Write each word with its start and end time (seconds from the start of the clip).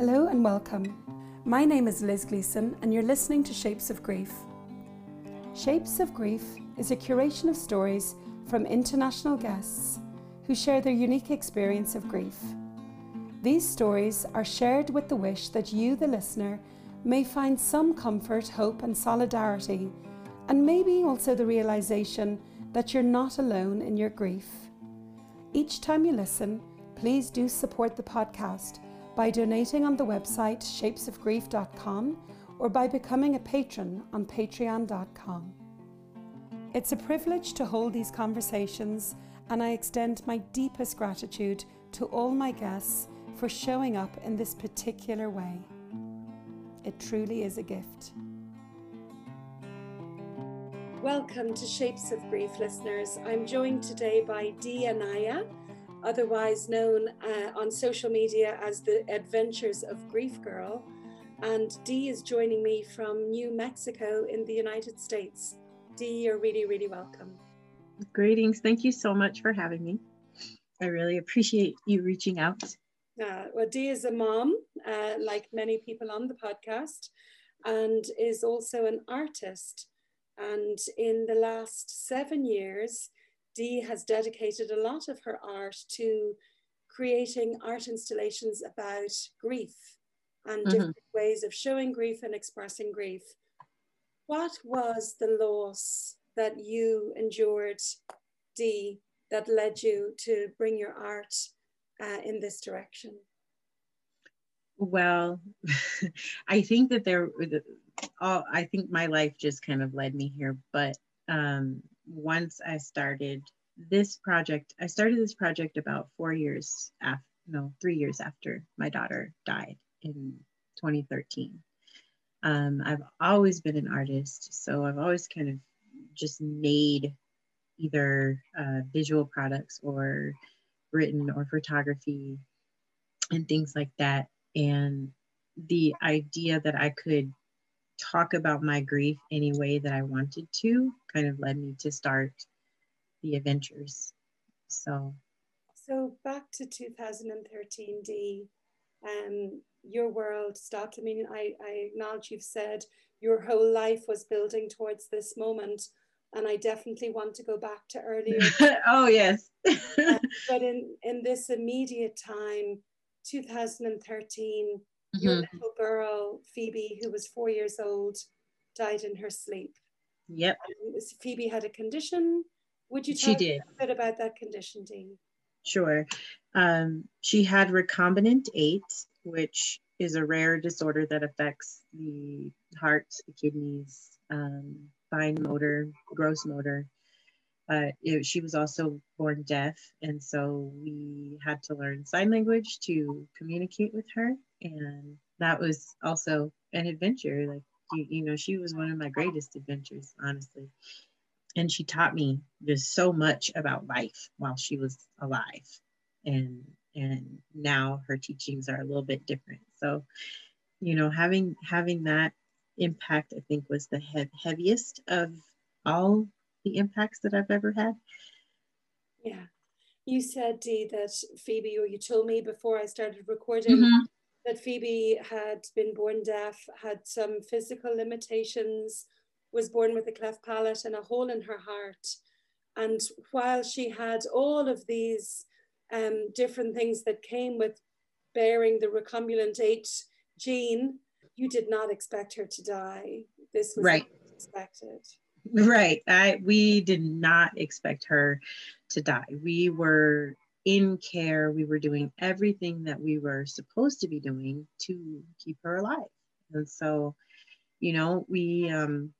Hello 0.00 0.28
and 0.28 0.42
welcome. 0.42 0.96
My 1.44 1.66
name 1.66 1.86
is 1.86 2.00
Liz 2.00 2.24
Gleeson, 2.24 2.74
and 2.80 2.90
you're 2.90 3.02
listening 3.02 3.44
to 3.44 3.52
Shapes 3.52 3.90
of 3.90 4.02
Grief. 4.02 4.32
Shapes 5.54 6.00
of 6.00 6.14
Grief 6.14 6.42
is 6.78 6.90
a 6.90 6.96
curation 6.96 7.50
of 7.50 7.54
stories 7.54 8.14
from 8.46 8.64
international 8.64 9.36
guests 9.36 9.98
who 10.46 10.54
share 10.54 10.80
their 10.80 10.94
unique 10.94 11.30
experience 11.30 11.96
of 11.96 12.08
grief. 12.08 12.38
These 13.42 13.68
stories 13.68 14.24
are 14.32 14.42
shared 14.42 14.88
with 14.88 15.06
the 15.10 15.16
wish 15.16 15.50
that 15.50 15.70
you, 15.70 15.96
the 15.96 16.06
listener, 16.06 16.58
may 17.04 17.22
find 17.22 17.60
some 17.60 17.92
comfort, 17.92 18.48
hope, 18.48 18.82
and 18.82 18.96
solidarity, 18.96 19.92
and 20.48 20.64
maybe 20.64 21.02
also 21.02 21.34
the 21.34 21.44
realization 21.44 22.40
that 22.72 22.94
you're 22.94 23.02
not 23.02 23.36
alone 23.36 23.82
in 23.82 23.98
your 23.98 24.08
grief. 24.08 24.48
Each 25.52 25.78
time 25.78 26.06
you 26.06 26.12
listen, 26.12 26.62
please 26.96 27.28
do 27.28 27.50
support 27.50 27.96
the 27.96 28.02
podcast 28.02 28.78
by 29.16 29.30
donating 29.30 29.84
on 29.84 29.96
the 29.96 30.04
website 30.04 30.60
shapesofgrief.com 30.60 32.16
or 32.58 32.68
by 32.68 32.86
becoming 32.86 33.36
a 33.36 33.40
patron 33.40 34.02
on 34.12 34.24
patreon.com. 34.26 35.52
It's 36.74 36.92
a 36.92 36.96
privilege 36.96 37.54
to 37.54 37.64
hold 37.64 37.92
these 37.92 38.10
conversations, 38.10 39.16
and 39.48 39.62
I 39.62 39.70
extend 39.70 40.22
my 40.26 40.38
deepest 40.52 40.96
gratitude 40.96 41.64
to 41.92 42.04
all 42.06 42.30
my 42.30 42.52
guests 42.52 43.08
for 43.34 43.48
showing 43.48 43.96
up 43.96 44.16
in 44.24 44.36
this 44.36 44.54
particular 44.54 45.30
way. 45.30 45.60
It 46.84 46.98
truly 47.00 47.42
is 47.42 47.58
a 47.58 47.62
gift. 47.62 48.12
Welcome 51.02 51.54
to 51.54 51.66
Shapes 51.66 52.12
of 52.12 52.20
Grief, 52.28 52.58
listeners. 52.58 53.18
I'm 53.24 53.46
joined 53.46 53.82
today 53.82 54.22
by 54.26 54.52
Dee 54.60 54.86
Anaya, 54.86 55.44
otherwise 56.02 56.68
known 56.68 57.08
uh, 57.22 57.58
on 57.58 57.70
social 57.70 58.10
media 58.10 58.58
as 58.62 58.80
the 58.80 59.04
Adventures 59.08 59.82
of 59.82 60.08
Grief 60.08 60.40
Girl. 60.42 60.84
And 61.42 61.72
Dee 61.84 62.08
is 62.08 62.22
joining 62.22 62.62
me 62.62 62.82
from 62.82 63.30
New 63.30 63.54
Mexico 63.54 64.26
in 64.28 64.44
the 64.44 64.52
United 64.52 65.00
States. 65.00 65.56
Dee, 65.96 66.24
you're 66.24 66.38
really, 66.38 66.66
really 66.66 66.88
welcome. 66.88 67.32
Greetings. 68.12 68.60
Thank 68.60 68.84
you 68.84 68.92
so 68.92 69.14
much 69.14 69.40
for 69.42 69.52
having 69.52 69.84
me. 69.84 69.98
I 70.82 70.86
really 70.86 71.18
appreciate 71.18 71.76
you 71.86 72.02
reaching 72.02 72.38
out. 72.38 72.62
Uh, 73.22 73.44
well, 73.54 73.68
Dee 73.68 73.88
is 73.88 74.04
a 74.04 74.10
mom, 74.10 74.54
uh, 74.86 75.14
like 75.18 75.48
many 75.52 75.78
people 75.78 76.10
on 76.10 76.26
the 76.26 76.34
podcast, 76.34 77.10
and 77.66 78.04
is 78.18 78.42
also 78.42 78.86
an 78.86 79.00
artist. 79.08 79.88
And 80.38 80.78
in 80.96 81.26
the 81.26 81.34
last 81.34 82.06
seven 82.06 82.46
years, 82.46 83.10
Dee 83.54 83.80
has 83.80 84.04
dedicated 84.04 84.70
a 84.70 84.80
lot 84.80 85.08
of 85.08 85.20
her 85.24 85.38
art 85.42 85.76
to 85.96 86.34
creating 86.88 87.58
art 87.64 87.88
installations 87.88 88.62
about 88.62 89.12
grief 89.40 89.74
and 90.46 90.60
mm-hmm. 90.60 90.70
different 90.70 90.96
ways 91.14 91.42
of 91.44 91.54
showing 91.54 91.92
grief 91.92 92.22
and 92.22 92.34
expressing 92.34 92.92
grief. 92.92 93.22
What 94.26 94.52
was 94.64 95.16
the 95.18 95.38
loss 95.40 96.16
that 96.36 96.56
you 96.58 97.12
endured, 97.16 97.80
Dee, 98.56 99.00
that 99.30 99.48
led 99.48 99.82
you 99.82 100.14
to 100.18 100.48
bring 100.58 100.78
your 100.78 100.92
art 100.92 101.34
uh, 102.00 102.18
in 102.24 102.40
this 102.40 102.60
direction? 102.60 103.12
Well, 104.78 105.40
I 106.48 106.62
think 106.62 106.90
that 106.90 107.04
there, 107.04 107.28
all, 108.20 108.44
I 108.52 108.64
think 108.64 108.90
my 108.90 109.06
life 109.06 109.34
just 109.38 109.64
kind 109.64 109.82
of 109.82 109.94
led 109.94 110.14
me 110.14 110.32
here. 110.36 110.56
But 110.72 110.96
um, 111.28 111.82
once 112.12 112.60
I 112.66 112.78
started 112.78 113.42
this 113.76 114.16
project, 114.16 114.74
I 114.80 114.86
started 114.86 115.18
this 115.18 115.34
project 115.34 115.76
about 115.76 116.08
four 116.16 116.32
years 116.32 116.92
after, 117.02 117.24
no, 117.46 117.72
three 117.80 117.96
years 117.96 118.20
after 118.20 118.62
my 118.76 118.88
daughter 118.88 119.32
died 119.46 119.76
in 120.02 120.34
2013. 120.80 121.58
Um, 122.42 122.82
I've 122.84 123.02
always 123.20 123.60
been 123.60 123.76
an 123.76 123.88
artist, 123.88 124.64
so 124.64 124.84
I've 124.84 124.98
always 124.98 125.28
kind 125.28 125.48
of 125.48 125.56
just 126.14 126.40
made 126.40 127.14
either 127.78 128.42
uh, 128.58 128.80
visual 128.92 129.24
products 129.26 129.80
or 129.82 130.32
written 130.92 131.30
or 131.30 131.46
photography 131.46 132.38
and 133.30 133.48
things 133.48 133.72
like 133.76 133.90
that. 133.98 134.26
And 134.54 135.10
the 135.56 135.94
idea 136.02 136.60
that 136.60 136.74
I 136.74 136.92
could 137.02 137.32
talk 138.00 138.34
about 138.34 138.62
my 138.62 138.80
grief 138.80 139.18
any 139.30 139.52
way 139.52 139.78
that 139.78 139.92
I 139.92 140.02
wanted 140.02 140.48
to 140.60 140.92
kind 141.12 141.26
of 141.26 141.38
led 141.38 141.58
me 141.58 141.74
to 141.80 141.92
start 141.92 142.32
the 143.22 143.36
adventures. 143.36 144.12
So, 144.68 145.14
so 145.74 146.14
back 146.24 146.50
to 146.52 146.66
2013, 146.66 148.02
Dee, 148.04 148.46
um, 149.04 149.62
your 149.82 150.08
world 150.08 150.56
stopped. 150.56 150.98
I 150.98 151.02
mean, 151.02 151.26
I, 151.32 151.54
I 151.64 151.90
acknowledge 151.90 152.30
you've 152.30 152.42
said 152.42 152.84
your 153.20 153.40
whole 153.40 153.72
life 153.72 154.04
was 154.08 154.24
building 154.24 154.68
towards 154.68 155.08
this 155.08 155.34
moment. 155.36 155.82
And 156.34 156.46
I 156.46 156.56
definitely 156.56 157.10
want 157.10 157.34
to 157.34 157.42
go 157.42 157.58
back 157.58 157.88
to 157.90 158.00
earlier. 158.00 158.38
oh, 158.88 159.08
yes. 159.08 159.50
uh, 159.68 160.18
but 160.48 160.62
in, 160.62 160.94
in 161.02 161.22
this 161.24 161.50
immediate 161.50 162.16
time, 162.16 162.78
2013, 163.26 164.80
mm-hmm. 165.16 165.26
your 165.26 165.36
little 165.36 165.74
girl, 165.76 166.40
Phoebe, 166.54 167.00
who 167.02 167.10
was 167.10 167.26
four 167.26 167.48
years 167.48 167.76
old, 167.82 168.16
died 168.76 169.02
in 169.02 169.16
her 169.16 169.30
sleep. 169.30 169.74
Yep. 170.28 170.58
Phoebe 171.20 171.48
had 171.48 171.64
a 171.64 171.68
condition. 171.68 172.44
Would 172.90 173.06
you 173.06 173.14
tell 173.14 173.34
she 173.34 173.44
did. 173.44 173.60
a 173.60 173.86
bit 173.86 173.90
about 173.90 174.18
that 174.18 174.36
condition, 174.36 174.84
Dean? 174.84 175.16
Sure. 175.64 176.06
Um, 176.54 177.04
she 177.20 177.44
had 177.44 177.68
recombinant 177.68 178.46
8, 178.54 178.82
which 179.24 179.80
is 179.98 180.14
a 180.14 180.24
rare 180.24 180.58
disorder 180.58 181.06
that 181.10 181.22
affects 181.22 181.82
the 181.92 182.50
heart, 182.80 183.06
the 183.26 183.34
kidneys, 183.34 184.08
um, 184.30 184.76
fine 185.10 185.36
motor, 185.40 185.88
gross 186.06 186.46
motor. 186.46 186.86
Uh, 187.70 187.92
it, 188.02 188.26
she 188.26 188.40
was 188.40 188.54
also 188.54 189.00
born 189.18 189.42
deaf, 189.46 189.76
and 190.02 190.22
so 190.22 190.72
we 190.82 191.38
had 191.44 191.62
to 191.62 191.74
learn 191.74 192.04
sign 192.04 192.30
language 192.30 192.80
to 192.80 193.28
communicate 193.38 193.94
with 193.94 194.06
her. 194.14 194.34
And 194.62 195.16
that 195.38 195.60
was 195.60 195.94
also 196.02 196.52
an 196.72 196.86
adventure. 196.86 197.46
Like, 197.48 197.62
you, 197.92 198.06
you 198.08 198.24
know, 198.24 198.36
she 198.36 198.58
was 198.58 198.74
one 198.74 198.90
of 198.90 198.98
my 198.98 199.08
greatest 199.08 199.56
adventures, 199.56 200.12
honestly 200.22 200.68
and 201.56 201.70
she 201.70 201.84
taught 201.84 202.14
me 202.14 202.40
just 202.66 202.92
so 202.94 203.12
much 203.12 203.50
about 203.54 203.86
life 203.86 204.30
while 204.38 204.56
she 204.56 204.76
was 204.76 204.98
alive 205.20 205.80
and 206.24 206.64
and 206.94 207.38
now 207.54 208.00
her 208.08 208.16
teachings 208.16 208.68
are 208.68 208.80
a 208.80 208.84
little 208.84 209.02
bit 209.02 209.26
different 209.26 209.60
so 209.76 210.04
you 210.80 210.94
know 210.94 211.10
having 211.10 211.54
having 211.64 212.04
that 212.04 212.32
impact 212.78 213.32
i 213.36 213.40
think 213.48 213.64
was 213.68 213.86
the 213.88 213.98
he- 213.98 214.30
heaviest 214.42 215.00
of 215.08 215.32
all 215.84 216.26
the 216.64 216.76
impacts 216.76 217.20
that 217.22 217.34
i've 217.34 217.50
ever 217.50 217.72
had 217.76 217.94
yeah 219.24 219.44
you 220.06 220.20
said 220.20 220.60
Dee, 220.60 220.88
that 220.90 221.12
phoebe 221.44 221.78
or 221.78 221.86
you 221.86 221.98
told 221.98 222.26
me 222.26 222.40
before 222.40 222.78
i 222.78 222.86
started 222.86 223.24
recording 223.26 223.76
mm-hmm. 223.76 224.04
that 224.46 224.58
phoebe 224.58 225.18
had 225.30 225.66
been 225.76 225.94
born 225.94 226.22
deaf 226.22 226.58
had 226.82 227.00
some 227.04 227.40
physical 227.42 227.96
limitations 227.96 229.06
was 229.52 229.68
born 229.68 229.94
with 229.94 230.06
a 230.06 230.12
cleft 230.12 230.44
palate 230.44 230.84
and 230.84 230.94
a 230.94 231.02
hole 231.02 231.30
in 231.30 231.42
her 231.42 231.58
heart. 231.58 232.06
And 232.76 233.00
while 233.32 233.62
she 233.62 233.90
had 233.90 234.20
all 234.32 234.68
of 234.68 234.86
these 234.86 235.44
um, 235.92 236.28
different 236.34 236.74
things 236.74 237.02
that 237.04 237.22
came 237.22 237.58
with 237.58 237.80
bearing 238.34 238.78
the 238.78 238.86
recombinant 238.86 239.60
8 239.60 239.86
gene, 240.38 240.98
you 241.36 241.48
did 241.48 241.68
not 241.68 241.90
expect 241.90 242.34
her 242.36 242.46
to 242.46 242.62
die. 242.62 243.24
This 243.52 243.74
was 243.76 243.84
right. 243.84 244.06
expected. 244.32 245.04
Right. 245.52 246.02
I 246.06 246.40
we 246.42 246.80
did 246.80 247.02
not 247.02 247.52
expect 247.56 248.06
her 248.08 248.40
to 248.90 249.02
die. 249.02 249.24
We 249.42 249.70
were 249.70 250.36
in 250.64 250.98
care. 250.98 251.50
We 251.50 251.64
were 251.64 251.78
doing 251.78 252.12
everything 252.18 252.84
that 252.84 253.00
we 253.00 253.18
were 253.18 253.46
supposed 253.46 254.00
to 254.00 254.08
be 254.08 254.20
doing 254.20 254.66
to 254.82 255.22
keep 255.42 255.58
her 255.64 255.76
alive. 255.76 256.10
And 256.52 256.68
so, 256.68 257.14
you 257.80 257.92
know, 257.94 258.26
we 258.28 258.70
um 258.70 259.12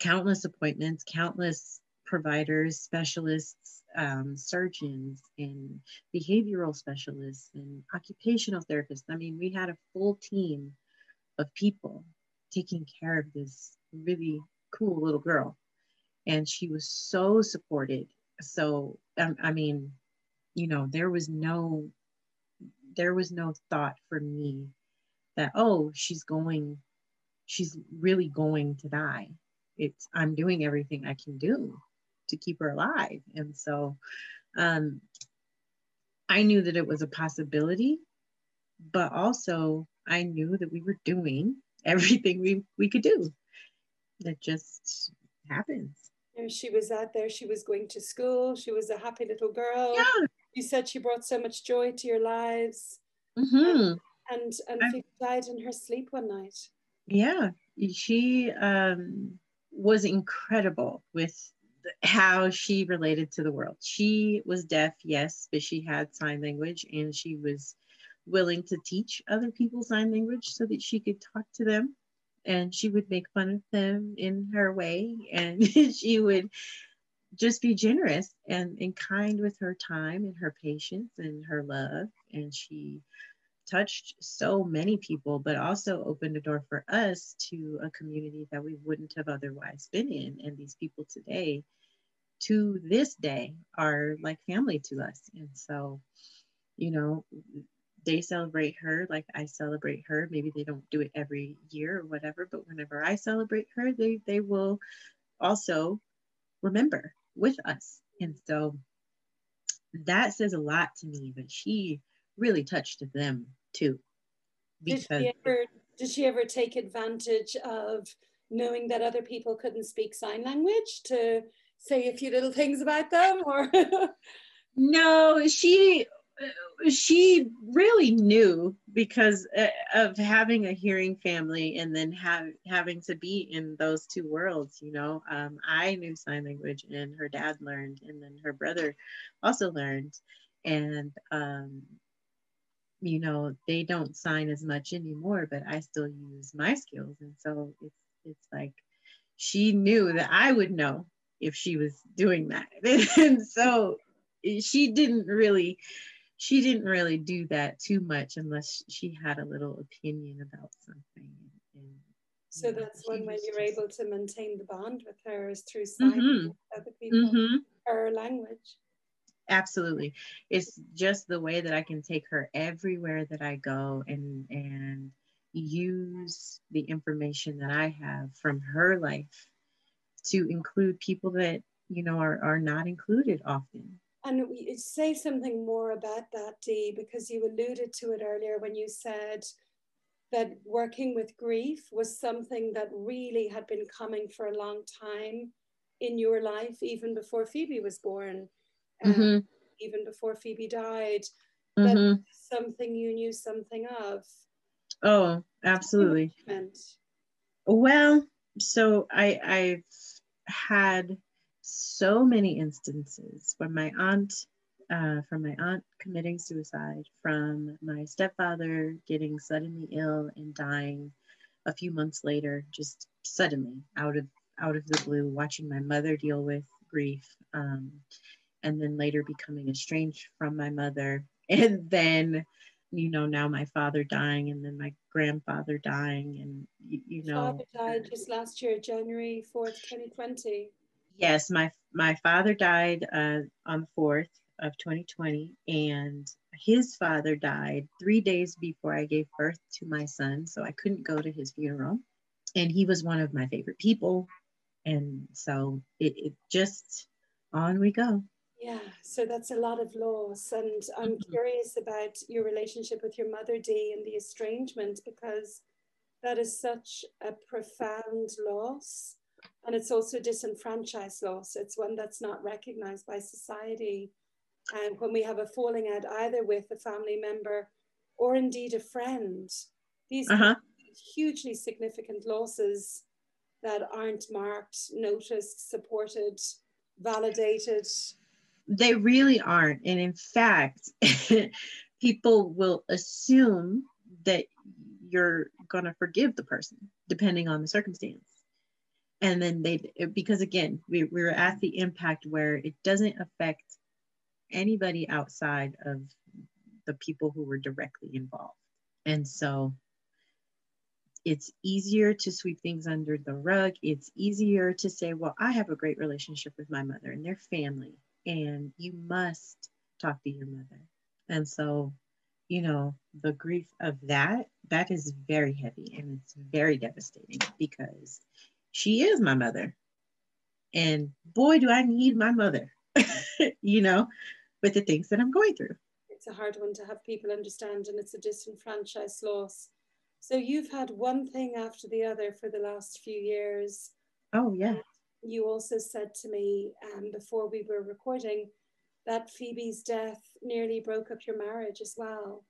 countless 0.00 0.44
appointments, 0.44 1.04
countless 1.06 1.80
providers, 2.06 2.80
specialists, 2.80 3.82
um, 3.96 4.36
surgeons, 4.36 5.22
and 5.38 5.80
behavioral 6.14 6.74
specialists, 6.74 7.50
and 7.54 7.82
occupational 7.94 8.62
therapists. 8.62 9.04
I 9.10 9.16
mean, 9.16 9.38
we 9.38 9.50
had 9.50 9.70
a 9.70 9.78
full 9.92 10.18
team 10.22 10.72
of 11.38 11.52
people 11.54 12.04
taking 12.52 12.86
care 13.00 13.18
of 13.18 13.32
this 13.34 13.76
really 13.92 14.40
cool 14.76 15.02
little 15.02 15.20
girl. 15.20 15.56
And 16.26 16.48
she 16.48 16.68
was 16.68 16.88
so 16.88 17.42
supported. 17.42 18.06
So, 18.40 18.98
um, 19.18 19.36
I 19.42 19.52
mean, 19.52 19.92
you 20.54 20.68
know, 20.68 20.86
there 20.88 21.10
was 21.10 21.28
no, 21.28 21.88
there 22.96 23.14
was 23.14 23.30
no 23.30 23.54
thought 23.70 23.96
for 24.08 24.20
me 24.20 24.68
that, 25.36 25.52
oh, 25.54 25.90
she's 25.94 26.24
going, 26.24 26.78
she's 27.46 27.76
really 28.00 28.28
going 28.28 28.76
to 28.76 28.88
die 28.88 29.28
it's 29.76 30.08
i'm 30.14 30.36
doing 30.36 30.64
everything 30.64 31.04
i 31.04 31.16
can 31.24 31.36
do 31.36 31.76
to 32.28 32.36
keep 32.36 32.60
her 32.60 32.70
alive 32.70 33.20
and 33.34 33.56
so 33.56 33.96
um, 34.56 35.00
i 36.28 36.44
knew 36.44 36.62
that 36.62 36.76
it 36.76 36.86
was 36.86 37.02
a 37.02 37.08
possibility 37.08 37.98
but 38.92 39.12
also 39.12 39.86
I 40.06 40.22
knew 40.24 40.56
that 40.58 40.72
we 40.72 40.80
were 40.80 40.98
doing 41.04 41.56
everything 41.84 42.40
we, 42.40 42.62
we 42.78 42.88
could 42.88 43.02
do. 43.02 43.32
It 44.20 44.40
just 44.40 45.12
happens. 45.48 46.10
And 46.36 46.50
she 46.50 46.70
was 46.70 46.90
out 46.90 47.12
there, 47.12 47.30
she 47.30 47.46
was 47.46 47.62
going 47.62 47.88
to 47.88 48.00
school, 48.00 48.56
she 48.56 48.72
was 48.72 48.90
a 48.90 48.98
happy 48.98 49.24
little 49.24 49.52
girl. 49.52 49.94
Yeah. 49.94 50.26
You 50.54 50.62
said 50.62 50.88
she 50.88 50.98
brought 50.98 51.24
so 51.24 51.38
much 51.38 51.64
joy 51.64 51.92
to 51.92 52.06
your 52.06 52.22
lives. 52.22 52.98
Mm-hmm. 53.38 53.94
And 54.30 54.52
and 54.68 54.82
she 54.90 55.04
died 55.20 55.44
in 55.48 55.64
her 55.64 55.72
sleep 55.72 56.08
one 56.10 56.28
night. 56.28 56.56
Yeah. 57.06 57.50
She 57.92 58.50
um, 58.50 59.38
was 59.72 60.04
incredible 60.04 61.02
with 61.12 61.36
how 62.02 62.50
she 62.50 62.84
related 62.84 63.30
to 63.32 63.42
the 63.42 63.52
world. 63.52 63.76
She 63.80 64.42
was 64.44 64.64
deaf, 64.64 64.94
yes, 65.02 65.48
but 65.52 65.62
she 65.62 65.82
had 65.82 66.14
sign 66.14 66.40
language 66.40 66.86
and 66.92 67.14
she 67.14 67.36
was 67.36 67.76
willing 68.26 68.62
to 68.62 68.78
teach 68.84 69.22
other 69.28 69.50
people 69.50 69.82
sign 69.82 70.10
language 70.10 70.46
so 70.46 70.64
that 70.66 70.80
she 70.80 70.98
could 71.00 71.20
talk 71.20 71.44
to 71.54 71.64
them 71.64 71.94
and 72.46 72.74
she 72.74 72.88
would 72.88 73.08
make 73.10 73.24
fun 73.34 73.50
of 73.50 73.62
them 73.72 74.14
in 74.18 74.50
her 74.54 74.72
way 74.72 75.16
and 75.32 75.64
she 75.94 76.20
would 76.20 76.48
just 77.34 77.62
be 77.62 77.74
generous 77.74 78.32
and, 78.48 78.78
and 78.80 78.94
kind 78.94 79.40
with 79.40 79.56
her 79.60 79.76
time 79.88 80.24
and 80.24 80.34
her 80.40 80.54
patience 80.62 81.10
and 81.18 81.44
her 81.46 81.62
love. 81.62 82.08
And 82.32 82.54
she 82.54 83.00
touched 83.70 84.14
so 84.20 84.62
many 84.62 84.98
people 84.98 85.38
but 85.38 85.56
also 85.56 86.04
opened 86.04 86.36
a 86.36 86.40
door 86.40 86.62
for 86.68 86.84
us 86.88 87.34
to 87.50 87.80
a 87.82 87.90
community 87.90 88.46
that 88.52 88.62
we 88.62 88.76
wouldn't 88.84 89.14
have 89.16 89.28
otherwise 89.28 89.88
been 89.90 90.12
in. 90.12 90.38
And 90.42 90.56
these 90.56 90.76
people 90.78 91.06
today 91.10 91.64
to 92.42 92.78
this 92.84 93.14
day 93.14 93.54
are 93.76 94.16
like 94.22 94.38
family 94.46 94.80
to 94.90 95.00
us. 95.00 95.20
And 95.34 95.48
so 95.54 96.00
you 96.76 96.90
know 96.90 97.24
they 98.04 98.20
celebrate 98.20 98.76
her 98.82 99.06
like 99.10 99.26
I 99.34 99.46
celebrate 99.46 100.04
her. 100.08 100.28
Maybe 100.30 100.52
they 100.54 100.64
don't 100.64 100.88
do 100.90 101.00
it 101.00 101.10
every 101.14 101.56
year 101.70 102.00
or 102.00 102.06
whatever, 102.06 102.48
but 102.50 102.66
whenever 102.66 103.04
I 103.04 103.16
celebrate 103.16 103.68
her, 103.76 103.92
they 103.92 104.20
they 104.26 104.40
will 104.40 104.78
also 105.40 106.00
remember 106.62 107.14
with 107.36 107.56
us. 107.64 108.00
And 108.20 108.36
so 108.46 108.76
that 110.04 110.34
says 110.34 110.52
a 110.52 110.58
lot 110.58 110.90
to 111.00 111.06
me 111.06 111.32
that 111.36 111.50
she 111.50 112.00
really 112.36 112.64
touched 112.64 113.02
them 113.12 113.46
too. 113.72 113.98
Because 114.82 115.06
did 115.06 115.18
she 115.20 115.32
ever 115.46 115.64
did 115.96 116.10
she 116.10 116.26
ever 116.26 116.44
take 116.44 116.76
advantage 116.76 117.56
of 117.64 118.08
knowing 118.50 118.88
that 118.88 119.02
other 119.02 119.22
people 119.22 119.56
couldn't 119.56 119.84
speak 119.84 120.14
sign 120.14 120.42
language 120.42 121.02
to 121.04 121.42
say 121.78 122.08
a 122.08 122.16
few 122.16 122.30
little 122.30 122.52
things 122.52 122.80
about 122.80 123.10
them 123.10 123.42
or 123.44 123.70
no 124.76 125.46
she 125.46 126.06
she 126.88 127.48
really 127.72 128.10
knew 128.10 128.74
because 128.92 129.46
uh, 129.56 129.66
of 129.94 130.16
having 130.16 130.66
a 130.66 130.72
hearing 130.72 131.16
family 131.16 131.78
and 131.78 131.94
then 131.94 132.12
have, 132.12 132.48
having 132.66 133.00
to 133.02 133.14
be 133.14 133.48
in 133.50 133.76
those 133.78 134.06
two 134.06 134.28
worlds 134.28 134.80
you 134.82 134.92
know? 134.92 135.22
Um, 135.30 135.58
i 135.66 135.94
knew 135.94 136.16
sign 136.16 136.44
language 136.44 136.84
and 136.90 137.14
her 137.16 137.28
dad 137.28 137.56
learned 137.60 138.00
and 138.06 138.22
then 138.22 138.38
her 138.44 138.52
brother 138.52 138.96
also 139.42 139.70
learned. 139.70 140.14
And 140.64 141.12
um, 141.30 141.82
you 143.00 143.20
know 143.20 143.54
they 143.68 143.82
don't 143.82 144.16
sign 144.16 144.48
as 144.48 144.62
much 144.62 144.94
anymore 144.94 145.46
but 145.50 145.62
i 145.68 145.80
still 145.80 146.08
use 146.08 146.52
my 146.54 146.74
skills. 146.74 147.16
And 147.20 147.34
so 147.38 147.74
it's 147.82 147.94
it's 148.24 148.48
like 148.52 148.72
she 149.36 149.72
knew 149.72 150.12
that 150.14 150.28
i 150.32 150.50
would 150.50 150.70
know 150.70 151.06
if 151.40 151.54
she 151.54 151.76
was 151.76 152.00
doing 152.16 152.48
that. 152.48 152.66
And 153.18 153.46
so 153.46 153.96
she 154.60 154.92
didn't 154.92 155.26
really 155.26 155.78
she 156.44 156.60
didn't 156.60 156.84
really 156.84 157.16
do 157.16 157.46
that 157.46 157.78
too 157.78 158.00
much 158.00 158.36
unless 158.36 158.84
she 158.90 159.16
had 159.24 159.38
a 159.38 159.46
little 159.46 159.80
opinion 159.80 160.42
about 160.42 160.68
something. 160.84 161.32
And, 161.74 161.94
so 162.50 162.70
that's 162.70 163.08
one 163.08 163.24
way 163.24 163.38
you're 163.42 163.60
able 163.60 163.88
to 163.88 164.10
maintain 164.10 164.58
the 164.58 164.64
bond 164.64 165.04
with 165.06 165.16
her 165.24 165.48
is 165.48 165.62
through 165.62 165.86
sign 165.86 166.12
mm-hmm. 166.12 166.48
other 166.76 166.90
people, 167.00 167.30
mm-hmm. 167.30 167.56
her 167.86 168.10
language. 168.10 168.76
Absolutely, 169.48 170.12
it's 170.50 170.78
just 170.94 171.28
the 171.28 171.40
way 171.40 171.62
that 171.62 171.72
I 171.72 171.82
can 171.82 172.02
take 172.02 172.24
her 172.30 172.50
everywhere 172.52 173.24
that 173.30 173.40
I 173.40 173.56
go 173.56 174.04
and 174.06 174.44
and 174.50 175.10
use 175.54 176.60
the 176.70 176.80
information 176.80 177.58
that 177.58 177.70
I 177.70 177.96
have 178.02 178.30
from 178.34 178.60
her 178.60 178.98
life 178.98 179.46
to 180.26 180.46
include 180.50 181.00
people 181.00 181.32
that 181.32 181.62
you 181.88 182.02
know 182.02 182.18
are, 182.18 182.38
are 182.42 182.60
not 182.60 182.86
included 182.86 183.40
often 183.46 183.98
and 184.24 184.46
say 184.78 185.14
something 185.14 185.66
more 185.66 185.92
about 185.92 186.24
that, 186.32 186.54
Dee, 186.64 186.94
because 186.96 187.30
you 187.30 187.44
alluded 187.46 187.92
to 187.94 188.12
it 188.12 188.22
earlier 188.24 188.58
when 188.58 188.74
you 188.74 188.88
said 188.88 189.44
that 190.32 190.52
working 190.64 191.14
with 191.14 191.36
grief 191.36 191.88
was 191.92 192.18
something 192.18 192.72
that 192.74 192.88
really 192.92 193.48
had 193.48 193.66
been 193.66 193.84
coming 193.96 194.28
for 194.28 194.46
a 194.46 194.58
long 194.58 194.82
time 195.00 195.52
in 196.00 196.18
your 196.18 196.42
life, 196.42 196.82
even 196.82 197.14
before 197.14 197.46
Phoebe 197.46 197.80
was 197.80 197.98
born, 197.98 198.48
mm-hmm. 199.04 199.38
even 199.80 200.04
before 200.04 200.34
Phoebe 200.34 200.68
died. 200.68 201.22
Mm-hmm. 201.78 202.20
something 202.30 202.94
you 202.94 203.12
knew 203.12 203.32
something 203.32 203.86
of. 204.00 204.22
Oh, 205.02 205.42
absolutely. 205.64 206.32
Well, 207.66 208.24
so 208.58 209.08
I 209.10 209.40
I've 209.44 209.82
had 210.46 211.16
so 211.66 212.24
many 212.24 212.58
instances 212.58 213.54
from 213.56 213.72
my 213.72 213.90
aunt, 213.98 214.34
uh, 214.92 215.22
from 215.30 215.42
my 215.42 215.56
aunt 215.58 215.82
committing 215.98 216.38
suicide, 216.38 217.04
from 217.22 217.78
my 217.80 218.04
stepfather 218.04 218.94
getting 219.08 219.38
suddenly 219.38 219.88
ill 219.92 220.28
and 220.36 220.54
dying 220.54 221.10
a 221.64 221.72
few 221.72 221.90
months 221.90 222.22
later, 222.22 222.64
just 222.70 223.08
suddenly 223.22 223.82
out 223.96 224.18
of 224.18 224.26
out 224.60 224.76
of 224.76 224.86
the 224.86 225.02
blue, 225.06 225.26
watching 225.26 225.68
my 225.68 225.80
mother 225.80 226.18
deal 226.18 226.42
with 226.42 226.62
grief, 226.90 227.26
um, 227.54 227.90
and 228.62 228.80
then 228.80 228.98
later 228.98 229.22
becoming 229.22 229.68
estranged 229.70 230.28
from 230.36 230.58
my 230.58 230.68
mother, 230.68 231.24
and 231.48 231.88
then 231.88 232.44
you 232.90 233.10
know 233.10 233.24
now 233.24 233.48
my 233.48 233.64
father 233.72 234.04
dying 234.04 234.50
and 234.50 234.62
then 234.62 234.76
my 234.76 234.92
grandfather 235.10 235.78
dying 235.78 236.38
and 236.42 236.68
you, 236.86 237.00
you 237.08 237.24
know. 237.24 237.56
father 237.56 237.64
died 237.74 238.08
just 238.08 238.28
last 238.28 238.62
year 238.62 238.78
january 238.78 239.44
4th 239.52 239.82
2020 239.88 240.70
Yes, 241.16 241.50
my 241.50 241.70
my 241.92 242.16
father 242.16 242.54
died 242.54 243.06
uh, 243.12 243.40
on 243.66 243.82
the 243.82 243.88
fourth 243.94 244.28
of 244.60 244.76
2020, 244.78 245.50
and 245.68 246.26
his 246.64 246.96
father 246.96 247.36
died 247.36 247.88
three 248.00 248.20
days 248.20 248.56
before 248.56 248.94
I 248.94 249.04
gave 249.04 249.26
birth 249.38 249.58
to 249.78 249.86
my 249.86 250.04
son, 250.06 250.46
so 250.46 250.62
I 250.62 250.72
couldn't 250.72 251.06
go 251.06 251.20
to 251.20 251.30
his 251.30 251.52
funeral. 251.52 251.98
And 252.56 252.70
he 252.70 252.84
was 252.84 253.02
one 253.02 253.20
of 253.20 253.34
my 253.34 253.46
favorite 253.46 253.78
people, 253.78 254.28
and 254.84 255.28
so 255.32 255.82
it, 255.98 256.14
it 256.16 256.32
just 256.50 257.08
on 257.52 257.80
we 257.80 257.92
go. 257.92 258.22
Yeah, 258.60 258.78
so 259.02 259.26
that's 259.26 259.50
a 259.50 259.56
lot 259.56 259.80
of 259.80 259.94
loss, 259.94 260.52
and 260.52 260.82
I'm 260.96 261.12
mm-hmm. 261.12 261.30
curious 261.30 261.76
about 261.76 262.16
your 262.28 262.44
relationship 262.44 263.00
with 263.02 263.18
your 263.18 263.30
mother, 263.30 263.58
Dee, 263.58 263.94
and 263.96 264.06
the 264.06 264.16
estrangement 264.16 265.00
because 265.04 265.62
that 266.22 266.38
is 266.38 266.58
such 266.58 267.04
a 267.20 267.32
profound 267.48 268.30
loss 268.48 269.16
and 269.66 269.74
it's 269.74 269.90
also 269.90 270.20
disenfranchised 270.20 271.22
loss. 271.22 271.56
It's 271.56 271.78
one 271.78 271.96
that's 271.96 272.20
not 272.20 272.44
recognized 272.44 273.06
by 273.06 273.18
society. 273.18 274.12
And 274.74 274.98
when 274.98 275.12
we 275.12 275.22
have 275.22 275.38
a 275.38 275.46
falling 275.46 275.90
out 275.94 276.04
either 276.06 276.44
with 276.44 276.64
a 276.70 276.78
family 276.78 277.18
member 277.20 277.68
or 278.18 278.36
indeed 278.36 278.74
a 278.74 278.80
friend, 278.80 279.48
these 280.10 280.30
uh-huh. 280.30 280.56
hugely 281.14 281.54
significant 281.54 282.26
losses 282.26 283.04
that 283.62 283.82
aren't 283.92 284.24
marked, 284.30 284.76
noticed, 284.92 285.70
supported, 285.70 286.38
validated. 287.00 287.86
They 288.68 288.94
really 288.94 289.40
aren't. 289.40 289.80
And 289.86 289.98
in 289.98 290.12
fact, 290.12 290.90
people 292.00 292.50
will 292.50 292.84
assume 292.90 293.84
that 294.24 294.44
you're 295.08 295.46
going 295.68 295.84
to 295.84 295.94
forgive 295.98 296.36
the 296.36 296.42
person 296.42 296.76
depending 297.08 297.48
on 297.48 297.62
the 297.62 297.68
circumstance 297.68 298.33
and 299.24 299.40
then 299.40 299.62
they 299.62 299.80
because 300.12 300.42
again 300.42 300.80
we, 300.86 301.04
we're 301.04 301.30
at 301.30 301.58
the 301.60 301.78
impact 301.78 302.26
where 302.28 302.56
it 302.56 302.74
doesn't 302.84 303.16
affect 303.18 303.64
anybody 304.52 305.08
outside 305.08 305.76
of 305.86 306.02
the 306.86 306.92
people 306.94 307.32
who 307.34 307.42
were 307.42 307.56
directly 307.56 308.10
involved. 308.12 308.58
And 309.06 309.26
so 309.26 309.72
it's 311.24 311.50
easier 311.62 312.12
to 312.12 312.30
sweep 312.30 312.60
things 312.60 312.86
under 312.86 313.16
the 313.16 313.32
rug. 313.32 313.72
It's 313.82 314.10
easier 314.14 314.74
to 314.74 314.90
say 314.90 315.14
well 315.14 315.34
i 315.38 315.52
have 315.52 315.70
a 315.70 315.76
great 315.76 315.98
relationship 315.98 316.52
with 316.58 316.70
my 316.70 316.82
mother 316.82 317.10
and 317.10 317.24
their 317.24 317.40
family 317.50 317.94
and 318.26 318.72
you 318.76 318.92
must 319.06 319.70
talk 320.02 320.22
to 320.22 320.30
your 320.30 320.46
mother. 320.46 320.80
And 321.30 321.48
so 321.48 321.94
you 322.48 322.60
know 322.60 322.94
the 323.22 323.32
grief 323.32 323.68
of 323.80 323.96
that 324.02 324.48
that 324.68 324.90
is 324.90 325.14
very 325.26 325.54
heavy 325.54 325.96
and 325.98 326.20
it's 326.22 326.34
very 326.34 326.76
devastating 326.76 327.38
because 327.58 328.20
she 328.74 329.02
is 329.02 329.20
my 329.20 329.34
mother. 329.34 329.76
And 330.74 331.10
boy, 331.24 331.60
do 331.60 331.70
I 331.70 331.82
need 331.82 332.16
my 332.16 332.32
mother, 332.32 332.72
you 333.62 333.80
know, 333.80 334.08
with 334.62 334.74
the 334.74 334.80
things 334.80 335.08
that 335.08 335.20
I'm 335.20 335.30
going 335.30 335.54
through. 335.54 335.76
it's 336.10 336.26
a 336.26 336.32
hard 336.32 336.56
one 336.56 336.74
to 336.74 336.84
have 336.84 337.04
people 337.04 337.30
understand, 337.30 337.86
and 337.86 338.00
it's 338.00 338.14
a 338.14 338.18
disenfranchised 338.18 339.22
loss. 339.22 339.68
So 340.18 340.36
you've 340.36 340.72
had 340.72 340.90
one 340.90 341.24
thing 341.24 341.54
after 341.56 341.86
the 341.86 342.02
other 342.02 342.32
for 342.32 342.50
the 342.50 342.58
last 342.58 343.00
few 343.04 343.14
years. 343.14 343.92
Oh, 344.32 344.52
yeah. 344.52 344.78
You 345.22 345.46
also 345.46 345.78
said 345.78 346.12
to 346.22 346.28
me 346.28 346.72
um, 346.96 347.12
before 347.12 347.48
we 347.48 347.64
were 347.68 347.82
recording 347.82 348.48
that 349.06 349.30
Phoebe's 349.30 349.84
death 349.84 350.20
nearly 350.42 350.80
broke 350.84 351.12
up 351.12 351.26
your 351.28 351.38
marriage 351.38 351.80
as 351.80 351.94
well. 351.96 352.44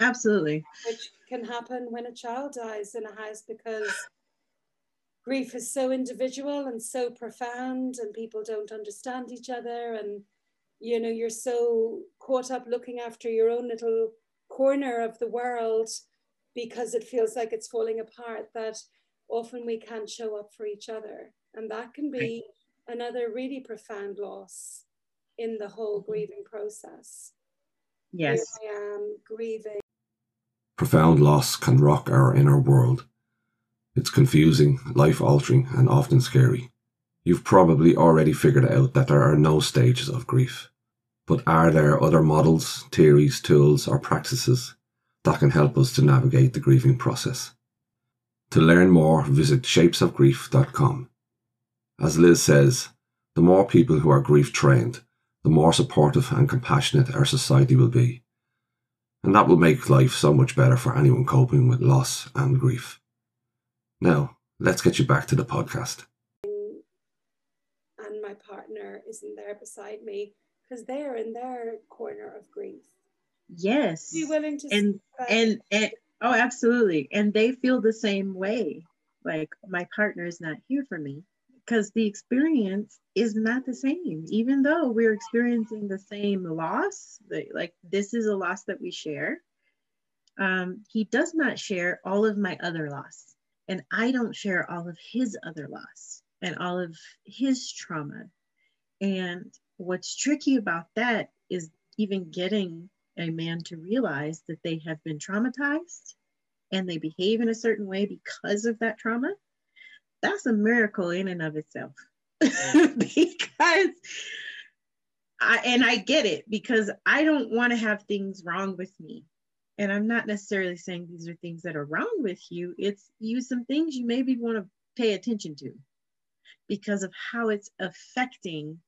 Absolutely. 0.00 0.64
Which 0.86 1.10
can 1.30 1.44
happen 1.44 1.86
when 1.88 2.06
a 2.06 2.14
child 2.14 2.52
dies 2.52 2.94
in 2.94 3.06
a 3.06 3.14
house 3.14 3.42
because 3.46 3.90
grief 5.24 5.54
is 5.54 5.72
so 5.72 5.90
individual 5.90 6.66
and 6.66 6.82
so 6.82 7.10
profound, 7.10 7.96
and 8.00 8.12
people 8.12 8.42
don't 8.44 8.72
understand 8.72 9.32
each 9.32 9.50
other. 9.50 9.94
And, 9.94 10.22
you 10.80 11.00
know, 11.00 11.08
you're 11.08 11.30
so 11.30 12.00
caught 12.18 12.50
up 12.50 12.64
looking 12.66 13.00
after 13.00 13.28
your 13.28 13.50
own 13.50 13.68
little 13.68 14.10
corner 14.48 15.00
of 15.00 15.18
the 15.18 15.28
world 15.28 15.88
because 16.54 16.94
it 16.94 17.04
feels 17.04 17.36
like 17.36 17.52
it's 17.52 17.68
falling 17.68 18.00
apart 18.00 18.48
that 18.54 18.76
often 19.28 19.64
we 19.64 19.78
can't 19.78 20.10
show 20.10 20.38
up 20.38 20.50
for 20.56 20.66
each 20.66 20.88
other. 20.88 21.32
And 21.54 21.70
that 21.70 21.94
can 21.94 22.10
be 22.10 22.44
another 22.88 23.30
really 23.34 23.60
profound 23.60 24.18
loss 24.18 24.84
in 25.38 25.56
the 25.58 25.68
whole 25.68 26.00
mm-hmm. 26.00 26.10
grieving 26.10 26.42
process. 26.44 27.32
Yes. 28.12 28.58
Here 28.60 28.72
I 28.72 28.94
am 28.94 29.16
grieving. 29.24 29.80
Profound 30.76 31.20
loss 31.20 31.56
can 31.56 31.78
rock 31.78 32.10
our 32.10 32.34
inner 32.34 32.60
world. 32.60 33.06
It's 33.94 34.10
confusing, 34.10 34.80
life 34.94 35.20
altering, 35.20 35.68
and 35.76 35.88
often 35.88 36.20
scary. 36.20 36.70
You've 37.24 37.44
probably 37.44 37.94
already 37.94 38.32
figured 38.32 38.70
out 38.70 38.94
that 38.94 39.08
there 39.08 39.22
are 39.22 39.36
no 39.36 39.60
stages 39.60 40.08
of 40.08 40.26
grief. 40.26 40.70
But 41.26 41.42
are 41.46 41.70
there 41.70 42.02
other 42.02 42.22
models, 42.22 42.84
theories, 42.90 43.40
tools, 43.40 43.86
or 43.86 43.98
practices 43.98 44.74
that 45.24 45.38
can 45.38 45.50
help 45.50 45.78
us 45.78 45.92
to 45.94 46.02
navigate 46.02 46.52
the 46.52 46.60
grieving 46.60 46.96
process? 46.96 47.52
To 48.52 48.60
learn 48.60 48.90
more, 48.90 49.22
visit 49.24 49.62
shapesofgrief.com. 49.62 51.08
As 52.00 52.18
Liz 52.18 52.42
says, 52.42 52.88
the 53.34 53.42
more 53.42 53.66
people 53.66 54.00
who 54.00 54.10
are 54.10 54.20
grief 54.20 54.52
trained, 54.52 55.00
the 55.44 55.50
more 55.50 55.72
supportive 55.72 56.32
and 56.32 56.48
compassionate 56.48 57.14
our 57.14 57.24
society 57.24 57.76
will 57.76 57.88
be. 57.88 58.22
And 59.22 59.34
that 59.34 59.46
will 59.46 59.56
make 59.56 59.88
life 59.88 60.12
so 60.12 60.32
much 60.32 60.56
better 60.56 60.76
for 60.76 60.96
anyone 60.96 61.24
coping 61.24 61.68
with 61.68 61.80
loss 61.80 62.28
and 62.34 62.58
grief. 62.58 63.00
Now, 64.02 64.36
let's 64.58 64.82
get 64.82 64.98
you 64.98 65.06
back 65.06 65.28
to 65.28 65.36
the 65.36 65.44
podcast. 65.44 66.04
And 66.44 68.20
my 68.20 68.34
partner 68.34 69.00
isn't 69.08 69.36
there 69.36 69.54
beside 69.54 70.02
me 70.02 70.32
because 70.62 70.84
they're 70.84 71.14
in 71.14 71.32
their 71.32 71.74
corner 71.88 72.34
of 72.36 72.50
grief. 72.50 72.82
Yes. 73.48 74.10
Be 74.12 74.24
willing 74.24 74.58
to 74.58 74.68
and 74.72 75.00
and, 75.28 75.60
and 75.70 75.92
oh 76.20 76.34
absolutely. 76.34 77.10
And 77.12 77.32
they 77.32 77.52
feel 77.52 77.80
the 77.80 77.92
same 77.92 78.34
way. 78.34 78.82
Like 79.24 79.50
my 79.68 79.86
partner 79.94 80.26
is 80.26 80.40
not 80.40 80.56
here 80.66 80.84
for 80.88 80.98
me 80.98 81.22
because 81.64 81.92
the 81.92 82.08
experience 82.08 82.98
is 83.14 83.36
not 83.36 83.64
the 83.64 83.74
same 83.74 84.24
even 84.30 84.62
though 84.62 84.88
we're 84.88 85.12
experiencing 85.12 85.86
the 85.86 85.98
same 85.98 86.42
loss 86.42 87.20
like 87.54 87.72
this 87.84 88.14
is 88.14 88.26
a 88.26 88.34
loss 88.34 88.64
that 88.64 88.80
we 88.80 88.90
share 88.90 89.38
um, 90.40 90.82
he 90.90 91.04
does 91.04 91.34
not 91.34 91.56
share 91.56 92.00
all 92.04 92.26
of 92.26 92.36
my 92.36 92.58
other 92.60 92.90
loss 92.90 93.31
and 93.72 93.82
i 93.90 94.12
don't 94.12 94.36
share 94.36 94.70
all 94.70 94.88
of 94.88 94.98
his 95.12 95.36
other 95.46 95.66
loss 95.68 96.22
and 96.42 96.58
all 96.58 96.78
of 96.78 96.96
his 97.24 97.72
trauma 97.72 98.24
and 99.00 99.52
what's 99.78 100.14
tricky 100.14 100.56
about 100.56 100.86
that 100.94 101.30
is 101.50 101.70
even 101.96 102.30
getting 102.30 102.88
a 103.18 103.30
man 103.30 103.58
to 103.64 103.76
realize 103.76 104.42
that 104.48 104.62
they 104.62 104.80
have 104.86 105.02
been 105.04 105.18
traumatized 105.18 106.14
and 106.70 106.88
they 106.88 106.98
behave 106.98 107.40
in 107.40 107.48
a 107.48 107.54
certain 107.54 107.86
way 107.86 108.06
because 108.06 108.66
of 108.66 108.78
that 108.78 108.98
trauma 108.98 109.32
that's 110.20 110.46
a 110.46 110.52
miracle 110.52 111.10
in 111.10 111.28
and 111.28 111.42
of 111.42 111.56
itself 111.56 111.92
because 112.40 113.90
I, 115.40 115.60
and 115.64 115.84
I 115.84 115.96
get 115.96 116.24
it 116.24 116.48
because 116.48 116.90
I 117.04 117.24
don't 117.24 117.50
want 117.50 117.72
to 117.72 117.76
have 117.76 118.04
things 118.04 118.44
wrong 118.46 118.76
with 118.76 118.92
me. 119.00 119.24
And 119.78 119.92
I'm 119.92 120.06
not 120.06 120.26
necessarily 120.26 120.76
saying 120.76 121.08
these 121.10 121.28
are 121.28 121.34
things 121.36 121.62
that 121.62 121.76
are 121.76 121.84
wrong 121.84 122.16
with 122.18 122.40
you. 122.50 122.74
It's 122.78 123.10
you 123.18 123.40
some 123.40 123.64
things 123.64 123.94
you 123.94 124.06
maybe 124.06 124.36
want 124.36 124.58
to 124.58 124.66
pay 124.96 125.14
attention 125.14 125.56
to 125.56 125.72
because 126.68 127.02
of 127.02 127.12
how 127.32 127.48
it's 127.48 127.70
affecting 127.80 128.78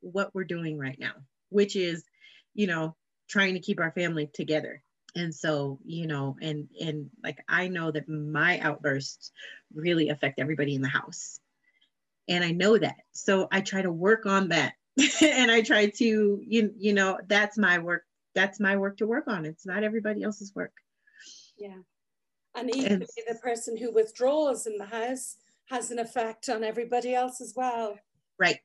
what 0.00 0.34
we're 0.34 0.44
doing 0.44 0.78
right 0.78 0.98
now, 0.98 1.12
which 1.48 1.76
is, 1.76 2.04
you 2.54 2.66
know, 2.66 2.96
trying 3.28 3.54
to 3.54 3.60
keep 3.60 3.80
our 3.80 3.92
family 3.92 4.28
together. 4.32 4.82
And 5.16 5.34
so 5.34 5.80
you 5.84 6.06
know 6.06 6.36
and 6.40 6.68
and 6.80 7.10
like 7.22 7.38
i 7.48 7.66
know 7.66 7.90
that 7.90 8.08
my 8.08 8.60
outbursts 8.60 9.32
really 9.74 10.08
affect 10.08 10.38
everybody 10.38 10.74
in 10.74 10.82
the 10.82 10.88
house. 10.88 11.40
And 12.28 12.44
i 12.44 12.52
know 12.52 12.78
that. 12.78 12.96
So 13.12 13.48
i 13.50 13.60
try 13.60 13.82
to 13.82 13.90
work 13.90 14.26
on 14.26 14.48
that. 14.50 14.74
And 15.22 15.50
i 15.50 15.62
try 15.62 15.88
to 15.88 16.40
you, 16.46 16.74
you 16.78 16.92
know 16.92 17.18
that's 17.26 17.58
my 17.58 17.78
work 17.78 18.04
that's 18.34 18.60
my 18.60 18.76
work 18.76 18.98
to 18.98 19.06
work 19.06 19.24
on. 19.26 19.44
It's 19.44 19.66
not 19.66 19.84
everybody 19.84 20.22
else's 20.22 20.54
work. 20.54 20.72
Yeah. 21.58 21.78
And 22.54 22.74
even 22.74 23.00
the 23.00 23.38
person 23.42 23.76
who 23.76 23.92
withdraws 23.92 24.66
in 24.66 24.76
the 24.76 24.86
house 24.86 25.36
has 25.66 25.90
an 25.90 25.98
effect 25.98 26.48
on 26.48 26.64
everybody 26.64 27.14
else 27.14 27.40
as 27.40 27.54
well. 27.56 27.96
Right. 28.38 28.58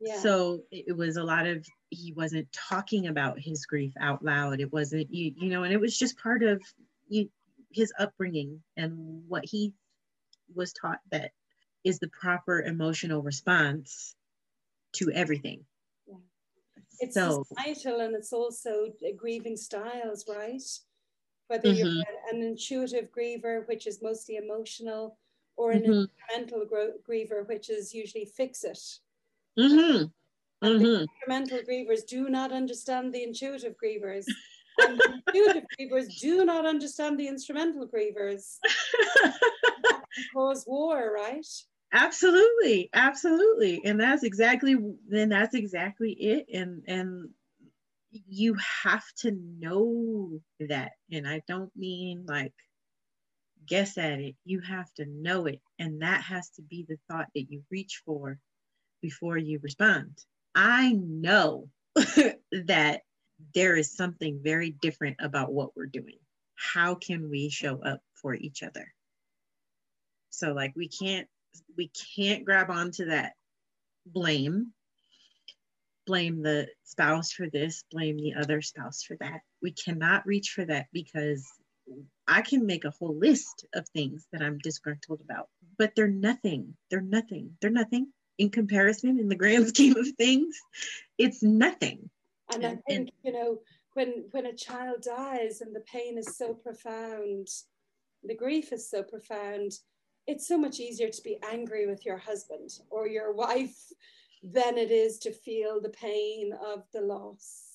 Yeah. 0.00 0.18
so 0.18 0.64
it 0.72 0.96
was 0.96 1.16
a 1.16 1.22
lot 1.22 1.46
of 1.46 1.64
he 1.90 2.12
wasn't 2.12 2.52
talking 2.52 3.06
about 3.06 3.38
his 3.38 3.66
grief 3.66 3.92
out 4.00 4.24
loud. 4.24 4.60
It 4.60 4.72
wasn't 4.72 5.12
you, 5.12 5.32
you 5.36 5.48
know 5.48 5.62
and 5.62 5.72
it 5.72 5.80
was 5.80 5.96
just 5.96 6.18
part 6.18 6.42
of 6.42 6.60
you, 7.08 7.30
his 7.70 7.92
upbringing 7.98 8.62
and 8.76 9.22
what 9.28 9.44
he 9.44 9.74
was 10.54 10.72
taught 10.72 10.98
that 11.10 11.30
is 11.84 11.98
the 11.98 12.08
proper 12.08 12.62
emotional 12.62 13.22
response 13.22 14.14
to 14.94 15.10
everything. 15.10 15.64
It's 17.00 17.14
so, 17.14 17.44
societal 17.44 18.00
and 18.00 18.14
it's 18.14 18.32
also 18.32 18.86
grieving 19.16 19.56
styles 19.56 20.24
right 20.28 20.62
whether 21.48 21.68
mm-hmm. 21.68 21.86
you're 21.86 22.04
an 22.32 22.42
intuitive 22.42 23.08
griever 23.16 23.66
which 23.68 23.86
is 23.86 24.02
mostly 24.02 24.36
emotional 24.36 25.18
or 25.56 25.72
an 25.72 25.82
mm-hmm. 25.82 26.04
instrumental 26.32 26.66
griever 27.08 27.46
which 27.48 27.70
is 27.70 27.94
usually 27.94 28.24
fix 28.24 28.64
it 28.64 28.80
mm-hmm. 29.58 30.04
And 30.62 30.76
mm-hmm. 30.76 30.84
the 30.84 31.00
instrumental 31.00 31.58
grievers 31.68 32.06
do 32.06 32.28
not 32.28 32.52
understand 32.52 33.12
the 33.12 33.24
intuitive 33.24 33.74
grievers. 33.82 34.26
and 34.78 34.96
the 34.96 35.22
intuitive 35.26 35.64
grievers 35.76 36.20
do 36.20 36.44
not 36.44 36.64
understand 36.64 37.18
the 37.18 37.26
instrumental 37.26 37.88
grievers. 37.88 38.58
cause 40.34 40.64
war, 40.66 41.12
right? 41.12 41.46
Absolutely, 41.92 42.88
absolutely. 42.94 43.82
And 43.84 44.00
that's 44.00 44.22
exactly 44.22 44.76
then 45.08 45.28
that's 45.28 45.54
exactly 45.54 46.12
it. 46.12 46.46
And 46.52 46.82
and 46.86 47.30
you 48.10 48.56
have 48.84 49.04
to 49.18 49.32
know 49.32 50.40
that. 50.60 50.92
And 51.12 51.28
I 51.28 51.42
don't 51.48 51.74
mean 51.76 52.26
like 52.26 52.54
guess 53.66 53.98
at 53.98 54.20
it. 54.20 54.36
You 54.44 54.60
have 54.60 54.92
to 54.94 55.06
know 55.06 55.46
it. 55.46 55.60
And 55.78 56.02
that 56.02 56.22
has 56.22 56.50
to 56.50 56.62
be 56.62 56.84
the 56.88 56.98
thought 57.08 57.28
that 57.34 57.50
you 57.50 57.62
reach 57.70 58.02
for 58.04 58.38
before 59.02 59.38
you 59.38 59.60
respond. 59.62 60.18
I 60.54 60.92
know 60.94 61.70
that 61.94 63.02
there 63.54 63.76
is 63.76 63.96
something 63.96 64.40
very 64.42 64.70
different 64.70 65.18
about 65.20 65.52
what 65.52 65.76
we're 65.76 65.86
doing. 65.86 66.18
How 66.56 66.94
can 66.96 67.30
we 67.30 67.50
show 67.50 67.82
up 67.82 68.00
for 68.14 68.34
each 68.34 68.62
other? 68.62 68.92
So 70.30 70.52
like 70.52 70.72
we 70.74 70.88
can't 70.88 71.28
we 71.76 71.90
can't 72.16 72.44
grab 72.44 72.70
onto 72.70 73.06
that 73.06 73.34
blame 74.06 74.72
blame 76.04 76.42
the 76.42 76.66
spouse 76.82 77.30
for 77.30 77.48
this, 77.48 77.84
blame 77.92 78.16
the 78.16 78.34
other 78.34 78.60
spouse 78.60 79.04
for 79.04 79.16
that. 79.20 79.40
We 79.62 79.70
cannot 79.70 80.26
reach 80.26 80.50
for 80.50 80.64
that 80.64 80.88
because 80.92 81.46
I 82.26 82.42
can 82.42 82.66
make 82.66 82.84
a 82.84 82.90
whole 82.90 83.16
list 83.16 83.66
of 83.72 83.88
things 83.90 84.26
that 84.32 84.42
I'm 84.42 84.58
disgruntled 84.58 85.20
about, 85.20 85.48
but 85.78 85.92
they're 85.94 86.08
nothing. 86.08 86.76
They're 86.90 87.00
nothing. 87.00 87.56
They're 87.60 87.70
nothing 87.70 88.08
in 88.38 88.50
comparison 88.50 89.18
in 89.18 89.28
the 89.28 89.36
grand 89.36 89.68
scheme 89.68 89.96
of 89.96 90.06
things 90.18 90.58
it's 91.18 91.42
nothing 91.42 92.10
and, 92.52 92.66
i 92.66 92.70
think 92.70 92.82
and, 92.88 93.12
you 93.22 93.32
know 93.32 93.58
when 93.94 94.24
when 94.30 94.46
a 94.46 94.54
child 94.54 95.02
dies 95.02 95.60
and 95.60 95.74
the 95.74 95.80
pain 95.80 96.18
is 96.18 96.36
so 96.36 96.54
profound 96.54 97.48
the 98.24 98.34
grief 98.34 98.72
is 98.72 98.88
so 98.88 99.02
profound 99.02 99.72
it's 100.26 100.46
so 100.46 100.56
much 100.58 100.80
easier 100.80 101.08
to 101.08 101.22
be 101.22 101.38
angry 101.50 101.86
with 101.86 102.06
your 102.06 102.18
husband 102.18 102.70
or 102.90 103.06
your 103.06 103.32
wife 103.32 103.76
than 104.42 104.78
it 104.78 104.90
is 104.90 105.18
to 105.20 105.32
feel 105.32 105.80
the 105.80 105.90
pain 105.90 106.52
of 106.64 106.84
the 106.92 107.00
loss. 107.00 107.68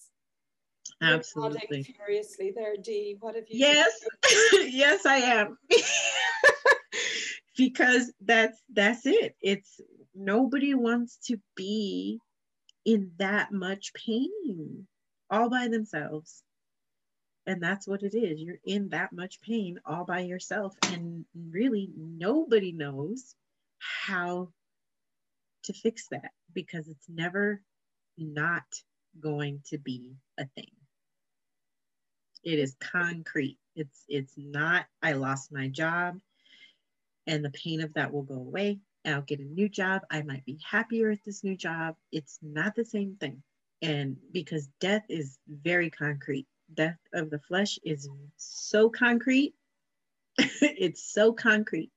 Absolutely. 1.02 1.84
furiously 1.84 2.52
there 2.56 2.76
dee. 2.78 3.18
What 3.20 3.36
have 3.36 3.46
you 3.50 3.60
yes. 3.60 3.92
yes 4.54 5.06
i 5.06 5.18
am. 5.18 5.58
Because 7.58 8.14
that's 8.22 8.62
that's 8.72 9.08
it. 9.08 9.36
It's 9.42 9.82
nobody 10.14 10.76
wants 10.76 11.18
to 11.26 11.40
be 11.56 12.20
in 12.86 13.12
that 13.18 13.52
much 13.52 13.94
pain 13.96 14.88
all 15.32 15.50
by 15.50 15.68
themselves 15.68 16.44
and 17.48 17.64
that's 17.64 17.88
what 17.88 18.04
it 18.04 18.14
is. 18.14 18.42
You're 18.42 18.60
in 18.66 18.90
that 18.90 19.14
much 19.14 19.42
pain 19.42 19.80
all 19.86 20.04
by 20.04 20.20
yourself 20.20 20.76
and 20.92 21.26
really 21.50 21.90
nobody 21.96 22.74
knows 22.74 23.36
how 23.80 24.50
to 25.64 25.74
fix 25.74 26.08
that 26.12 26.32
because 26.54 26.90
it's 26.90 27.08
never 27.08 27.62
not 28.18 28.66
going 29.20 29.62
to 29.68 29.78
be 29.78 30.18
a 30.38 30.46
thing. 30.56 30.72
It 32.44 32.60
is 32.60 32.76
concrete. 32.80 33.58
It's 33.76 34.04
it's 34.08 34.34
not 34.36 34.86
i 35.04 35.14
lost 35.14 35.52
my 35.52 35.68
job 35.68 36.20
and 37.28 37.46
the 37.46 37.52
pain 37.52 37.82
of 37.82 37.94
that 37.94 38.12
will 38.12 38.24
go 38.24 38.36
away. 38.36 38.80
I'll 39.06 39.22
get 39.22 39.40
a 39.40 39.44
new 39.44 39.70
job. 39.70 40.02
I 40.12 40.22
might 40.24 40.44
be 40.46 40.60
happier 40.70 41.12
at 41.12 41.24
this 41.26 41.44
new 41.44 41.56
job. 41.56 41.96
It's 42.12 42.40
not 42.42 42.76
the 42.76 42.84
same 42.84 43.16
thing. 43.20 43.42
And 43.82 44.18
because 44.34 44.68
death 44.82 45.04
is 45.08 45.38
very 45.48 45.90
concrete 45.90 46.48
death 46.74 47.00
of 47.14 47.30
the 47.30 47.40
flesh 47.40 47.80
is 47.84 48.10
so 48.38 48.90
concrete. 48.90 49.54
It's 50.62 51.12
so 51.12 51.34
concrete. 51.34 51.92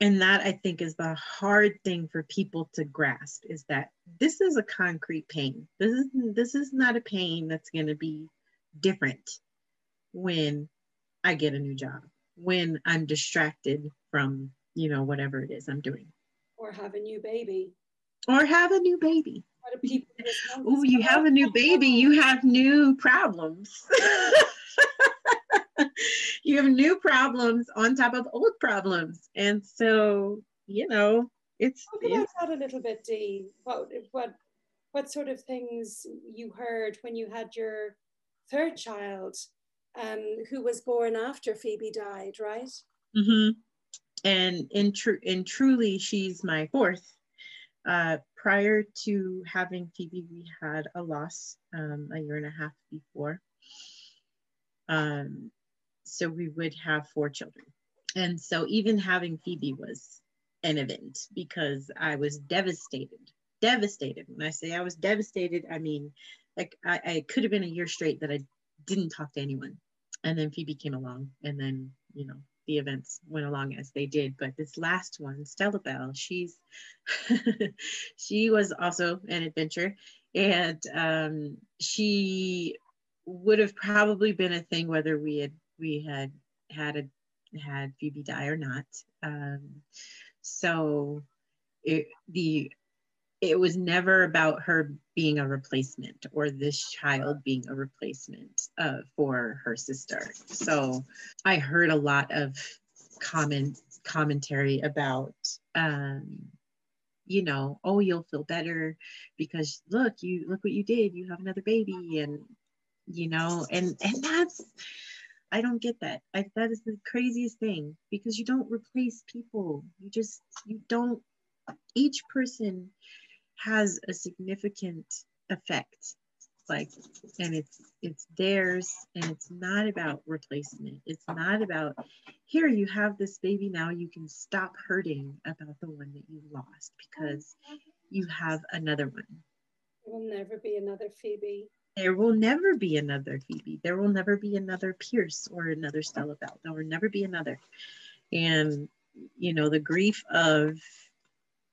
And 0.00 0.20
that 0.20 0.40
i 0.40 0.52
think 0.52 0.82
is 0.82 0.96
the 0.96 1.14
hard 1.14 1.78
thing 1.84 2.08
for 2.10 2.24
people 2.24 2.68
to 2.74 2.84
grasp 2.84 3.44
is 3.48 3.64
that 3.68 3.90
this 4.18 4.40
is 4.40 4.56
a 4.56 4.62
concrete 4.62 5.28
pain. 5.28 5.68
This 5.78 5.92
is 5.92 6.06
this 6.12 6.54
is 6.54 6.72
not 6.72 6.96
a 6.96 7.00
pain 7.00 7.48
that's 7.48 7.70
going 7.70 7.86
to 7.86 7.94
be 7.94 8.26
different 8.78 9.30
when 10.12 10.68
i 11.24 11.34
get 11.34 11.54
a 11.54 11.58
new 11.58 11.74
job 11.74 12.02
when 12.36 12.80
i'm 12.86 13.06
distracted 13.06 13.90
from 14.10 14.50
you 14.74 14.88
know 14.88 15.02
whatever 15.02 15.40
it 15.40 15.50
is 15.50 15.68
i'm 15.68 15.80
doing. 15.80 16.06
Or 16.56 16.72
have 16.72 16.94
a 16.94 17.00
new 17.00 17.20
baby. 17.20 17.72
Or 18.28 18.44
have 18.44 18.72
a 18.72 18.78
new 18.78 18.98
baby. 18.98 19.12
what 19.12 19.28
do 19.28 19.30
people 19.32 19.51
oh 20.66 20.82
you 20.82 21.02
have 21.02 21.24
a 21.24 21.30
new 21.30 21.50
baby 21.52 21.86
you 21.86 22.20
have 22.20 22.44
new 22.44 22.94
problems 22.96 23.86
you 26.42 26.56
have 26.56 26.70
new 26.70 26.96
problems 26.96 27.68
on 27.76 27.96
top 27.96 28.14
of 28.14 28.28
old 28.32 28.52
problems. 28.60 29.30
And 29.34 29.64
so, 29.64 30.40
you 30.66 30.88
know, 30.88 31.30
it's, 31.58 31.86
Talk 31.86 32.02
about 32.04 32.28
that 32.40 32.50
a 32.50 32.60
little 32.60 32.80
bit, 32.80 33.04
Dee. 33.04 33.46
What 33.64 33.88
what 34.10 34.34
what 34.92 35.10
sort 35.10 35.28
of 35.28 35.40
things 35.40 36.06
you 36.34 36.52
heard 36.52 36.98
when 37.02 37.14
you 37.14 37.28
had 37.30 37.54
your 37.54 37.96
third 38.50 38.76
child, 38.76 39.36
um, 40.00 40.44
who 40.50 40.62
was 40.62 40.80
born 40.80 41.14
after 41.14 41.54
Phoebe 41.54 41.92
died, 41.92 42.34
right? 42.40 42.70
Mm-hmm. 43.16 43.50
And 44.24 44.68
in 44.72 44.92
true 44.92 45.18
in 45.22 45.44
truly, 45.44 45.98
she's 45.98 46.42
my 46.42 46.66
fourth. 46.72 47.16
Uh, 47.86 48.18
prior 48.36 48.84
to 49.04 49.42
having 49.46 49.90
Phoebe, 49.96 50.24
we 50.30 50.44
had 50.62 50.84
a 50.94 51.02
loss 51.02 51.56
um, 51.76 52.08
a 52.14 52.20
year 52.20 52.36
and 52.36 52.46
a 52.46 52.50
half 52.50 52.72
before. 52.90 53.40
Um, 54.88 55.50
so 56.04 56.28
we 56.28 56.48
would 56.48 56.74
have 56.84 57.08
four 57.08 57.28
children. 57.30 57.64
And 58.14 58.40
so 58.40 58.66
even 58.68 58.98
having 58.98 59.38
Phoebe 59.44 59.72
was 59.72 60.20
an 60.62 60.78
event 60.78 61.18
because 61.34 61.90
I 61.98 62.16
was 62.16 62.38
devastated, 62.38 63.18
devastated. 63.60 64.26
When 64.28 64.46
I 64.46 64.50
say 64.50 64.72
I 64.72 64.82
was 64.82 64.94
devastated, 64.94 65.64
I 65.70 65.78
mean, 65.78 66.12
like 66.56 66.76
I, 66.84 67.00
I 67.04 67.24
could 67.26 67.44
have 67.44 67.50
been 67.50 67.64
a 67.64 67.68
year 67.68 67.86
straight 67.86 68.20
that 68.20 68.30
I 68.30 68.40
didn't 68.86 69.10
talk 69.10 69.32
to 69.32 69.40
anyone. 69.40 69.78
And 70.22 70.38
then 70.38 70.50
Phoebe 70.50 70.74
came 70.74 70.94
along 70.94 71.30
and 71.42 71.58
then, 71.58 71.92
you 72.14 72.26
know, 72.26 72.36
the 72.66 72.78
events 72.78 73.20
went 73.28 73.46
along 73.46 73.76
as 73.76 73.90
they 73.94 74.06
did. 74.06 74.36
But 74.38 74.56
this 74.56 74.76
last 74.76 75.16
one, 75.18 75.44
Stella 75.44 75.78
Bell, 75.78 76.12
she's 76.14 76.56
she 78.16 78.50
was 78.50 78.72
also 78.72 79.20
an 79.28 79.42
adventure. 79.42 79.96
And 80.34 80.80
um, 80.94 81.58
she 81.80 82.76
would 83.26 83.58
have 83.58 83.76
probably 83.76 84.32
been 84.32 84.52
a 84.52 84.60
thing 84.60 84.88
whether 84.88 85.18
we 85.18 85.38
had 85.38 85.52
we 85.78 86.04
had 86.08 86.32
had 86.70 86.96
a 86.96 87.58
had 87.58 87.92
Phoebe 88.00 88.22
die 88.22 88.46
or 88.46 88.56
not. 88.56 88.84
Um, 89.22 89.82
so 90.40 91.22
it, 91.84 92.08
the 92.28 92.72
it 93.42 93.58
was 93.58 93.76
never 93.76 94.22
about 94.22 94.62
her 94.62 94.94
being 95.16 95.40
a 95.40 95.46
replacement 95.46 96.26
or 96.32 96.48
this 96.50 96.90
child 96.90 97.42
being 97.44 97.68
a 97.68 97.74
replacement 97.74 98.68
uh, 98.78 98.98
for 99.16 99.60
her 99.64 99.76
sister. 99.76 100.32
So 100.46 101.04
I 101.44 101.56
heard 101.56 101.90
a 101.90 101.96
lot 101.96 102.30
of 102.30 102.56
comment 103.20 103.78
commentary 104.04 104.80
about 104.80 105.34
um, 105.74 106.38
you 107.26 107.42
know, 107.42 107.78
oh, 107.84 107.98
you'll 107.98 108.26
feel 108.30 108.44
better 108.44 108.96
because 109.36 109.82
look, 109.90 110.14
you 110.20 110.46
look 110.48 110.62
what 110.62 110.72
you 110.72 110.84
did. 110.84 111.14
You 111.14 111.28
have 111.30 111.40
another 111.40 111.62
baby, 111.62 112.18
and 112.18 112.40
you 113.06 113.28
know, 113.28 113.66
and 113.70 113.96
and 114.02 114.22
that's 114.22 114.62
I 115.52 115.60
don't 115.60 115.82
get 115.82 116.00
that. 116.00 116.22
I, 116.34 116.46
that 116.56 116.70
is 116.70 116.82
the 116.82 116.96
craziest 117.06 117.58
thing 117.58 117.96
because 118.10 118.38
you 118.38 118.44
don't 118.44 118.72
replace 118.72 119.22
people. 119.30 119.84
You 120.00 120.08
just, 120.08 120.40
you 120.64 120.80
don't, 120.88 121.20
each 121.94 122.22
person 122.32 122.88
has 123.56 123.98
a 124.08 124.12
significant 124.12 125.06
effect 125.50 126.14
like 126.68 126.88
and 127.40 127.54
it's 127.54 127.80
it's 128.02 128.26
theirs 128.38 128.94
and 129.16 129.24
it's 129.24 129.50
not 129.50 129.88
about 129.88 130.22
replacement 130.26 131.00
it's 131.06 131.24
not 131.28 131.60
about 131.60 131.94
here 132.46 132.68
you 132.68 132.86
have 132.86 133.18
this 133.18 133.38
baby 133.38 133.68
now 133.68 133.90
you 133.90 134.08
can 134.08 134.28
stop 134.28 134.72
hurting 134.88 135.34
about 135.44 135.74
the 135.80 135.90
one 135.90 136.12
that 136.12 136.22
you 136.28 136.40
lost 136.52 136.92
because 136.98 137.56
you 138.10 138.26
have 138.26 138.60
another 138.70 139.06
one 139.06 139.26
there 140.04 140.14
will 140.14 140.28
never 140.28 140.58
be 140.58 140.76
another 140.76 141.08
phoebe 141.20 141.68
there 141.96 142.14
will 142.14 142.34
never 142.34 142.74
be 142.76 142.96
another 142.96 143.38
Phoebe. 143.40 143.80
There 143.82 143.96
will 143.96 144.08
never 144.08 144.36
be 144.36 144.56
another 144.56 144.94
Pierce 144.94 145.46
or 145.50 145.66
another 145.66 146.02
Stella 146.02 146.36
Bell. 146.36 146.58
There 146.62 146.72
will 146.72 146.84
never 146.84 147.08
be 147.08 147.24
another. 147.24 147.60
And, 148.32 148.88
you 149.36 149.52
know, 149.52 149.68
the 149.68 149.78
grief 149.78 150.24
of, 150.30 150.78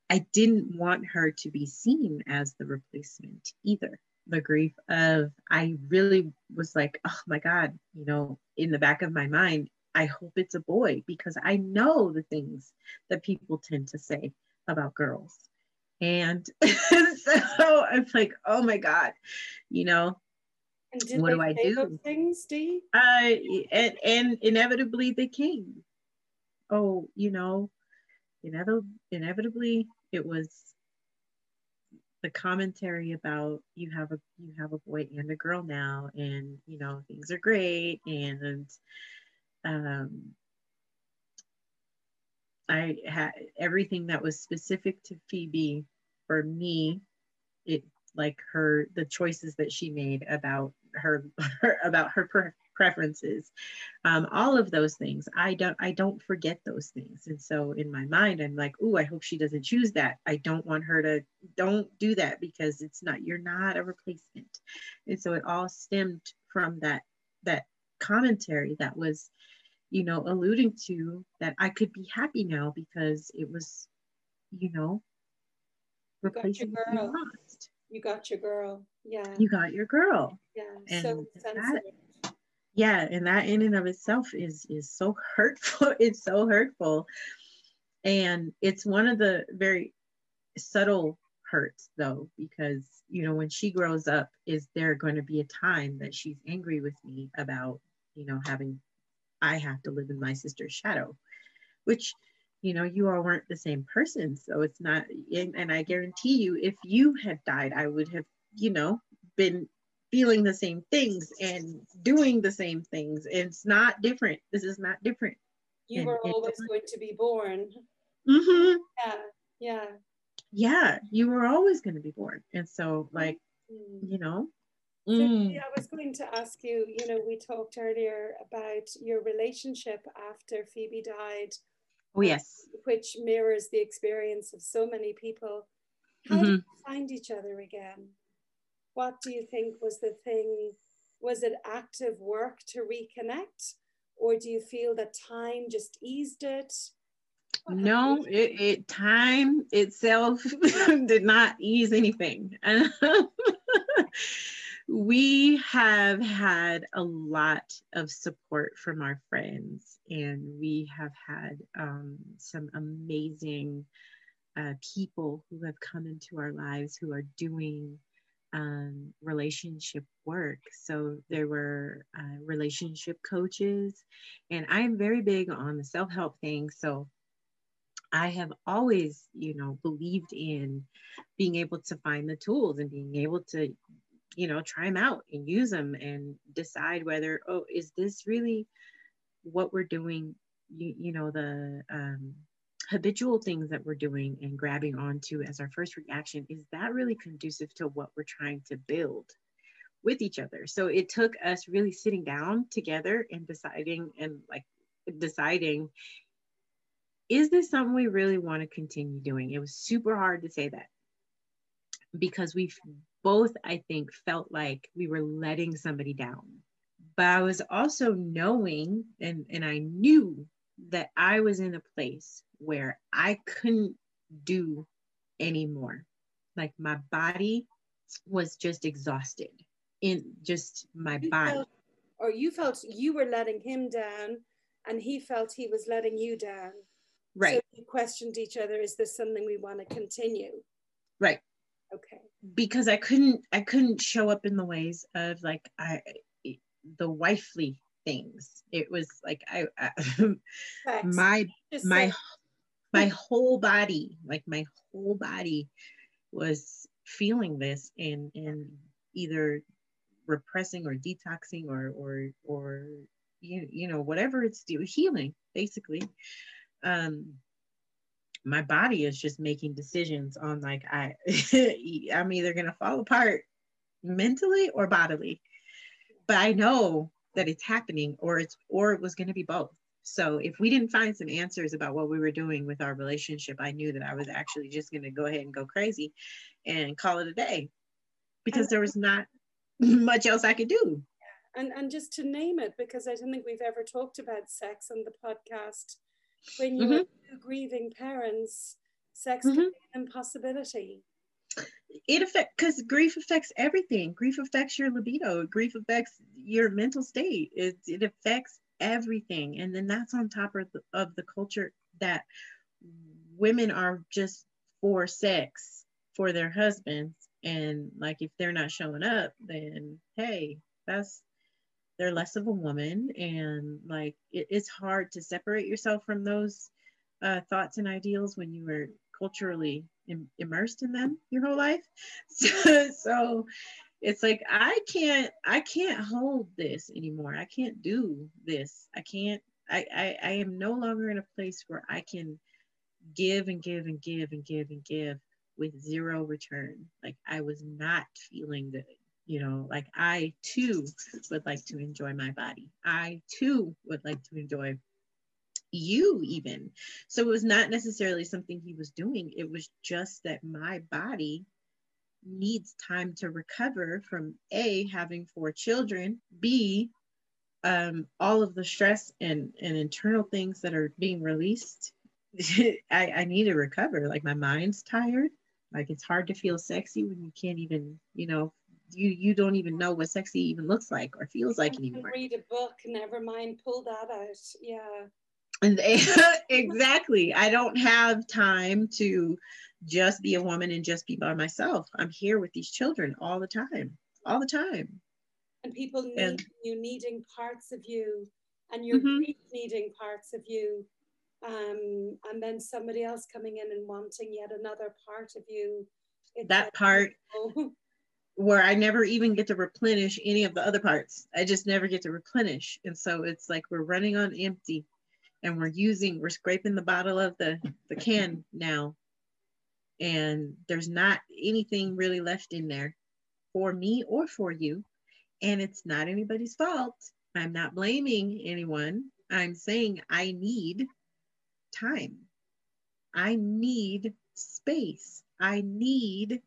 I 0.10 0.26
didn't 0.34 0.76
want 0.76 1.06
her 1.14 1.32
to 1.32 1.52
be 1.52 1.66
seen 1.66 2.24
as 2.28 2.56
the 2.56 2.66
replacement 2.66 3.54
either. 3.64 4.00
The 4.28 4.42
grief 4.42 4.74
of, 4.90 5.32
I 5.50 5.78
really 5.88 6.32
was 6.54 6.76
like, 6.76 7.00
oh 7.08 7.20
my 7.28 7.40
God, 7.40 7.78
you 7.94 8.06
know, 8.06 8.40
in 8.58 8.72
the 8.72 8.80
back 8.80 9.02
of 9.02 9.12
my 9.12 9.28
mind, 9.28 9.70
I 9.96 10.06
hope 10.06 10.34
it's 10.36 10.56
a 10.56 10.60
boy 10.60 11.04
because 11.08 11.36
I 11.44 11.58
know 11.58 12.12
the 12.12 12.24
things 12.24 12.74
that 13.10 13.24
people 13.24 13.62
tend 13.64 13.90
to 13.90 14.00
say 14.00 14.32
about 14.68 14.94
girls. 14.94 15.36
And 16.02 16.46
so 16.66 17.86
I'm 17.86 18.06
like, 18.14 18.34
oh 18.46 18.64
my 18.64 18.78
God, 18.78 19.14
you 19.70 19.86
know, 19.86 20.18
what 21.16 21.32
do 21.32 21.42
I 21.42 21.54
do? 21.54 22.00
Things, 22.04 22.46
Dee? 22.46 22.82
Uh, 22.94 23.32
and, 23.72 23.94
and 24.04 24.38
inevitably 24.42 25.12
they 25.12 25.28
came. 25.28 25.84
Oh, 26.72 27.10
you 27.16 27.32
know, 27.32 27.70
inevitably, 28.44 28.90
inevitably 29.12 29.88
it 30.12 30.26
was 30.26 30.50
the 32.22 32.30
commentary 32.30 33.14
about 33.14 33.62
you 33.76 33.90
have 33.92 34.12
a 34.12 34.20
you 34.38 34.54
have 34.60 34.74
a 34.74 34.78
boy 34.80 35.08
and 35.18 35.32
a 35.32 35.36
girl 35.36 35.64
now 35.64 36.10
and 36.16 36.58
you 36.68 36.78
know 36.78 37.02
things 37.08 37.32
are 37.32 37.38
great 37.38 38.02
and 38.06 38.68
um 39.64 40.34
I 42.70 42.98
had 43.06 43.32
everything 43.58 44.08
that 44.08 44.22
was 44.22 44.40
specific 44.40 45.02
to 45.06 45.16
Phoebe 45.28 45.86
for 46.28 46.44
me, 46.44 47.02
it 47.66 47.84
like 48.16 48.38
her 48.54 48.88
the 48.94 49.06
choices 49.06 49.56
that 49.56 49.72
she 49.72 49.90
made 49.90 50.24
about 50.30 50.74
her, 50.94 51.26
her 51.62 51.80
about 51.84 52.12
her 52.12 52.26
preferences 52.80 53.52
um, 54.06 54.26
all 54.32 54.58
of 54.58 54.72
those 54.72 54.96
things 54.96 55.28
i 55.36 55.54
don't 55.54 55.76
i 55.82 55.92
don't 55.92 56.22
forget 56.24 56.60
those 56.66 56.88
things 56.88 57.28
and 57.28 57.42
so 57.42 57.74
in 57.74 57.92
my 57.92 58.06
mind 58.06 58.40
i'm 58.40 58.56
like 58.56 58.74
oh 58.82 58.96
i 58.96 59.04
hope 59.04 59.22
she 59.22 59.38
doesn't 59.38 59.66
choose 59.66 59.92
that 59.92 60.16
i 60.26 60.38
don't 60.38 60.66
want 60.66 60.84
her 60.84 61.02
to 61.02 61.22
don't 61.58 61.88
do 62.00 62.16
that 62.16 62.40
because 62.40 62.82
it's 62.82 63.04
not 63.04 63.22
you're 63.22 63.38
not 63.38 63.76
a 63.76 63.84
replacement 63.84 64.60
and 65.08 65.20
so 65.20 65.34
it 65.34 65.44
all 65.46 65.68
stemmed 65.68 66.22
from 66.54 66.80
that 66.80 67.02
that 67.44 67.64
commentary 68.00 68.78
that 68.80 68.96
was 68.96 69.30
you 69.92 70.04
know, 70.04 70.24
alluding 70.28 70.74
to 70.88 71.26
that 71.40 71.56
I 71.58 71.70
could 71.70 71.92
be 71.94 72.08
happy 72.14 72.44
now 72.44 72.74
because 72.76 73.32
it 73.34 73.50
was, 73.52 73.88
you 74.58 74.72
know, 74.72 75.02
replacing 76.22 76.70
you 76.70 76.76
got 76.76 76.94
your 76.94 77.08
girl. 77.08 77.14
You 77.90 78.02
got 78.02 78.30
your 78.30 78.40
girl. 78.40 78.86
Yeah. 79.04 79.24
You 79.38 79.50
got 79.50 79.74
your 79.74 79.86
girl. 79.86 80.40
Yeah. 80.56 80.64
And 80.90 81.02
so 81.02 81.26
that, 81.44 81.82
yeah, 82.80 83.06
and 83.12 83.28
that 83.28 83.46
in 83.46 83.62
and 83.62 83.76
of 83.76 83.86
itself 83.88 84.34
is 84.34 84.66
is 84.70 84.90
so 84.90 85.14
hurtful. 85.36 85.94
it's 86.00 86.24
so 86.24 86.48
hurtful. 86.48 87.08
And 88.06 88.54
it's 88.62 88.86
one 88.86 89.06
of 89.08 89.18
the 89.18 89.46
very 89.50 89.94
subtle 90.58 91.20
hurts 91.52 91.90
though, 91.98 92.30
because 92.38 92.84
you 93.10 93.24
know, 93.24 93.36
when 93.36 93.50
she 93.50 93.72
grows 93.72 94.08
up, 94.08 94.30
is 94.46 94.70
there 94.76 94.96
going 94.96 95.16
to 95.16 95.22
be 95.22 95.42
a 95.42 95.66
time 95.68 95.98
that 96.00 96.16
she's 96.16 96.38
angry 96.48 96.80
with 96.80 96.94
me 97.04 97.30
about, 97.38 97.82
you 98.16 98.26
know, 98.26 98.40
having 98.46 98.80
I 99.42 99.58
have 99.58 99.84
to 99.84 99.92
live 99.92 100.10
in 100.10 100.20
my 100.20 100.32
sister's 100.32 100.72
shadow, 100.72 101.18
which, 101.84 102.14
you 102.62 102.74
know, 102.74 102.84
you 102.84 103.10
all 103.10 103.22
weren't 103.22 103.50
the 103.50 103.58
same 103.58 103.86
person. 103.94 104.38
So 104.38 104.62
it's 104.62 104.80
not, 104.80 105.04
and, 105.36 105.54
and 105.58 105.72
I 105.72 105.84
guarantee 105.84 106.38
you, 106.38 106.58
if 106.62 106.76
you 106.86 107.16
had 107.24 107.40
died, 107.46 107.74
I 107.74 107.88
would 107.88 108.10
have, 108.10 108.26
you 108.56 108.70
know, 108.70 109.02
been 109.36 109.68
feeling 110.12 110.44
the 110.44 110.54
same 110.54 110.84
things 110.92 111.32
and 111.40 111.82
doing 112.02 112.42
the 112.42 112.52
same 112.52 112.82
things. 112.82 113.28
It's 113.30 113.66
not 113.66 114.02
different. 114.02 114.40
This 114.52 114.64
is 114.64 114.80
not 114.80 115.02
different. 115.04 115.38
You 115.88 116.06
were 116.06 116.20
always 116.20 116.60
going 116.68 116.82
to 116.88 117.00
be 117.00 117.16
born. 117.18 117.68
Mm-hmm. 118.30 118.78
Yeah, 119.06 119.16
yeah. 119.60 119.86
Yeah, 120.52 121.00
you 121.12 121.30
were 121.30 121.46
always 121.46 121.82
going 121.82 121.96
to 121.96 122.02
be 122.02 122.12
born. 122.12 122.42
And 122.54 122.68
so, 122.68 123.10
like, 123.12 123.38
mm. 123.72 124.12
you 124.12 124.18
know. 124.20 124.48
Mm. 125.08 125.58
I 125.58 125.64
was 125.76 125.88
going 125.88 126.14
to 126.16 126.38
ask 126.38 126.64
you, 126.64 126.86
you 126.88 127.08
know, 127.08 127.20
we 127.26 127.38
talked 127.38 127.78
earlier 127.80 128.34
about 128.46 128.88
your 129.02 129.24
relationship 129.24 130.06
after 130.30 130.66
Phoebe 130.66 131.02
died. 131.02 131.54
Oh, 132.16 132.22
yes. 132.22 132.68
Which 132.84 133.18
mirrors 133.24 133.70
the 133.72 133.82
experience 133.82 134.54
of 134.54 134.62
so 134.62 134.86
many 134.86 135.14
people. 135.14 135.68
How 136.28 136.36
mm-hmm. 136.36 136.46
did 136.46 136.52
you 136.52 136.64
find 136.86 137.12
each 137.12 137.32
other 137.32 137.60
again? 137.60 138.10
What 139.00 139.22
do 139.22 139.32
you 139.32 139.46
think 139.50 139.76
was 139.82 140.02
the 140.02 140.14
thing? 140.26 140.74
Was 141.22 141.42
it 141.42 141.54
active 141.64 142.20
work 142.20 142.58
to 142.74 142.80
reconnect? 142.80 143.76
Or 144.18 144.36
do 144.36 144.50
you 144.50 144.60
feel 144.60 144.94
that 144.96 145.14
time 145.14 145.68
just 145.72 145.98
eased 146.04 146.44
it? 146.44 146.74
What 147.64 147.78
no, 147.78 148.26
it, 148.30 148.60
it 148.60 148.88
time 148.90 149.66
itself 149.72 150.44
did 151.06 151.24
not 151.24 151.56
ease 151.62 151.94
anything. 151.94 152.58
we 154.90 155.56
have 155.72 156.22
had 156.22 156.86
a 156.94 157.02
lot 157.02 157.72
of 157.94 158.12
support 158.12 158.74
from 158.76 159.02
our 159.02 159.22
friends, 159.30 160.00
and 160.10 160.60
we 160.60 160.92
have 160.98 161.14
had 161.26 161.60
um, 161.80 162.18
some 162.38 162.68
amazing 162.74 163.86
uh, 164.58 164.74
people 164.94 165.46
who 165.50 165.66
have 165.66 165.80
come 165.80 166.06
into 166.06 166.38
our 166.38 166.52
lives 166.52 166.98
who 166.98 167.14
are 167.14 167.24
doing 167.38 167.98
um, 168.54 169.14
relationship 169.22 170.04
work. 170.26 170.60
So 170.84 171.18
there 171.30 171.48
were 171.48 172.06
uh, 172.18 172.38
relationship 172.46 173.18
coaches, 173.28 174.04
and 174.50 174.66
I 174.70 174.82
am 174.82 174.98
very 174.98 175.22
big 175.22 175.50
on 175.52 175.78
the 175.78 175.84
self 175.84 176.12
help 176.12 176.40
thing. 176.40 176.70
So 176.70 177.08
I 178.12 178.30
have 178.30 178.52
always, 178.66 179.24
you 179.34 179.56
know, 179.56 179.78
believed 179.84 180.34
in 180.34 180.86
being 181.38 181.56
able 181.56 181.80
to 181.80 181.98
find 181.98 182.28
the 182.30 182.36
tools 182.36 182.80
and 182.80 182.90
being 182.90 183.16
able 183.18 183.42
to, 183.50 183.74
you 184.36 184.48
know, 184.48 184.62
try 184.62 184.86
them 184.86 184.98
out 184.98 185.24
and 185.32 185.48
use 185.48 185.70
them 185.70 185.96
and 185.96 186.36
decide 186.54 187.06
whether, 187.06 187.40
oh, 187.48 187.66
is 187.74 187.92
this 187.96 188.26
really 188.26 188.68
what 189.44 189.72
we're 189.72 189.84
doing? 189.84 190.36
You, 190.76 190.96
you 191.00 191.12
know, 191.12 191.32
the 191.32 191.84
um, 191.92 192.34
habitual 192.90 193.40
things 193.40 193.70
that 193.70 193.86
we're 193.86 193.96
doing 193.96 194.38
and 194.42 194.58
grabbing 194.58 194.98
onto 194.98 195.42
as 195.44 195.60
our 195.60 195.70
first 195.76 195.96
reaction, 195.96 196.46
is 196.50 196.66
that 196.72 196.94
really 196.94 197.16
conducive 197.16 197.74
to 197.76 197.88
what 197.88 198.10
we're 198.18 198.24
trying 198.28 198.62
to 198.68 198.78
build 198.78 199.26
with 200.04 200.22
each 200.22 200.40
other? 200.40 200.66
So 200.66 200.88
it 200.88 201.10
took 201.10 201.34
us 201.44 201.68
really 201.68 201.92
sitting 201.92 202.24
down 202.24 202.66
together 202.72 203.28
and 203.30 203.46
deciding 203.46 204.12
and 204.20 204.40
like 204.50 204.66
deciding, 205.18 205.90
is 207.30 207.52
this 207.52 207.70
something 207.70 207.94
we 207.94 208.08
really 208.08 208.40
want 208.40 208.64
to 208.64 208.68
continue 208.68 209.20
doing? 209.20 209.52
It 209.52 209.60
was 209.60 209.76
super 209.76 210.16
hard 210.16 210.42
to 210.42 210.50
say 210.50 210.70
that 210.70 210.88
because 212.18 212.56
we 212.56 212.72
both, 213.24 213.52
I 213.64 213.84
think, 213.88 214.10
felt 214.26 214.52
like 214.52 214.90
we 214.96 215.08
were 215.08 215.22
letting 215.22 215.76
somebody 215.76 216.14
down. 216.14 216.64
But 217.16 217.26
I 217.26 217.42
was 217.44 217.62
also 217.70 218.14
knowing 218.14 219.04
and, 219.20 219.46
and 219.50 219.64
I 219.64 219.78
knew 219.78 220.48
that 220.90 221.10
I 221.18 221.42
was 221.42 221.60
in 221.60 221.76
a 221.76 221.82
place 221.96 222.44
where 222.60 223.00
I 223.14 223.40
couldn't 223.46 223.96
do 224.44 224.88
anymore. 225.40 226.06
Like 226.56 226.74
my 226.80 226.98
body 227.12 227.66
was 228.26 228.56
just 228.56 228.86
exhausted 228.86 229.50
in 230.02 230.24
just 230.42 230.88
my 230.96 231.20
you 231.22 231.30
body. 231.30 231.52
Felt, 231.52 231.70
or 232.20 232.32
you 232.32 232.52
felt 232.52 232.84
you 232.88 233.14
were 233.14 233.26
letting 233.26 233.62
him 233.62 233.90
down 233.90 234.38
and 234.88 235.02
he 235.02 235.20
felt 235.20 235.54
he 235.56 235.68
was 235.68 235.86
letting 235.88 236.18
you 236.18 236.38
down. 236.38 236.72
Right. 237.36 237.56
So 237.56 237.62
you 237.74 237.84
questioned 237.86 238.38
each 238.38 238.58
other. 238.58 238.76
Is 238.76 238.96
this 238.96 239.16
something 239.16 239.46
we 239.46 239.58
want 239.58 239.80
to 239.80 239.94
continue? 239.94 240.52
Right. 241.20 241.40
Okay. 241.94 242.22
Because 242.56 242.88
I 242.88 242.98
couldn't 242.98 243.42
I 243.52 243.62
couldn't 243.62 244.02
show 244.02 244.30
up 244.30 244.46
in 244.46 244.56
the 244.56 244.66
ways 244.66 245.06
of 245.16 245.42
like 245.44 245.70
I 245.78 246.02
the 246.98 247.10
wifely 247.10 247.78
things. 248.10 248.64
It 248.72 248.92
was 248.92 249.08
like 249.24 249.42
I, 249.48 249.66
I 249.78 249.92
my 251.04 251.48
my 251.84 252.12
my 252.94 253.08
whole 253.08 253.60
body, 253.60 254.18
like 254.26 254.44
my 254.48 254.66
whole 254.92 255.16
body 255.16 255.68
was 256.32 256.88
feeling 257.06 257.60
this 257.60 257.92
and 257.98 258.32
and 258.36 258.68
either 259.16 259.62
repressing 260.28 260.86
or 260.86 260.96
detoxing 260.96 261.68
or 261.68 261.92
or 261.96 262.30
or 262.44 262.86
you, 263.42 263.68
you 263.70 263.88
know 263.88 264.02
whatever 264.02 264.44
it's 264.44 264.64
doing 264.64 264.86
healing 264.86 265.34
basically. 265.54 266.02
Um 266.84 267.34
my 268.46 268.62
body 268.62 269.04
is 269.04 269.20
just 269.20 269.40
making 269.40 269.74
decisions 269.74 270.38
on 270.38 270.62
like 270.62 270.84
i 270.90 271.14
i'm 272.16 272.32
either 272.32 272.54
going 272.54 272.66
to 272.66 272.76
fall 272.80 273.02
apart 273.02 273.42
mentally 274.02 274.70
or 274.74 274.88
bodily. 274.88 275.42
But 276.28 276.38
i 276.38 276.54
know 276.54 277.12
that 277.36 277.48
it's 277.48 277.64
happening 277.64 278.16
or 278.20 278.40
it's 278.40 278.58
or 278.70 278.94
it 278.94 279.02
was 279.02 279.16
going 279.16 279.28
to 279.28 279.34
be 279.34 279.44
both 279.44 279.72
so 280.04 280.38
if 280.38 280.60
we 280.60 280.70
didn't 280.70 280.90
find 280.90 281.16
some 281.16 281.30
answers 281.30 281.74
about 281.74 281.94
what 281.94 282.10
we 282.10 282.20
were 282.20 282.32
doing 282.32 282.66
with 282.66 282.82
our 282.82 282.94
relationship, 282.94 283.58
I 283.60 283.72
knew 283.72 283.94
that 283.94 284.04
I 284.04 284.16
was 284.16 284.28
actually 284.28 284.70
just 284.70 284.92
going 284.92 285.04
to 285.04 285.12
go 285.12 285.26
ahead 285.26 285.42
and 285.42 285.54
go 285.54 285.66
crazy 285.66 286.14
and 286.66 286.98
call 286.98 287.20
it 287.20 287.28
a 287.28 287.34
day 287.34 287.70
because 288.44 288.70
there 288.70 288.80
was 288.80 288.96
not 288.96 289.28
much 289.80 290.26
else 290.26 290.44
I 290.44 290.54
could 290.54 290.70
do. 290.70 291.02
And, 291.56 291.72
and 291.72 291.92
just 291.92 292.14
to 292.14 292.24
name 292.24 292.60
it, 292.60 292.74
because 292.78 293.08
I 293.08 293.16
don't 293.16 293.32
think 293.32 293.46
we've 293.46 293.62
ever 293.62 293.84
talked 293.84 294.20
about 294.20 294.50
sex 294.50 294.92
on 294.92 295.04
the 295.04 295.12
podcast. 295.24 295.96
When 296.58 296.78
you're 296.78 297.02
mm-hmm. 297.02 297.38
grieving 297.40 297.92
parents, 297.98 298.78
sex 299.14 299.46
mm-hmm. 299.46 299.56
can 299.56 299.66
be 299.66 299.76
an 299.94 300.02
impossibility. 300.02 301.04
It 302.08 302.22
affects 302.22 302.54
because 302.58 302.82
grief 302.84 303.18
affects 303.18 303.52
everything. 303.58 304.14
Grief 304.14 304.38
affects 304.40 304.80
your 304.80 304.92
libido. 304.92 305.46
Grief 305.46 305.74
affects 305.76 306.14
your 306.36 306.70
mental 306.70 307.04
state. 307.04 307.52
It, 307.54 307.78
it 307.88 308.04
affects 308.04 308.60
everything 308.80 309.60
and 309.60 309.76
then 309.76 309.88
that's 309.88 310.14
on 310.14 310.30
top 310.30 310.56
of 310.56 310.68
the, 310.72 310.82
of 310.94 311.16
the 311.16 311.24
culture 311.24 311.72
that 312.00 312.24
women 313.38 313.72
are 313.72 314.04
just 314.10 314.46
for 314.82 315.08
sex 315.08 315.86
for 316.16 316.32
their 316.32 316.50
husbands 316.50 317.16
and 317.44 317.92
like 317.98 318.18
if 318.22 318.32
they're 318.38 318.52
not 318.52 318.72
showing 318.72 319.04
up 319.04 319.34
then 319.46 319.98
hey 320.16 320.58
that's 320.88 321.22
they're 321.98 322.14
less 322.14 322.36
of 322.36 322.48
a 322.48 322.52
woman 322.52 323.10
and 323.18 323.80
like 323.88 324.16
it, 324.32 324.48
it's 324.50 324.70
hard 324.70 325.12
to 325.12 325.22
separate 325.22 325.68
yourself 325.68 326.04
from 326.06 326.24
those 326.24 326.70
uh, 327.22 327.42
thoughts 327.50 327.78
and 327.78 327.88
ideals 327.88 328.38
when 328.38 328.54
you 328.54 328.66
were 328.66 328.88
culturally 329.20 329.86
Im- 330.08 330.30
immersed 330.40 330.84
in 330.84 330.92
them 330.94 331.20
your 331.30 331.46
whole 331.46 331.58
life. 331.58 331.86
So, 332.30 332.90
so 333.04 333.46
it's 334.02 334.24
like 334.24 334.42
i 334.50 334.80
can't 334.92 335.32
i 335.46 335.60
can't 335.62 336.04
hold 336.04 336.48
this 336.58 336.90
anymore. 336.96 337.36
I 337.36 337.46
can't 337.46 337.82
do 337.82 338.30
this. 338.46 338.88
I 338.96 339.02
can't 339.02 339.42
I, 339.70 339.86
I 339.96 340.18
i 340.24 340.32
am 340.32 340.58
no 340.58 340.72
longer 340.72 341.10
in 341.10 341.18
a 341.20 341.28
place 341.36 341.64
where 341.68 341.84
i 341.90 342.02
can 342.02 342.40
give 343.16 343.48
and 343.48 343.62
give 343.62 343.86
and 343.86 344.02
give 344.02 344.30
and 344.32 344.46
give 344.46 344.70
and 344.70 344.84
give 344.84 345.18
with 345.58 345.80
zero 345.80 346.24
return. 346.24 346.76
Like 347.04 347.18
i 347.28 347.42
was 347.42 347.64
not 347.64 348.06
feeling 348.32 348.72
good 348.72 348.86
you 349.26 349.40
know 349.40 349.68
like 349.70 349.86
i 349.96 350.34
too 350.42 350.86
would 351.30 351.46
like 351.46 351.64
to 351.66 351.78
enjoy 351.78 352.14
my 352.14 352.32
body. 352.32 352.68
I 352.86 353.22
too 353.40 353.76
would 353.86 354.04
like 354.04 354.22
to 354.24 354.38
enjoy 354.38 354.76
you 355.72 356.20
even 356.24 356.72
so 357.08 357.22
it 357.22 357.28
was 357.28 357.44
not 357.44 357.70
necessarily 357.70 358.24
something 358.24 358.60
he 358.60 358.74
was 358.74 358.90
doing 358.92 359.32
it 359.38 359.50
was 359.50 359.70
just 359.84 360.24
that 360.24 360.44
my 360.44 360.80
body 360.92 361.46
needs 362.26 362.76
time 362.88 363.14
to 363.16 363.30
recover 363.30 364.02
from 364.10 364.36
A, 364.52 364.88
having 364.88 365.26
four 365.26 365.52
children, 365.52 366.20
B, 366.40 366.90
um, 367.64 368.08
all 368.20 368.44
of 368.44 368.56
the 368.56 368.64
stress 368.64 369.12
and, 369.20 369.54
and 369.62 369.78
internal 369.78 370.24
things 370.24 370.62
that 370.62 370.74
are 370.74 370.94
being 370.98 371.22
released. 371.22 371.92
I, 372.92 373.12
I 373.16 373.26
need 373.26 373.46
to 373.46 373.56
recover. 373.56 374.08
Like 374.08 374.24
my 374.24 374.34
mind's 374.34 374.84
tired. 374.84 375.32
Like 375.74 375.90
it's 375.90 376.04
hard 376.04 376.28
to 376.28 376.34
feel 376.34 376.58
sexy 376.58 377.06
when 377.06 377.22
you 377.22 377.32
can't 377.40 377.60
even, 377.60 378.00
you 378.16 378.28
know, 378.28 378.54
you 378.92 379.10
you 379.10 379.36
don't 379.36 379.56
even 379.56 379.78
know 379.78 379.94
what 379.94 380.10
sexy 380.10 380.50
even 380.50 380.68
looks 380.68 380.90
like 380.90 381.16
or 381.16 381.28
feels 381.28 381.60
like 381.60 381.76
anymore. 381.76 382.10
Read 382.12 382.34
a 382.34 382.40
book, 382.50 382.74
never 382.88 383.22
mind, 383.22 383.60
pull 383.64 383.84
that 383.84 384.10
out. 384.12 384.28
Yeah. 384.60 385.06
And 385.62 385.78
they, 385.78 386.00
exactly. 386.50 387.34
I 387.34 387.50
don't 387.50 387.78
have 387.78 388.28
time 388.28 388.88
to 388.98 389.38
just 389.86 390.22
be 390.22 390.36
a 390.36 390.42
woman 390.42 390.72
and 390.72 390.84
just 390.84 391.06
be 391.08 391.16
by 391.16 391.34
myself. 391.34 391.88
I'm 391.98 392.10
here 392.10 392.40
with 392.40 392.52
these 392.54 392.70
children 392.70 393.16
all 393.20 393.40
the 393.40 393.48
time, 393.48 393.98
all 394.26 394.40
the 394.40 394.46
time. 394.46 395.00
And 395.64 395.74
people 395.74 396.04
need 396.04 396.18
and, 396.18 396.46
you 396.64 396.82
needing 396.82 397.24
parts 397.36 397.72
of 397.72 397.82
you 397.86 398.26
and 398.72 398.86
you're 398.86 399.00
mm-hmm. 399.00 399.32
needing 399.52 399.92
parts 400.00 400.34
of 400.34 400.42
you. 400.48 400.86
Um, 401.46 402.18
and 402.30 402.42
then 402.42 402.60
somebody 402.60 403.04
else 403.04 403.26
coming 403.32 403.58
in 403.58 403.72
and 403.72 403.88
wanting 403.88 404.34
yet 404.34 404.52
another 404.58 404.94
part 405.08 405.32
of 405.36 405.44
you. 405.48 405.86
It's 406.36 406.50
that 406.50 406.74
part. 406.74 407.12
Where 408.36 408.64
I 408.64 408.74
never 408.74 409.04
even 409.04 409.34
get 409.34 409.48
to 409.48 409.56
replenish 409.56 410.18
any 410.24 410.46
of 410.46 410.54
the 410.54 410.66
other 410.66 410.80
parts. 410.80 411.28
I 411.36 411.44
just 411.44 411.68
never 411.68 411.88
get 411.88 412.04
to 412.04 412.12
replenish. 412.12 412.80
And 412.86 412.98
so 412.98 413.24
it's 413.24 413.50
like 413.50 413.64
we're 413.70 413.84
running 413.84 414.16
on 414.16 414.34
empty 414.34 414.86
and 415.44 415.58
we're 415.58 415.68
using, 415.68 416.20
we're 416.20 416.30
scraping 416.30 416.76
the 416.76 416.82
bottle 416.82 417.20
of 417.20 417.36
the, 417.38 417.60
the 417.90 417.96
can 417.96 418.44
now. 418.54 418.96
And 420.00 420.56
there's 420.68 420.90
not 420.90 421.20
anything 421.38 421.96
really 421.96 422.22
left 422.22 422.54
in 422.54 422.68
there 422.68 422.96
for 423.54 423.74
me 423.74 424.04
or 424.08 424.28
for 424.28 424.52
you. 424.52 424.84
And 425.42 425.62
it's 425.62 425.86
not 425.86 426.08
anybody's 426.08 426.56
fault. 426.56 426.96
I'm 427.36 427.54
not 427.54 427.76
blaming 427.76 428.42
anyone. 428.44 429.06
I'm 429.32 429.56
saying 429.56 430.02
I 430.10 430.32
need 430.32 430.88
time. 431.80 432.18
I 433.14 433.38
need 433.40 434.14
space. 434.34 435.24
I 435.40 435.64
need 435.66 436.42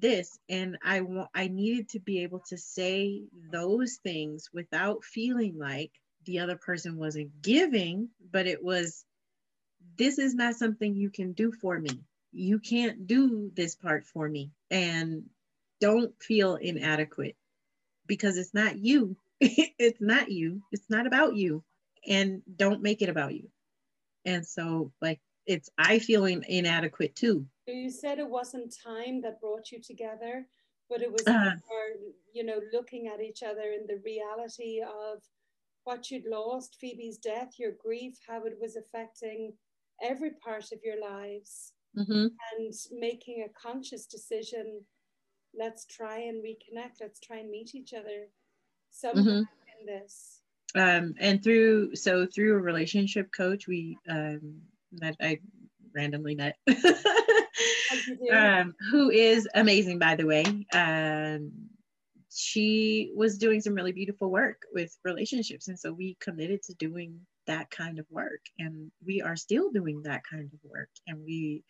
this 0.00 0.38
and 0.48 0.78
I 0.84 1.00
want 1.00 1.28
I 1.34 1.48
needed 1.48 1.88
to 1.90 2.00
be 2.00 2.22
able 2.22 2.40
to 2.48 2.56
say 2.56 3.22
those 3.50 3.98
things 4.02 4.48
without 4.52 5.02
feeling 5.02 5.58
like 5.58 5.90
the 6.28 6.40
other 6.40 6.56
person 6.56 6.98
wasn't 6.98 7.40
giving, 7.40 8.10
but 8.30 8.46
it 8.46 8.62
was 8.62 9.06
this 9.96 10.18
is 10.18 10.34
not 10.34 10.54
something 10.54 10.94
you 10.94 11.08
can 11.08 11.32
do 11.32 11.50
for 11.50 11.80
me. 11.80 12.04
You 12.32 12.58
can't 12.58 13.06
do 13.06 13.50
this 13.54 13.74
part 13.74 14.04
for 14.04 14.28
me 14.28 14.50
and 14.70 15.24
don't 15.80 16.12
feel 16.22 16.56
inadequate 16.56 17.34
because 18.06 18.36
it's 18.36 18.52
not 18.52 18.78
you. 18.78 19.16
it's 19.40 20.02
not 20.02 20.30
you. 20.30 20.60
It's 20.70 20.90
not 20.90 21.06
about 21.06 21.34
you 21.34 21.64
and 22.06 22.42
don't 22.56 22.82
make 22.82 23.00
it 23.00 23.08
about 23.08 23.34
you. 23.34 23.48
And 24.26 24.46
so 24.46 24.92
like 25.00 25.20
it's 25.46 25.70
I 25.78 25.98
feeling 25.98 26.44
inadequate 26.46 27.16
too. 27.16 27.46
You 27.66 27.90
said 27.90 28.18
it 28.18 28.28
wasn't 28.28 28.76
time 28.84 29.22
that 29.22 29.40
brought 29.40 29.72
you 29.72 29.80
together, 29.80 30.46
but 30.90 31.00
it 31.00 31.10
was 31.10 31.26
uh, 31.26 31.32
more, 31.70 32.12
you 32.34 32.44
know, 32.44 32.60
looking 32.70 33.06
at 33.08 33.22
each 33.22 33.42
other 33.42 33.72
in 33.72 33.86
the 33.86 34.02
reality 34.04 34.82
of 34.82 35.22
what 35.88 36.10
you'd 36.10 36.26
lost, 36.30 36.76
Phoebe's 36.78 37.16
death, 37.16 37.54
your 37.58 37.72
grief, 37.82 38.18
how 38.28 38.44
it 38.44 38.58
was 38.60 38.76
affecting 38.76 39.54
every 40.02 40.32
part 40.44 40.64
of 40.70 40.80
your 40.84 41.00
lives, 41.00 41.72
mm-hmm. 41.98 42.26
and 42.52 42.74
making 42.92 43.42
a 43.46 43.58
conscious 43.58 44.04
decision. 44.04 44.82
Let's 45.58 45.86
try 45.86 46.18
and 46.18 46.44
reconnect. 46.44 47.00
Let's 47.00 47.20
try 47.20 47.38
and 47.38 47.50
meet 47.50 47.74
each 47.74 47.94
other 47.94 48.28
somehow 48.90 49.22
mm-hmm. 49.22 49.80
in 49.80 49.86
this. 49.86 50.40
Um, 50.74 51.14
and 51.18 51.42
through 51.42 51.96
so 51.96 52.26
through 52.26 52.56
a 52.56 52.60
relationship 52.60 53.30
coach, 53.34 53.66
we 53.66 53.96
um, 54.10 54.60
that 54.92 55.16
I 55.22 55.38
randomly 55.94 56.34
met, 56.34 56.56
um, 58.30 58.74
who 58.90 59.08
is 59.08 59.48
amazing, 59.54 59.98
by 59.98 60.16
the 60.16 60.26
way. 60.26 60.44
Um, 60.74 61.50
she 62.40 63.10
was 63.16 63.36
doing 63.36 63.60
some 63.60 63.74
really 63.74 63.90
beautiful 63.90 64.30
work 64.30 64.62
with 64.72 64.96
relationships. 65.02 65.66
And 65.66 65.76
so 65.76 65.92
we 65.92 66.16
committed 66.20 66.62
to 66.62 66.74
doing 66.74 67.18
that 67.48 67.68
kind 67.68 67.98
of 67.98 68.06
work. 68.10 68.42
And 68.60 68.92
we 69.04 69.22
are 69.22 69.34
still 69.34 69.72
doing 69.72 70.02
that 70.04 70.22
kind 70.30 70.48
of 70.52 70.60
work. 70.62 70.88
And 71.08 71.18
we 71.24 71.64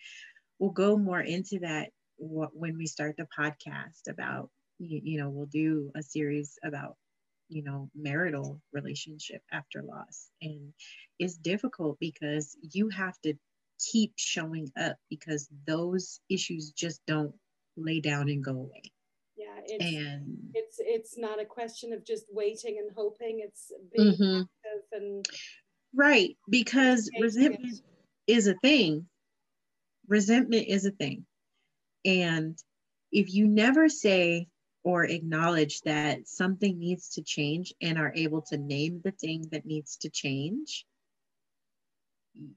will 0.59 0.71
go 0.71 0.99
more 0.99 1.23
into 1.23 1.61
that 1.61 1.89
when 2.19 2.77
we 2.77 2.87
start 2.87 3.17
the 3.17 3.27
podcast 3.39 4.11
about, 4.11 4.51
you 4.79 5.19
know, 5.19 5.31
we'll 5.31 5.47
do 5.47 5.91
a 5.97 6.03
series 6.03 6.59
about 6.63 6.97
you 7.49 7.63
know 7.63 7.89
marital 7.95 8.61
relationship 8.75 9.41
after 9.51 9.83
loss 9.83 10.29
and 10.43 10.75
it's 11.19 11.39
difficult 11.39 11.97
because 11.99 12.59
you 12.61 12.91
have 12.91 13.19
to 13.23 13.33
keep 13.81 14.13
showing 14.17 14.69
up 14.79 14.99
because 15.09 15.49
those 15.67 16.21
issues 16.29 16.73
just 16.73 17.01
don't 17.07 17.35
lay 17.79 18.01
down 18.01 18.29
and 18.29 18.45
go 18.45 18.53
away 18.53 18.83
it's, 19.69 19.85
and 19.85 20.39
it's 20.55 20.77
it's 20.81 21.19
not 21.19 21.41
a 21.41 21.45
question 21.45 21.93
of 21.93 22.05
just 22.05 22.25
waiting 22.31 22.79
and 22.79 22.91
hoping 22.97 23.41
it's 23.41 23.73
being 23.95 24.13
mm-hmm. 24.13 24.41
active 24.41 24.83
and 24.93 25.27
right 25.95 26.37
because 26.49 27.11
resentment 27.21 27.81
it. 28.27 28.33
is 28.33 28.47
a 28.47 28.55
thing 28.55 29.07
resentment 30.07 30.67
is 30.67 30.85
a 30.85 30.91
thing 30.91 31.25
and 32.05 32.59
if 33.13 33.33
you 33.33 33.47
never 33.47 33.89
say 33.89 34.49
or 34.85 35.05
acknowledge 35.05 35.81
that 35.83 36.27
something 36.27 36.79
needs 36.79 37.11
to 37.11 37.23
change 37.23 37.75
and 37.83 37.99
are 37.99 38.13
able 38.15 38.43
to 38.43 38.57
name 38.57 39.01
the 39.05 39.11
thing 39.11 39.47
that 39.53 39.67
needs 39.67 39.97
to 39.99 40.09
change, 40.09 40.87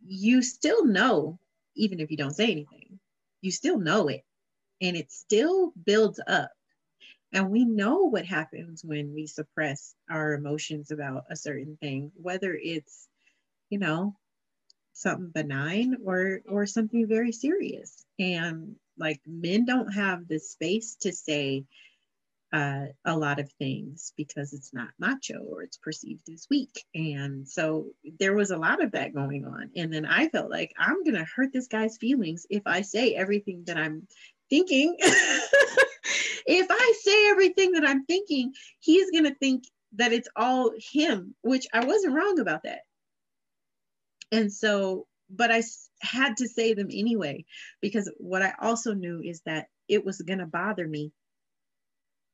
you 0.06 0.42
still 0.42 0.86
know, 0.86 1.40
even 1.76 2.00
if 2.00 2.12
you 2.12 2.18
don't 2.18 2.36
say 2.36 2.52
anything, 2.52 3.00
you 3.42 3.52
still 3.52 3.80
know 3.80 4.08
it 4.08 4.22
and 4.82 4.96
it 4.96 5.12
still 5.12 5.74
builds 5.86 6.20
up. 6.28 6.52
And 7.34 7.50
we 7.50 7.66
know 7.66 8.10
what 8.10 8.26
happens 8.26 8.84
when 8.84 9.14
we 9.14 9.28
suppress 9.28 9.96
our 10.10 10.34
emotions 10.34 10.92
about 10.92 11.26
a 11.30 11.36
certain 11.36 11.78
thing, 11.78 12.12
whether 12.16 12.54
it's, 12.54 13.08
you 13.70 13.80
know, 13.80 14.16
something 14.94 15.30
benign 15.30 15.98
or 16.06 16.42
or 16.48 16.66
something 16.66 17.08
very 17.08 17.32
serious. 17.32 18.04
And 18.20 18.76
like 18.98 19.22
men 19.26 19.66
don't 19.66 19.94
have 19.94 20.28
the 20.28 20.40
space 20.40 20.96
to 21.02 21.14
say, 21.14 21.66
uh, 22.54 22.86
a 23.06 23.18
lot 23.18 23.40
of 23.40 23.52
things 23.54 24.12
because 24.18 24.54
it's 24.54 24.74
not 24.74 24.90
macho 25.00 25.40
or 25.40 25.64
it's 25.64 25.78
perceived 25.78 26.28
as 26.30 26.48
weak. 26.50 26.84
And 26.94 27.48
so 27.48 27.88
there 28.20 28.36
was 28.36 28.52
a 28.52 28.58
lot 28.58 28.84
of 28.84 28.92
that 28.92 29.14
going 29.14 29.46
on. 29.46 29.72
And 29.76 29.92
then 29.92 30.06
I 30.06 30.28
felt 30.28 30.50
like 30.52 30.74
I'm 30.78 31.04
going 31.04 31.16
to 31.16 31.26
hurt 31.36 31.54
this 31.54 31.68
guy's 31.68 31.98
feelings 31.98 32.46
if 32.50 32.64
I 32.66 32.82
say 32.82 33.16
everything 33.16 33.64
that 33.68 33.78
I'm 33.78 34.08
thinking. 34.50 34.98
if 36.52 36.68
I 36.70 36.94
say 37.02 37.30
everything 37.30 37.74
that 37.74 37.88
I'm 37.88 38.06
thinking, 38.06 38.54
he's 38.80 39.12
going 39.12 39.26
to 39.26 39.36
think 39.36 39.64
that 39.94 40.14
it's 40.14 40.30
all 40.36 40.72
him, 40.78 41.36
which 41.42 41.68
I 41.74 41.86
wasn't 41.86 42.16
wrong 42.16 42.40
about 42.40 42.64
that. 42.64 42.82
And 44.32 44.52
so, 44.52 45.08
but 45.30 45.52
I 45.52 45.64
had 46.02 46.38
to 46.38 46.48
say 46.48 46.74
them 46.74 46.88
anyway, 46.92 47.46
because 47.82 48.12
what 48.18 48.42
I 48.42 48.54
also 48.62 48.94
knew 48.94 49.22
is 49.24 49.42
that 49.46 49.68
it 49.88 50.06
was 50.06 50.22
going 50.22 50.40
to 50.40 50.46
bother 50.46 50.88
me 50.88 51.12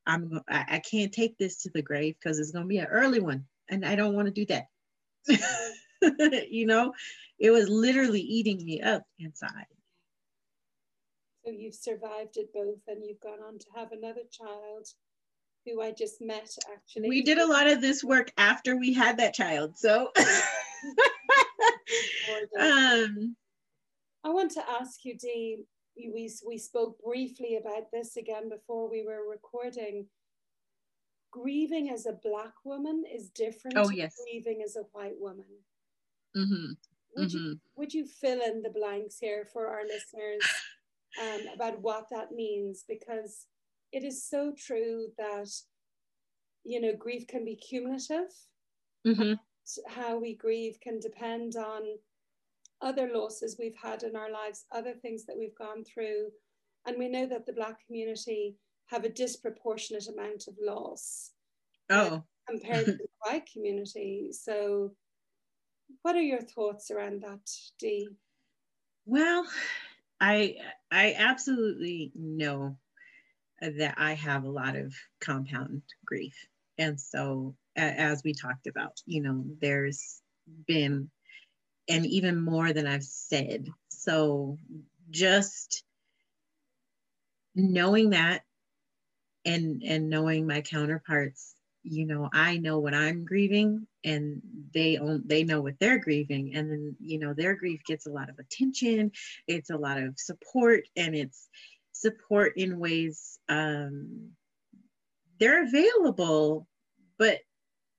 I'm 0.08 0.40
I, 0.50 0.66
I 0.70 0.80
can't 0.80 1.12
take 1.12 1.38
this 1.38 1.64
to 1.64 1.70
the 1.74 1.82
grave 1.82 2.16
because 2.20 2.40
it's 2.40 2.52
gonna 2.52 2.66
be 2.66 2.80
an 2.80 2.88
early 2.88 3.20
one, 3.20 3.46
and 3.70 3.86
I 3.86 3.96
don't 3.96 4.16
want 4.16 4.28
to 4.28 4.34
do 4.34 4.46
that. 4.48 4.68
you 6.50 6.66
know, 6.66 6.94
it 7.38 7.52
was 7.52 7.70
literally 7.70 8.22
eating 8.22 8.64
me 8.64 8.82
up 8.82 9.04
inside. 9.20 9.66
So 11.48 11.54
you've 11.54 11.76
survived 11.76 12.36
it 12.36 12.52
both, 12.54 12.82
and 12.90 13.06
you've 13.06 13.22
gone 13.22 13.40
on 13.48 13.58
to 13.58 13.66
have 13.74 13.94
another 13.94 14.24
child 14.30 14.86
who 15.66 15.82
I 15.82 15.92
just 15.92 16.20
met 16.20 16.54
actually. 16.74 17.08
We 17.08 17.22
did 17.22 17.38
a 17.38 17.48
lot 17.48 17.68
of 17.68 17.80
this 17.80 18.04
work 18.04 18.34
after 18.38 18.76
we 18.76 18.94
had 18.94 19.16
that 19.18 19.34
child. 19.34 19.78
So 19.78 20.12
um 22.60 23.38
I 24.26 24.30
want 24.30 24.52
to 24.52 24.70
ask 24.70 25.06
you, 25.06 25.18
Dee, 25.18 25.60
we, 25.96 26.30
we 26.46 26.58
spoke 26.58 27.02
briefly 27.02 27.56
about 27.56 27.92
this 27.94 28.18
again 28.18 28.50
before 28.50 28.92
we 28.92 29.06
were 29.06 29.30
recording. 29.30 30.08
Grieving 31.32 31.92
as 31.92 32.06
a 32.06 32.20
black 32.22 32.56
woman 32.66 33.06
is 33.10 33.30
different 33.30 33.78
oh, 33.78 33.90
yes. 33.90 34.18
grieving 34.22 34.64
as 34.66 34.76
a 34.76 34.84
white 34.92 35.18
woman. 35.18 35.46
Mm-hmm. 36.36 36.74
Would, 37.16 37.30
mm-hmm. 37.30 37.38
You, 37.38 37.60
would 37.78 37.94
you 37.94 38.06
fill 38.06 38.42
in 38.42 38.64
the 38.64 38.70
blanks 38.70 39.18
here 39.20 39.48
for 39.54 39.68
our 39.68 39.84
listeners 39.84 40.44
um, 41.22 41.42
about 41.54 41.82
what 41.82 42.08
that 42.12 42.32
means? 42.32 42.84
Because 42.88 43.46
it 43.92 44.04
is 44.04 44.28
so 44.28 44.54
true 44.58 45.08
that, 45.18 45.50
you 46.64 46.82
know, 46.82 46.94
grief 46.98 47.28
can 47.28 47.46
be 47.46 47.56
cumulative. 47.56 48.32
Mm-hmm. 49.06 49.34
How 49.88 50.18
we 50.18 50.36
grieve 50.36 50.78
can 50.82 51.00
depend 51.00 51.56
on 51.56 51.84
other 52.82 53.10
losses 53.14 53.58
we've 53.60 53.76
had 53.82 54.04
in 54.04 54.16
our 54.16 54.32
lives, 54.32 54.66
other 54.72 54.94
things 54.94 55.26
that 55.26 55.38
we've 55.38 55.58
gone 55.58 55.84
through. 55.84 56.28
And 56.86 56.98
we 56.98 57.10
know 57.10 57.26
that 57.28 57.46
the 57.46 57.54
Black 57.54 57.86
community 57.86 58.56
have 58.88 59.04
a 59.04 59.10
disproportionate 59.10 60.08
amount 60.08 60.48
of 60.48 60.56
loss 60.62 61.32
oh. 61.90 62.24
compared 62.48 62.86
to 62.86 62.92
the 62.94 63.08
white 63.26 63.48
community. 63.52 64.30
So, 64.32 64.94
what 66.02 66.16
are 66.16 66.22
your 66.22 66.42
thoughts 66.42 66.92
around 66.92 67.22
that, 67.24 67.50
Dee? 67.80 68.10
Well, 69.06 69.46
I 70.20 70.56
I 70.92 71.14
absolutely 71.18 72.12
know 72.16 72.78
that 73.62 73.96
I 73.98 74.14
have 74.14 74.44
a 74.44 74.50
lot 74.50 74.76
of 74.76 74.96
compound 75.22 75.84
grief, 76.06 76.36
and 76.78 77.00
so 77.00 77.56
as 77.76 78.24
we 78.24 78.34
talked 78.34 78.68
about, 78.68 79.02
you 79.06 79.22
know, 79.22 79.46
there's 79.62 80.22
been 80.68 81.12
and 81.90 82.06
even 82.06 82.42
more 82.42 82.74
than 82.74 82.88
I've 82.88 83.04
said. 83.04 83.68
So 83.90 84.58
just 85.12 85.84
knowing 87.56 88.12
that 88.12 88.44
and 89.46 89.84
and 89.84 90.10
knowing 90.10 90.48
my 90.48 90.62
counterparts 90.62 91.56
you 91.90 92.06
know 92.06 92.30
i 92.34 92.58
know 92.58 92.80
what 92.80 92.94
i'm 92.94 93.26
grieving 93.26 93.88
and 94.04 94.42
they 94.74 94.98
own 94.98 95.24
they 95.26 95.44
know 95.44 95.62
what 95.62 95.76
they're 95.80 96.00
grieving 96.00 96.56
and 96.56 96.72
then 96.72 96.96
you 97.00 97.20
know 97.20 97.34
their 97.34 97.56
grief 97.56 97.82
gets 97.86 98.06
a 98.06 98.12
lot 98.12 98.30
of 98.30 98.40
attention 98.40 99.12
it's 99.48 99.70
a 99.70 99.78
lot 99.78 99.98
of 99.98 100.18
support 100.18 100.82
and 100.96 101.16
it's 101.16 101.48
support 101.94 102.54
in 102.58 102.78
ways 102.80 103.40
um 103.50 104.32
they're 105.40 105.64
available, 105.64 106.68
but 107.18 107.40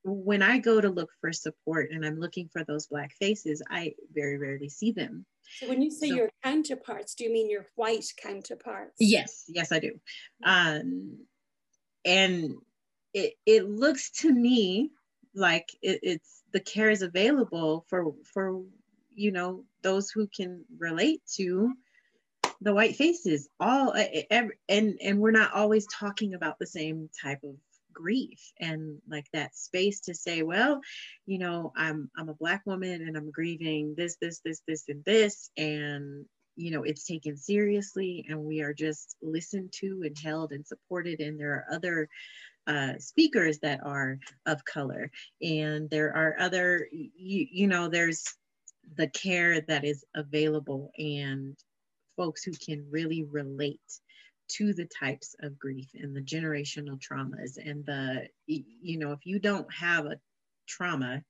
when 0.05 0.42
I 0.42 0.59
go 0.59 0.81
to 0.81 0.88
look 0.88 1.11
for 1.20 1.33
support 1.33 1.90
and 1.90 2.05
I'm 2.05 2.18
looking 2.18 2.48
for 2.48 2.64
those 2.64 2.87
black 2.87 3.12
faces, 3.18 3.62
I 3.68 3.94
very 4.12 4.38
rarely 4.38 4.68
see 4.68 4.92
them. 4.92 5.27
So 5.61 5.68
when 5.68 5.83
you 5.83 5.90
say 5.90 6.09
so, 6.09 6.14
your 6.14 6.31
counterparts, 6.42 7.14
do 7.14 7.24
you 7.24 7.33
mean 7.33 7.51
your 7.51 7.66
white 7.74 8.05
counterparts? 8.16 8.96
Yes, 8.98 9.44
yes, 9.48 9.72
I 9.72 9.81
do. 9.81 9.92
Um, 10.44 11.18
and 12.05 12.55
it 13.14 13.35
it 13.47 13.68
looks 13.68 14.11
to 14.11 14.33
me 14.33 14.90
like 15.35 15.68
it, 15.83 16.01
it's 16.03 16.42
the 16.53 16.61
care 16.61 16.90
is 16.90 17.03
available 17.03 17.85
for 17.88 18.14
for 18.33 18.62
you 19.14 19.33
know 19.33 19.64
those 19.83 20.11
who 20.11 20.27
can 20.27 20.64
relate 20.79 21.23
to 21.37 21.73
the 22.61 22.75
white 22.75 22.97
faces. 22.97 23.49
All 23.61 23.94
every, 24.31 24.55
and 24.68 24.99
and 25.03 25.18
we're 25.18 25.31
not 25.31 25.53
always 25.53 25.87
talking 25.87 26.35
about 26.35 26.59
the 26.59 26.66
same 26.66 27.09
type 27.23 27.42
of 27.44 27.55
grief 27.92 28.53
and 28.61 29.01
like 29.09 29.27
that 29.33 29.57
space 29.57 29.99
to 29.99 30.14
say 30.14 30.42
well 30.42 30.81
you 31.27 31.37
know 31.37 31.73
i'm 31.77 32.09
i'm 32.16 32.29
a 32.29 32.35
black 32.35 32.62
woman 32.64 33.03
and 33.03 33.16
i'm 33.16 33.29
grieving 33.33 33.92
this 33.97 34.16
this 34.21 34.38
this 34.44 34.62
this 34.68 34.85
and 34.88 35.05
this. 35.05 35.51
And 35.57 36.25
you 36.55 36.71
know 36.71 36.83
it's 36.83 37.05
taken 37.05 37.37
seriously 37.37 38.27
and 38.29 38.38
we 38.38 38.61
are 38.61 38.75
just 38.75 39.16
listened 39.23 39.73
to 39.81 40.03
and 40.05 40.16
held 40.18 40.53
and 40.53 40.66
supported. 40.66 41.21
And 41.21 41.38
there 41.38 41.53
are 41.53 41.66
other 41.73 42.09
uh, 42.68 42.98
speakers 42.98 43.59
that 43.61 43.81
are 43.83 44.18
of 44.46 44.64
color. 44.64 45.11
And 45.42 45.90
there 45.90 46.14
are 46.14 46.37
other 46.38 46.87
you, 46.92 47.46
you 47.50 47.66
know 47.66 47.88
there's 47.88 48.24
the 48.96 49.09
care 49.09 49.61
that 49.62 49.85
is 49.85 50.04
available 50.14 50.90
and 50.98 51.57
folks 52.16 52.42
who 52.44 52.52
can 52.52 52.87
really 52.90 53.24
relate 53.24 53.81
to 54.48 54.72
the 54.72 54.87
types 54.87 55.35
of 55.42 55.59
grief 55.59 55.88
and 55.94 56.16
the 56.16 56.22
generational 56.22 56.98
traumas 56.98 57.59
and 57.62 57.85
the 57.85 58.26
you 58.46 58.98
know 58.98 59.12
if 59.12 59.20
you 59.24 59.38
don't 59.38 59.72
have 59.72 60.07
a 60.07 60.16
trauma 60.66 61.22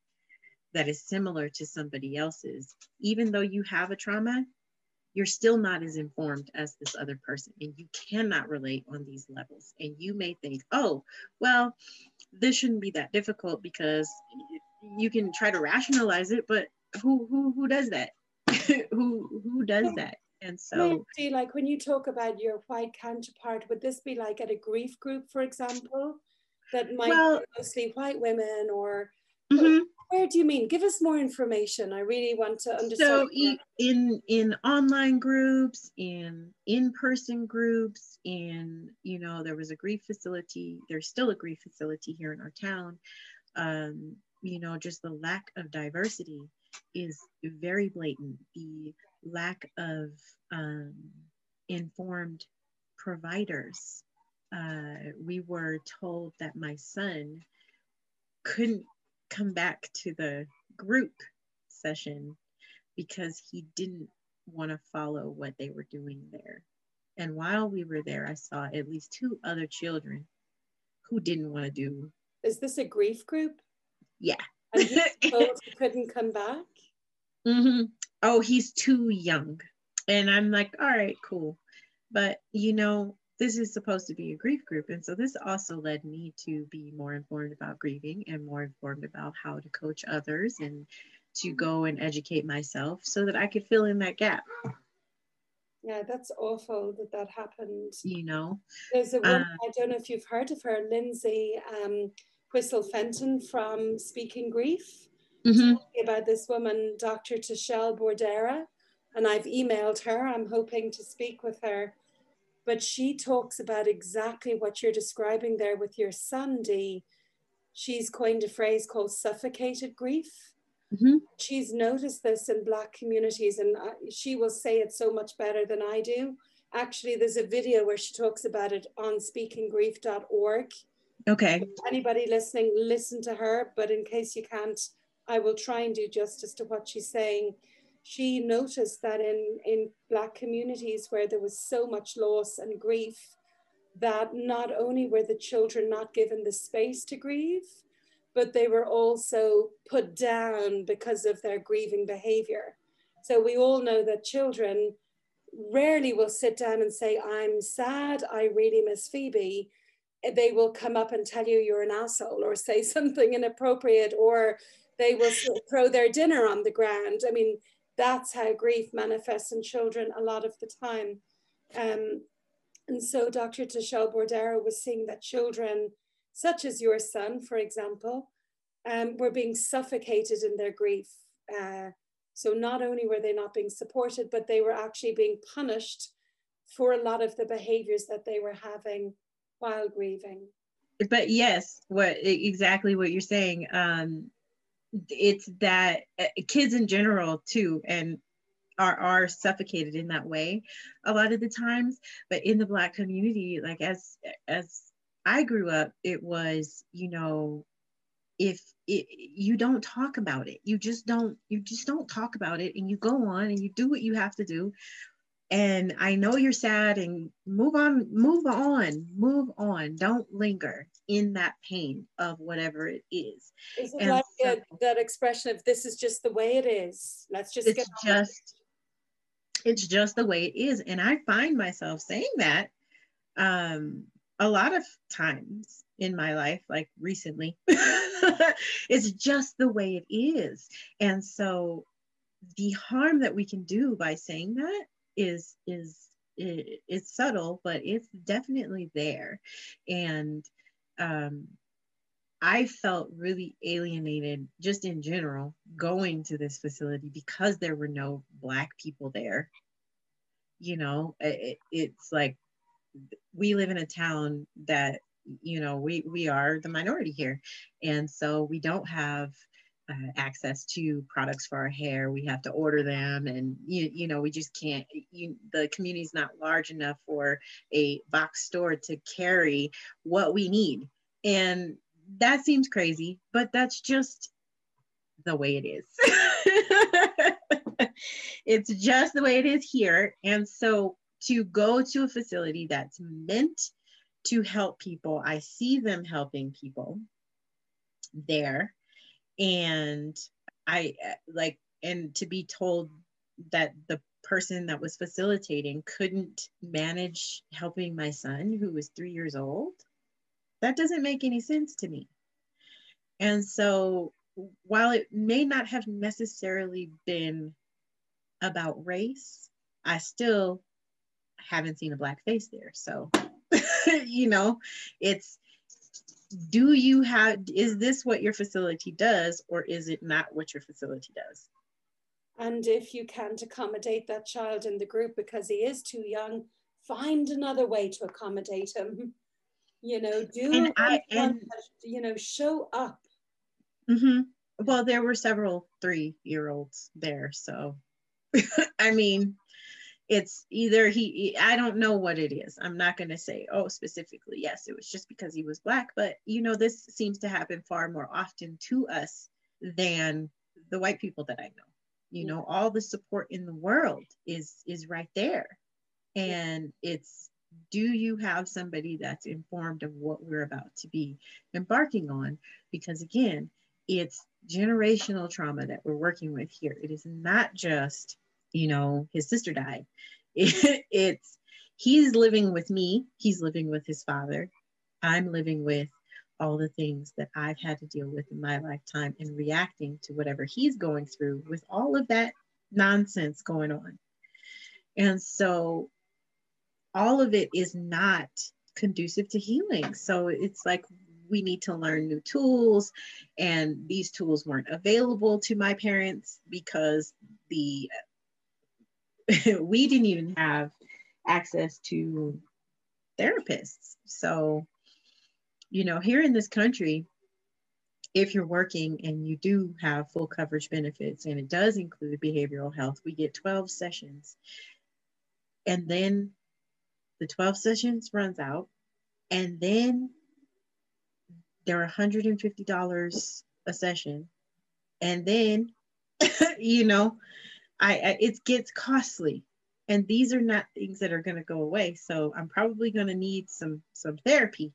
that 0.72 0.88
is 0.88 1.03
similar 1.03 1.48
to 1.48 1.66
somebody 1.66 2.16
else's 2.16 2.77
even 3.01 3.33
though 3.33 3.40
you 3.40 3.62
have 3.68 3.90
a 3.90 3.96
trauma 3.96 4.44
you're 5.18 5.26
still 5.26 5.59
not 5.59 5.83
as 5.83 5.96
informed 5.96 6.48
as 6.54 6.76
this 6.76 6.94
other 6.94 7.18
person 7.26 7.52
and 7.61 7.74
you 7.76 7.87
cannot 8.09 8.48
relate 8.48 8.85
on 8.88 9.04
these 9.04 9.26
levels. 9.28 9.74
And 9.81 9.96
you 9.98 10.14
may 10.14 10.37
think 10.40 10.62
oh 10.70 11.02
well 11.40 11.74
this 12.33 12.57
shouldn't 12.57 12.81
be 12.81 12.92
that 12.92 13.12
difficult 13.12 13.61
because 13.61 14.09
you 14.96 15.11
can 15.11 15.33
try 15.33 15.50
to 15.50 15.61
rationalize 15.61 16.31
it 16.31 16.46
but 16.46 16.68
who 17.02 17.26
who 17.28 17.52
who 17.52 17.66
does 17.66 17.90
that? 17.90 18.11
Who 18.92 19.42
who 19.42 19.64
does 19.64 19.92
that? 19.96 20.18
And 20.40 20.59
so, 20.59 21.04
see, 21.16 21.31
like 21.31 21.54
when 21.54 21.66
you 21.66 21.78
talk 21.78 22.07
about 22.07 22.40
your 22.40 22.62
white 22.68 22.92
counterpart, 22.92 23.64
would 23.68 23.81
this 23.81 24.00
be 24.00 24.14
like 24.14 24.40
at 24.40 24.52
a 24.52 24.57
grief 24.57 24.98
group, 25.00 25.28
for 25.31 25.42
example, 25.42 26.16
that 26.72 26.94
might 26.94 27.09
well, 27.09 27.40
be 27.40 27.44
mostly 27.59 27.92
white 27.94 28.20
women, 28.20 28.68
or 28.72 29.11
mm-hmm. 29.52 29.81
Where 30.11 30.27
do 30.27 30.38
you 30.38 30.44
mean? 30.44 30.68
Give 30.68 30.83
us 30.83 31.03
more 31.03 31.18
information. 31.18 31.92
I 31.92 32.01
really 32.01 32.35
want 32.35 32.61
to 32.61 32.71
understand. 32.71 32.99
So, 32.99 33.29
in 33.79 34.23
in 34.27 34.57
online 34.64 35.18
groups, 35.18 35.90
in 35.99 36.53
in 36.66 36.92
person 36.99 37.47
groups, 37.47 38.18
in 38.25 38.88
you 39.03 39.18
know, 39.18 39.42
there 39.42 39.57
was 39.57 39.71
a 39.71 39.77
grief 39.77 40.01
facility. 40.07 40.79
There's 40.88 41.09
still 41.09 41.31
a 41.31 41.35
grief 41.35 41.59
facility 41.62 42.16
here 42.18 42.33
in 42.33 42.40
our 42.40 42.53
town. 42.59 42.99
Um, 43.57 44.16
you 44.42 44.61
know, 44.61 44.79
just 44.79 45.03
the 45.03 45.11
lack 45.11 45.44
of 45.57 45.71
diversity 45.71 46.40
is 46.94 47.18
very 47.42 47.90
blatant. 47.90 48.38
The 48.55 48.94
lack 49.25 49.71
of 49.77 50.11
um, 50.53 50.94
informed 51.68 52.44
providers. 52.97 54.03
Uh, 54.55 55.12
we 55.23 55.40
were 55.40 55.79
told 56.01 56.33
that 56.40 56.57
my 56.57 56.77
son 56.77 57.40
couldn't 58.44 58.85
come 59.31 59.53
back 59.53 59.88
to 60.03 60.14
the 60.14 60.47
group 60.77 61.12
session 61.69 62.37
because 62.97 63.41
he 63.51 63.67
didn't 63.77 64.09
want 64.47 64.71
to 64.71 64.81
follow 64.93 65.29
what 65.29 65.55
they 65.59 65.71
were 65.71 65.87
doing 65.91 66.23
there. 66.33 66.62
And 67.17 67.35
while 67.35 67.69
we 67.69 67.85
were 67.85 68.03
there, 68.05 68.27
I 68.29 68.35
saw 68.35 68.64
at 68.64 68.88
least 68.88 69.12
two 69.12 69.38
other 69.45 69.67
children 69.67 70.27
who 71.11 71.21
didn't 71.21 71.51
want 71.51 71.64
to 71.64 71.71
do. 71.71 72.11
Is 72.43 72.59
this 72.59 72.79
a 72.79 72.85
grief 72.85 73.27
group? 73.27 73.61
Yeah. 74.21 74.37
And 74.73 74.88
he 75.21 75.71
couldn't 75.77 76.14
come 76.14 76.33
back? 76.33 76.64
Mm-hmm 77.47 77.85
oh, 78.23 78.41
he's 78.41 78.73
too 78.73 79.09
young. 79.09 79.61
And 80.07 80.31
I'm 80.31 80.51
like, 80.51 80.75
all 80.81 80.87
right, 80.87 81.17
cool. 81.25 81.59
But, 82.11 82.41
you 82.53 82.73
know, 82.73 83.17
this 83.38 83.57
is 83.57 83.72
supposed 83.72 84.07
to 84.09 84.14
be 84.14 84.33
a 84.33 84.37
grief 84.37 84.64
group. 84.64 84.88
And 84.88 85.05
so 85.05 85.14
this 85.14 85.37
also 85.44 85.81
led 85.81 86.05
me 86.05 86.35
to 86.44 86.66
be 86.70 86.92
more 86.96 87.14
informed 87.14 87.53
about 87.53 87.79
grieving 87.79 88.24
and 88.27 88.44
more 88.44 88.62
informed 88.62 89.05
about 89.05 89.35
how 89.42 89.61
to 89.61 89.68
coach 89.68 90.05
others 90.11 90.57
and 90.61 90.87
to 91.37 91.53
go 91.53 91.85
and 91.85 92.01
educate 92.01 92.44
myself 92.44 93.01
so 93.05 93.24
that 93.27 93.37
I 93.37 93.46
could 93.46 93.66
fill 93.66 93.85
in 93.85 94.01
that 94.01 94.16
gap. 94.16 94.42
Yeah, 95.83 96.03
that's 96.07 96.33
awful 96.37 96.92
that 96.98 97.12
that 97.12 97.31
happened. 97.31 97.92
You 98.03 98.24
know, 98.24 98.61
there's 98.92 99.14
a 99.14 99.20
woman, 99.20 99.42
uh, 99.42 99.66
I 99.66 99.70
don't 99.77 99.90
know 99.90 99.96
if 99.96 100.11
you've 100.11 100.27
heard 100.29 100.51
of 100.51 100.61
her, 100.62 100.81
Lindsay 100.90 101.55
um, 101.83 102.11
Whistle 102.53 102.83
Fenton 102.83 103.40
from 103.40 103.98
Speaking 103.98 104.51
Grief 104.51 105.09
mm-hmm. 105.46 105.74
about 106.03 106.27
this 106.27 106.46
woman, 106.48 106.96
Dr. 106.98 107.37
Tashel 107.37 107.96
Bordere, 107.96 108.64
and 109.14 109.27
I've 109.27 109.44
emailed 109.44 110.03
her. 110.03 110.27
I'm 110.27 110.48
hoping 110.48 110.90
to 110.92 111.05
speak 111.05 111.42
with 111.42 111.61
her. 111.62 111.94
But 112.68 112.83
she 112.83 113.16
talks 113.16 113.61
about 113.61 113.88
exactly 113.88 114.54
what 114.54 114.83
you're 114.83 114.92
describing 114.92 115.57
there 115.57 115.78
with 115.78 115.98
your 115.98 116.12
son, 116.12 116.61
Dee. 116.61 117.02
She's 117.72 118.11
coined 118.11 118.44
a 118.44 118.48
phrase 118.50 118.87
called 118.87 119.11
suffocated 119.11 119.96
grief. 119.96 120.31
Mm-hmm. 120.94 121.16
She's 121.38 121.72
noticed 121.72 122.22
this 122.22 122.50
in 122.50 122.64
Black 122.64 122.92
communities, 122.92 123.59
and 123.59 123.74
she 124.12 124.37
will 124.37 124.50
say 124.50 124.81
it 124.81 124.92
so 124.92 125.11
much 125.11 125.38
better 125.38 125.64
than 125.64 125.81
I 125.81 126.02
do. 126.02 126.37
Actually, 126.74 127.16
there's 127.16 127.38
a 127.38 127.46
video 127.46 127.87
where 127.87 127.96
she 127.96 128.12
talks 128.12 128.44
about 128.44 128.72
it 128.72 128.87
on 128.98 129.14
speakinggrief.org. 129.16 130.70
Okay. 131.26 131.64
Anybody 131.87 132.26
listening, 132.28 132.74
listen 132.76 133.22
to 133.22 133.35
her. 133.35 133.72
But 133.76 133.90
in 133.90 134.04
case 134.04 134.37
you 134.37 134.42
can't 134.42 134.78
I 135.28 135.38
will 135.38 135.54
try 135.54 135.81
and 135.81 135.94
do 135.94 136.09
justice 136.09 136.54
to 136.54 136.64
what 136.64 136.88
she's 136.88 137.09
saying. 137.09 137.54
She 138.11 138.40
noticed 138.40 139.03
that 139.03 139.21
in, 139.21 139.59
in 139.66 139.90
Black 140.09 140.35
communities 140.35 141.09
where 141.11 141.29
there 141.29 141.38
was 141.38 141.61
so 141.61 141.87
much 141.87 142.16
loss 142.16 142.57
and 142.57 142.81
grief, 142.81 143.18
that 144.01 144.31
not 144.33 144.71
only 144.75 145.07
were 145.07 145.23
the 145.23 145.37
children 145.37 145.90
not 145.90 146.14
given 146.14 146.42
the 146.42 146.53
space 146.53 147.05
to 147.05 147.16
grieve, 147.16 147.68
but 148.35 148.55
they 148.55 148.66
were 148.66 148.87
also 148.87 149.68
put 149.90 150.16
down 150.16 150.87
because 150.87 151.27
of 151.27 151.42
their 151.42 151.59
grieving 151.59 152.07
behavior. 152.07 152.77
So 153.23 153.42
we 153.42 153.59
all 153.59 153.83
know 153.83 154.03
that 154.07 154.25
children 154.25 154.94
rarely 155.71 156.14
will 156.14 156.31
sit 156.31 156.57
down 156.57 156.81
and 156.81 156.90
say, 156.90 157.21
I'm 157.23 157.61
sad, 157.61 158.25
I 158.33 158.44
really 158.55 158.81
miss 158.81 159.07
Phoebe. 159.09 159.68
They 160.35 160.53
will 160.53 160.71
come 160.71 160.97
up 160.97 161.12
and 161.12 161.27
tell 161.27 161.47
you 161.47 161.59
you're 161.59 161.83
an 161.83 161.90
asshole 161.90 162.42
or 162.42 162.57
say 162.57 162.83
something 162.94 163.35
inappropriate 163.35 164.14
or 164.18 164.57
they 164.99 165.14
will 165.14 165.31
throw 165.68 165.90
their 165.90 166.09
dinner 166.09 166.49
on 166.49 166.62
the 166.62 166.71
ground. 166.71 167.21
I 167.29 167.33
mean, 167.33 167.59
that's 167.98 168.32
how 168.32 168.54
grief 168.54 168.90
manifests 168.94 169.52
in 169.52 169.62
children 169.62 170.08
a 170.16 170.22
lot 170.22 170.46
of 170.46 170.54
the 170.61 170.70
time. 170.82 171.18
Um, 171.76 172.22
and 172.87 173.02
so 173.02 173.28
Dr. 173.28 173.64
Tashel 173.64 174.14
Bordere 174.14 174.64
was 174.64 174.82
seeing 174.82 175.04
that 175.06 175.20
children, 175.20 175.90
such 176.32 176.64
as 176.64 176.80
your 176.80 176.98
son, 176.98 177.42
for 177.42 177.58
example, 177.58 178.30
um, 178.90 179.16
were 179.18 179.30
being 179.30 179.54
suffocated 179.54 180.42
in 180.42 180.56
their 180.56 180.72
grief. 180.72 181.08
Uh, 181.61 181.90
so 182.32 182.52
not 182.52 182.82
only 182.82 183.06
were 183.06 183.20
they 183.20 183.32
not 183.32 183.52
being 183.52 183.68
supported, 183.68 184.28
but 184.30 184.46
they 184.46 184.61
were 184.61 184.72
actually 184.72 185.14
being 185.14 185.38
punished 185.54 186.12
for 186.66 186.92
a 186.92 187.02
lot 187.02 187.22
of 187.22 187.37
the 187.37 187.44
behaviors 187.44 188.06
that 188.06 188.24
they 188.24 188.38
were 188.40 188.54
having 188.54 189.12
while 189.58 189.88
grieving. 189.88 190.46
But 191.11 191.30
yes, 191.30 191.80
what 191.88 192.16
exactly 192.22 192.96
what 192.96 193.11
you're 193.11 193.20
saying. 193.20 193.66
Um, 193.72 194.30
it's 195.09 195.49
that 195.61 196.03
uh, 196.18 196.24
kids 196.47 196.74
in 196.74 196.86
general 196.86 197.43
too 197.47 197.82
and 197.84 198.18
are 198.78 198.97
are 198.97 199.28
suffocated 199.28 199.95
in 199.95 200.09
that 200.09 200.24
way 200.24 200.62
a 201.05 201.12
lot 201.12 201.32
of 201.32 201.41
the 201.41 201.49
times. 201.49 201.99
But 202.30 202.45
in 202.45 202.59
the 202.59 202.66
black 202.66 202.95
community 202.95 203.61
like 203.62 203.80
as 203.80 204.16
as 204.47 204.82
i 205.26 205.43
grew 205.43 205.68
up 205.68 205.93
it 206.05 206.22
was 206.22 206.84
you 206.93 207.11
know 207.11 207.64
if 208.39 208.62
it, 208.86 209.07
you 209.11 209.57
don't 209.57 209.82
talk 209.82 210.16
about 210.16 210.49
it. 210.49 210.61
You 210.64 210.78
just 210.78 211.07
don't 211.07 211.36
you 211.49 211.61
just 211.61 211.86
don't 211.86 212.09
talk 212.09 212.36
about 212.36 212.61
it 212.61 212.72
and 212.76 212.89
you 212.89 212.97
go 212.97 213.28
on 213.28 213.47
and 213.47 213.59
you 213.59 213.70
do 213.70 213.89
what 213.89 214.03
you 214.03 214.14
have 214.14 214.34
to 214.36 214.45
do 214.45 214.72
and 215.51 215.94
I 215.99 216.14
know 216.14 216.36
you're 216.36 216.53
sad 216.53 216.99
and 216.99 217.30
move 217.46 217.74
on, 217.74 218.09
move 218.12 218.44
on, 218.46 219.07
move 219.16 219.49
on. 219.57 219.96
Don't 219.96 220.26
linger 220.32 220.86
in 221.09 221.32
that 221.34 221.55
pain 221.66 222.07
of 222.18 222.38
whatever 222.38 222.86
it 222.86 223.03
is. 223.11 223.53
Is 223.78 223.94
it 223.94 224.01
and 224.01 224.11
like 224.11 224.24
so, 224.40 224.53
a, 224.53 224.76
that 224.80 224.99
expression 224.99 225.55
of 225.55 225.64
this 225.64 225.86
is 225.86 225.96
just 225.96 226.22
the 226.22 226.32
way 226.32 226.57
it 226.57 226.66
is? 226.66 227.26
Let's 227.30 227.53
just 227.55 227.66
it's 227.66 227.88
just 228.05 228.55
it. 229.64 229.70
it's 229.70 229.86
just 229.86 230.16
the 230.16 230.26
way 230.26 230.44
it 230.44 230.57
is. 230.57 230.80
And 230.80 231.01
I 231.01 231.18
find 231.26 231.57
myself 231.57 232.01
saying 232.01 232.30
that 232.36 232.68
um 233.38 234.05
a 234.38 234.49
lot 234.49 234.74
of 234.74 234.84
times 235.11 235.82
in 235.99 236.14
my 236.14 236.34
life, 236.34 236.61
like 236.68 236.90
recently. 237.01 237.57
it's 237.66 239.12
just 239.12 239.57
the 239.59 239.68
way 239.68 239.96
it 239.96 240.14
is. 240.14 240.68
And 241.01 241.24
so 241.24 241.84
the 242.57 242.70
harm 242.72 243.20
that 243.20 243.34
we 243.34 243.44
can 243.44 243.64
do 243.64 243.96
by 243.96 244.14
saying 244.14 244.55
that 244.57 244.84
is 245.19 245.57
is 245.66 245.99
it, 246.37 246.81
it's 246.87 247.14
subtle, 247.14 247.61
but 247.64 247.83
it's 247.85 248.09
definitely 248.25 248.91
there. 248.95 249.41
And 249.89 250.45
um, 250.99 251.49
I 252.41 252.66
felt 252.66 253.11
really 253.16 253.57
alienated 253.64 254.47
just 254.61 254.85
in 254.85 255.03
general 255.03 255.55
going 255.77 256.23
to 256.25 256.39
this 256.39 256.59
facility 256.59 257.11
because 257.12 257.59
there 257.59 257.75
were 257.75 257.89
no 257.89 258.23
Black 258.41 258.71
people 258.79 259.11
there. 259.12 259.51
You 260.61 260.77
know, 260.77 261.16
it, 261.19 261.59
it's 261.73 262.12
like 262.12 262.37
we 263.35 263.57
live 263.57 263.71
in 263.71 263.79
a 263.79 263.87
town 263.87 264.47
that, 264.66 265.01
you 265.43 265.61
know, 265.61 265.77
we, 265.77 266.05
we 266.09 266.29
are 266.29 266.61
the 266.61 266.69
minority 266.69 267.11
here. 267.11 267.41
And 267.83 268.09
so 268.09 268.45
we 268.45 268.61
don't 268.61 268.89
have 268.89 269.33
uh, 269.89 270.12
access 270.16 270.64
to 270.64 271.05
products 271.09 271.47
for 271.47 271.59
our 271.59 271.68
hair. 271.68 272.11
We 272.11 272.26
have 272.26 272.43
to 272.43 272.51
order 272.51 272.82
them, 272.82 273.26
and 273.26 273.57
you, 273.66 273.91
you 273.93 274.09
know 274.09 274.20
we 274.20 274.30
just 274.30 274.59
can't. 274.59 274.86
You, 275.11 275.36
the 275.53 275.68
community 275.68 276.03
is 276.03 276.14
not 276.14 276.30
large 276.41 276.70
enough 276.70 276.99
for 277.07 277.39
a 277.72 278.01
box 278.11 278.45
store 278.45 278.76
to 278.76 278.97
carry 279.16 279.70
what 280.03 280.34
we 280.34 280.49
need, 280.49 280.89
and 281.24 281.76
that 282.18 282.45
seems 282.45 282.68
crazy, 282.68 283.18
but 283.32 283.51
that's 283.53 283.80
just 283.80 284.30
the 285.24 285.36
way 285.36 285.57
it 285.57 285.66
is. 285.66 285.86
it's 288.47 288.72
just 288.74 289.14
the 289.14 289.22
way 289.22 289.39
it 289.39 289.47
is 289.47 289.68
here, 289.70 290.14
and 290.22 290.49
so 290.49 290.97
to 291.20 291.45
go 291.45 291.82
to 291.82 292.05
a 292.05 292.09
facility 292.09 292.66
that's 292.68 292.99
meant 293.01 293.61
to 294.24 294.43
help 294.43 294.78
people, 294.78 295.22
I 295.24 295.39
see 295.41 295.80
them 295.80 296.05
helping 296.05 296.55
people 296.61 297.01
there 298.14 298.74
and 299.39 300.16
i 300.66 300.95
uh, 301.05 301.14
like 301.32 301.59
and 301.82 302.14
to 302.14 302.26
be 302.26 302.45
told 302.45 302.91
that 303.53 303.72
the 303.86 304.01
person 304.24 304.66
that 304.66 304.80
was 304.80 304.97
facilitating 304.97 305.82
couldn't 305.86 306.49
manage 306.61 307.43
helping 307.53 307.95
my 307.95 308.11
son 308.11 308.57
who 308.61 308.70
was 308.70 308.89
three 308.89 309.12
years 309.12 309.36
old 309.36 309.72
that 310.61 310.76
doesn't 310.76 311.03
make 311.03 311.24
any 311.24 311.41
sense 311.41 311.76
to 311.76 311.89
me. 311.89 312.09
And 313.20 313.45
so 313.45 314.12
while 314.64 314.93
it 314.93 315.09
may 315.11 315.45
not 315.45 315.66
have 315.68 315.86
necessarily 315.86 316.91
been 317.07 317.55
about 318.41 318.86
race 318.86 319.49
i 319.84 319.99
still 319.99 320.62
haven't 321.51 321.78
seen 321.78 321.93
a 321.93 321.97
black 321.97 322.22
face 322.24 322.49
there. 322.49 322.70
So 322.74 323.11
you 324.07 324.28
know 324.28 324.59
it's 325.01 325.39
do 326.51 326.72
you 326.72 327.03
have 327.03 327.41
is 327.55 327.79
this 327.79 328.05
what 328.05 328.22
your 328.22 328.33
facility 328.33 328.93
does 328.93 329.43
or 329.49 329.62
is 329.62 329.89
it 329.89 330.03
not 330.03 330.26
what 330.33 330.53
your 330.55 330.61
facility 330.61 331.12
does? 331.14 331.49
And 332.39 332.66
if 332.66 332.95
you 332.95 333.05
can't 333.05 333.41
accommodate 333.43 334.07
that 334.07 334.26
child 334.26 334.64
in 334.64 334.79
the 334.79 334.87
group 334.87 335.16
because 335.16 335.49
he 335.49 335.64
is 335.64 335.83
too 335.83 336.05
young 336.07 336.45
find 336.89 337.29
another 337.29 337.66
way 337.66 337.91
to 337.91 338.05
accommodate 338.05 338.70
him. 338.74 339.12
You 339.81 340.01
know 340.01 340.24
do 340.24 340.53
and 340.53 340.72
I, 340.76 341.03
and, 341.11 341.41
you 341.85 342.01
know 342.01 342.16
show 342.16 342.68
up. 342.72 342.99
Mm-hmm. 343.89 344.22
well 344.64 344.85
there 344.85 345.03
were 345.03 345.14
several 345.14 345.68
three 345.81 346.16
year 346.24 346.49
olds 346.49 346.91
there 346.95 347.31
so 347.33 347.76
i 348.79 348.91
mean 348.91 349.37
it's 350.09 350.46
either 350.50 350.88
he 350.88 351.36
i 351.40 351.56
don't 351.56 351.76
know 351.76 351.96
what 351.96 352.18
it 352.18 352.32
is. 352.32 352.59
I'm 352.61 352.76
not 352.76 352.96
going 352.96 353.11
to 353.11 353.18
say 353.18 353.46
oh 353.52 353.68
specifically 353.68 354.38
yes 354.38 354.64
it 354.66 354.76
was 354.76 354.88
just 354.88 355.09
because 355.09 355.34
he 355.34 355.44
was 355.44 355.61
black 355.61 355.88
but 355.96 356.16
you 356.24 356.42
know 356.42 356.54
this 356.54 356.84
seems 356.86 357.18
to 357.18 357.28
happen 357.28 357.62
far 357.68 357.88
more 357.88 358.09
often 358.12 358.59
to 358.68 358.88
us 358.88 359.28
than 359.61 360.30
the 360.70 360.78
white 360.78 361.00
people 361.00 361.24
that 361.24 361.38
i 361.40 361.44
know. 361.44 361.68
You 362.11 362.26
know 362.26 362.44
all 362.48 362.70
the 362.70 362.80
support 362.80 363.28
in 363.30 363.44
the 363.46 363.54
world 363.54 364.04
is 364.26 364.54
is 364.66 364.88
right 364.88 365.11
there. 365.14 365.59
And 366.16 366.72
it's 366.82 367.30
do 367.70 367.80
you 367.80 368.16
have 368.16 368.48
somebody 368.48 368.98
that's 369.00 369.26
informed 369.26 369.82
of 369.82 369.92
what 369.94 370.22
we're 370.22 370.42
about 370.42 370.74
to 370.78 370.88
be 370.88 371.18
embarking 371.54 372.11
on? 372.11 372.38
Because 372.72 373.02
again 373.02 373.50
it's 373.88 374.24
generational 374.46 375.30
trauma 375.30 375.66
that 375.66 375.80
we're 375.84 375.96
working 375.96 376.32
with 376.32 376.50
here. 376.50 376.76
It 376.82 376.90
is 376.90 377.04
not 377.06 377.54
just 377.54 378.16
you 378.53 378.68
know, 378.68 379.09
his 379.12 379.28
sister 379.28 379.53
died. 379.53 379.86
It, 380.34 380.84
it's 380.90 381.38
he's 381.76 382.14
living 382.14 382.53
with 382.53 382.70
me, 382.70 383.07
he's 383.16 383.42
living 383.42 383.70
with 383.70 383.86
his 383.86 384.03
father. 384.03 384.51
I'm 385.03 385.32
living 385.32 385.64
with 385.64 385.88
all 386.40 386.59
the 386.59 386.68
things 386.68 387.12
that 387.16 387.28
I've 387.34 387.61
had 387.62 387.78
to 387.80 387.86
deal 387.86 388.09
with 388.09 388.26
in 388.30 388.40
my 388.40 388.59
lifetime 388.59 389.14
and 389.18 389.36
reacting 389.36 389.99
to 390.05 390.12
whatever 390.12 390.44
he's 390.44 390.76
going 390.76 391.07
through 391.07 391.42
with 391.49 391.64
all 391.68 391.96
of 391.96 392.09
that 392.09 392.32
nonsense 392.70 393.42
going 393.42 393.72
on. 393.72 393.99
And 394.96 395.20
so 395.22 395.90
all 396.94 397.20
of 397.20 397.34
it 397.34 397.51
is 397.55 397.74
not 397.74 398.28
conducive 398.76 399.28
to 399.30 399.38
healing. 399.38 399.94
So 399.94 400.28
it's 400.28 400.62
like 400.64 400.84
we 401.30 401.42
need 401.42 401.62
to 401.62 401.74
learn 401.74 402.09
new 402.09 402.20
tools, 402.20 402.90
and 403.38 403.86
these 403.86 404.11
tools 404.11 404.46
weren't 404.46 404.68
available 404.70 405.40
to 405.40 405.57
my 405.57 405.74
parents 405.74 406.40
because 406.49 407.12
the 407.51 407.90
we 409.61 409.89
didn't 409.89 410.07
even 410.07 410.35
have 410.37 410.70
access 411.26 411.79
to 411.79 412.41
therapists. 413.18 413.97
So, 414.07 414.66
you 415.70 415.85
know, 415.85 416.01
here 416.01 416.22
in 416.22 416.33
this 416.33 416.49
country, 416.49 417.07
if 418.14 418.35
you're 418.35 418.47
working 418.47 419.01
and 419.05 419.26
you 419.26 419.37
do 419.37 419.74
have 419.81 420.11
full 420.11 420.26
coverage 420.26 420.70
benefits, 420.70 421.26
and 421.26 421.39
it 421.39 421.49
does 421.49 421.76
include 421.76 422.20
behavioral 422.20 422.74
health, 422.74 423.01
we 423.05 423.12
get 423.12 423.35
12 423.35 423.70
sessions. 423.70 424.37
And 425.66 425.89
then 425.89 426.31
the 427.20 427.26
12 427.26 427.57
sessions 427.57 428.11
runs 428.12 428.39
out, 428.39 428.68
and 429.31 429.61
then 429.61 430.11
they're 431.66 431.87
$150 431.87 433.43
a 433.66 433.72
session. 433.72 434.29
And 435.01 435.26
then, 435.26 435.72
you 436.59 436.85
know, 436.85 437.16
I, 437.81 437.93
I 437.95 438.16
it 438.20 438.45
gets 438.45 438.70
costly 438.70 439.45
and 439.89 440.07
these 440.07 440.33
are 440.33 440.41
not 440.41 440.66
things 440.74 440.99
that 441.01 441.12
are 441.12 441.22
going 441.22 441.37
to 441.37 441.43
go 441.43 441.62
away 441.62 441.95
so 441.95 442.33
i'm 442.37 442.49
probably 442.49 442.91
going 442.91 443.07
to 443.07 443.14
need 443.14 443.49
some 443.49 443.83
some 443.93 444.16
therapy 444.18 444.72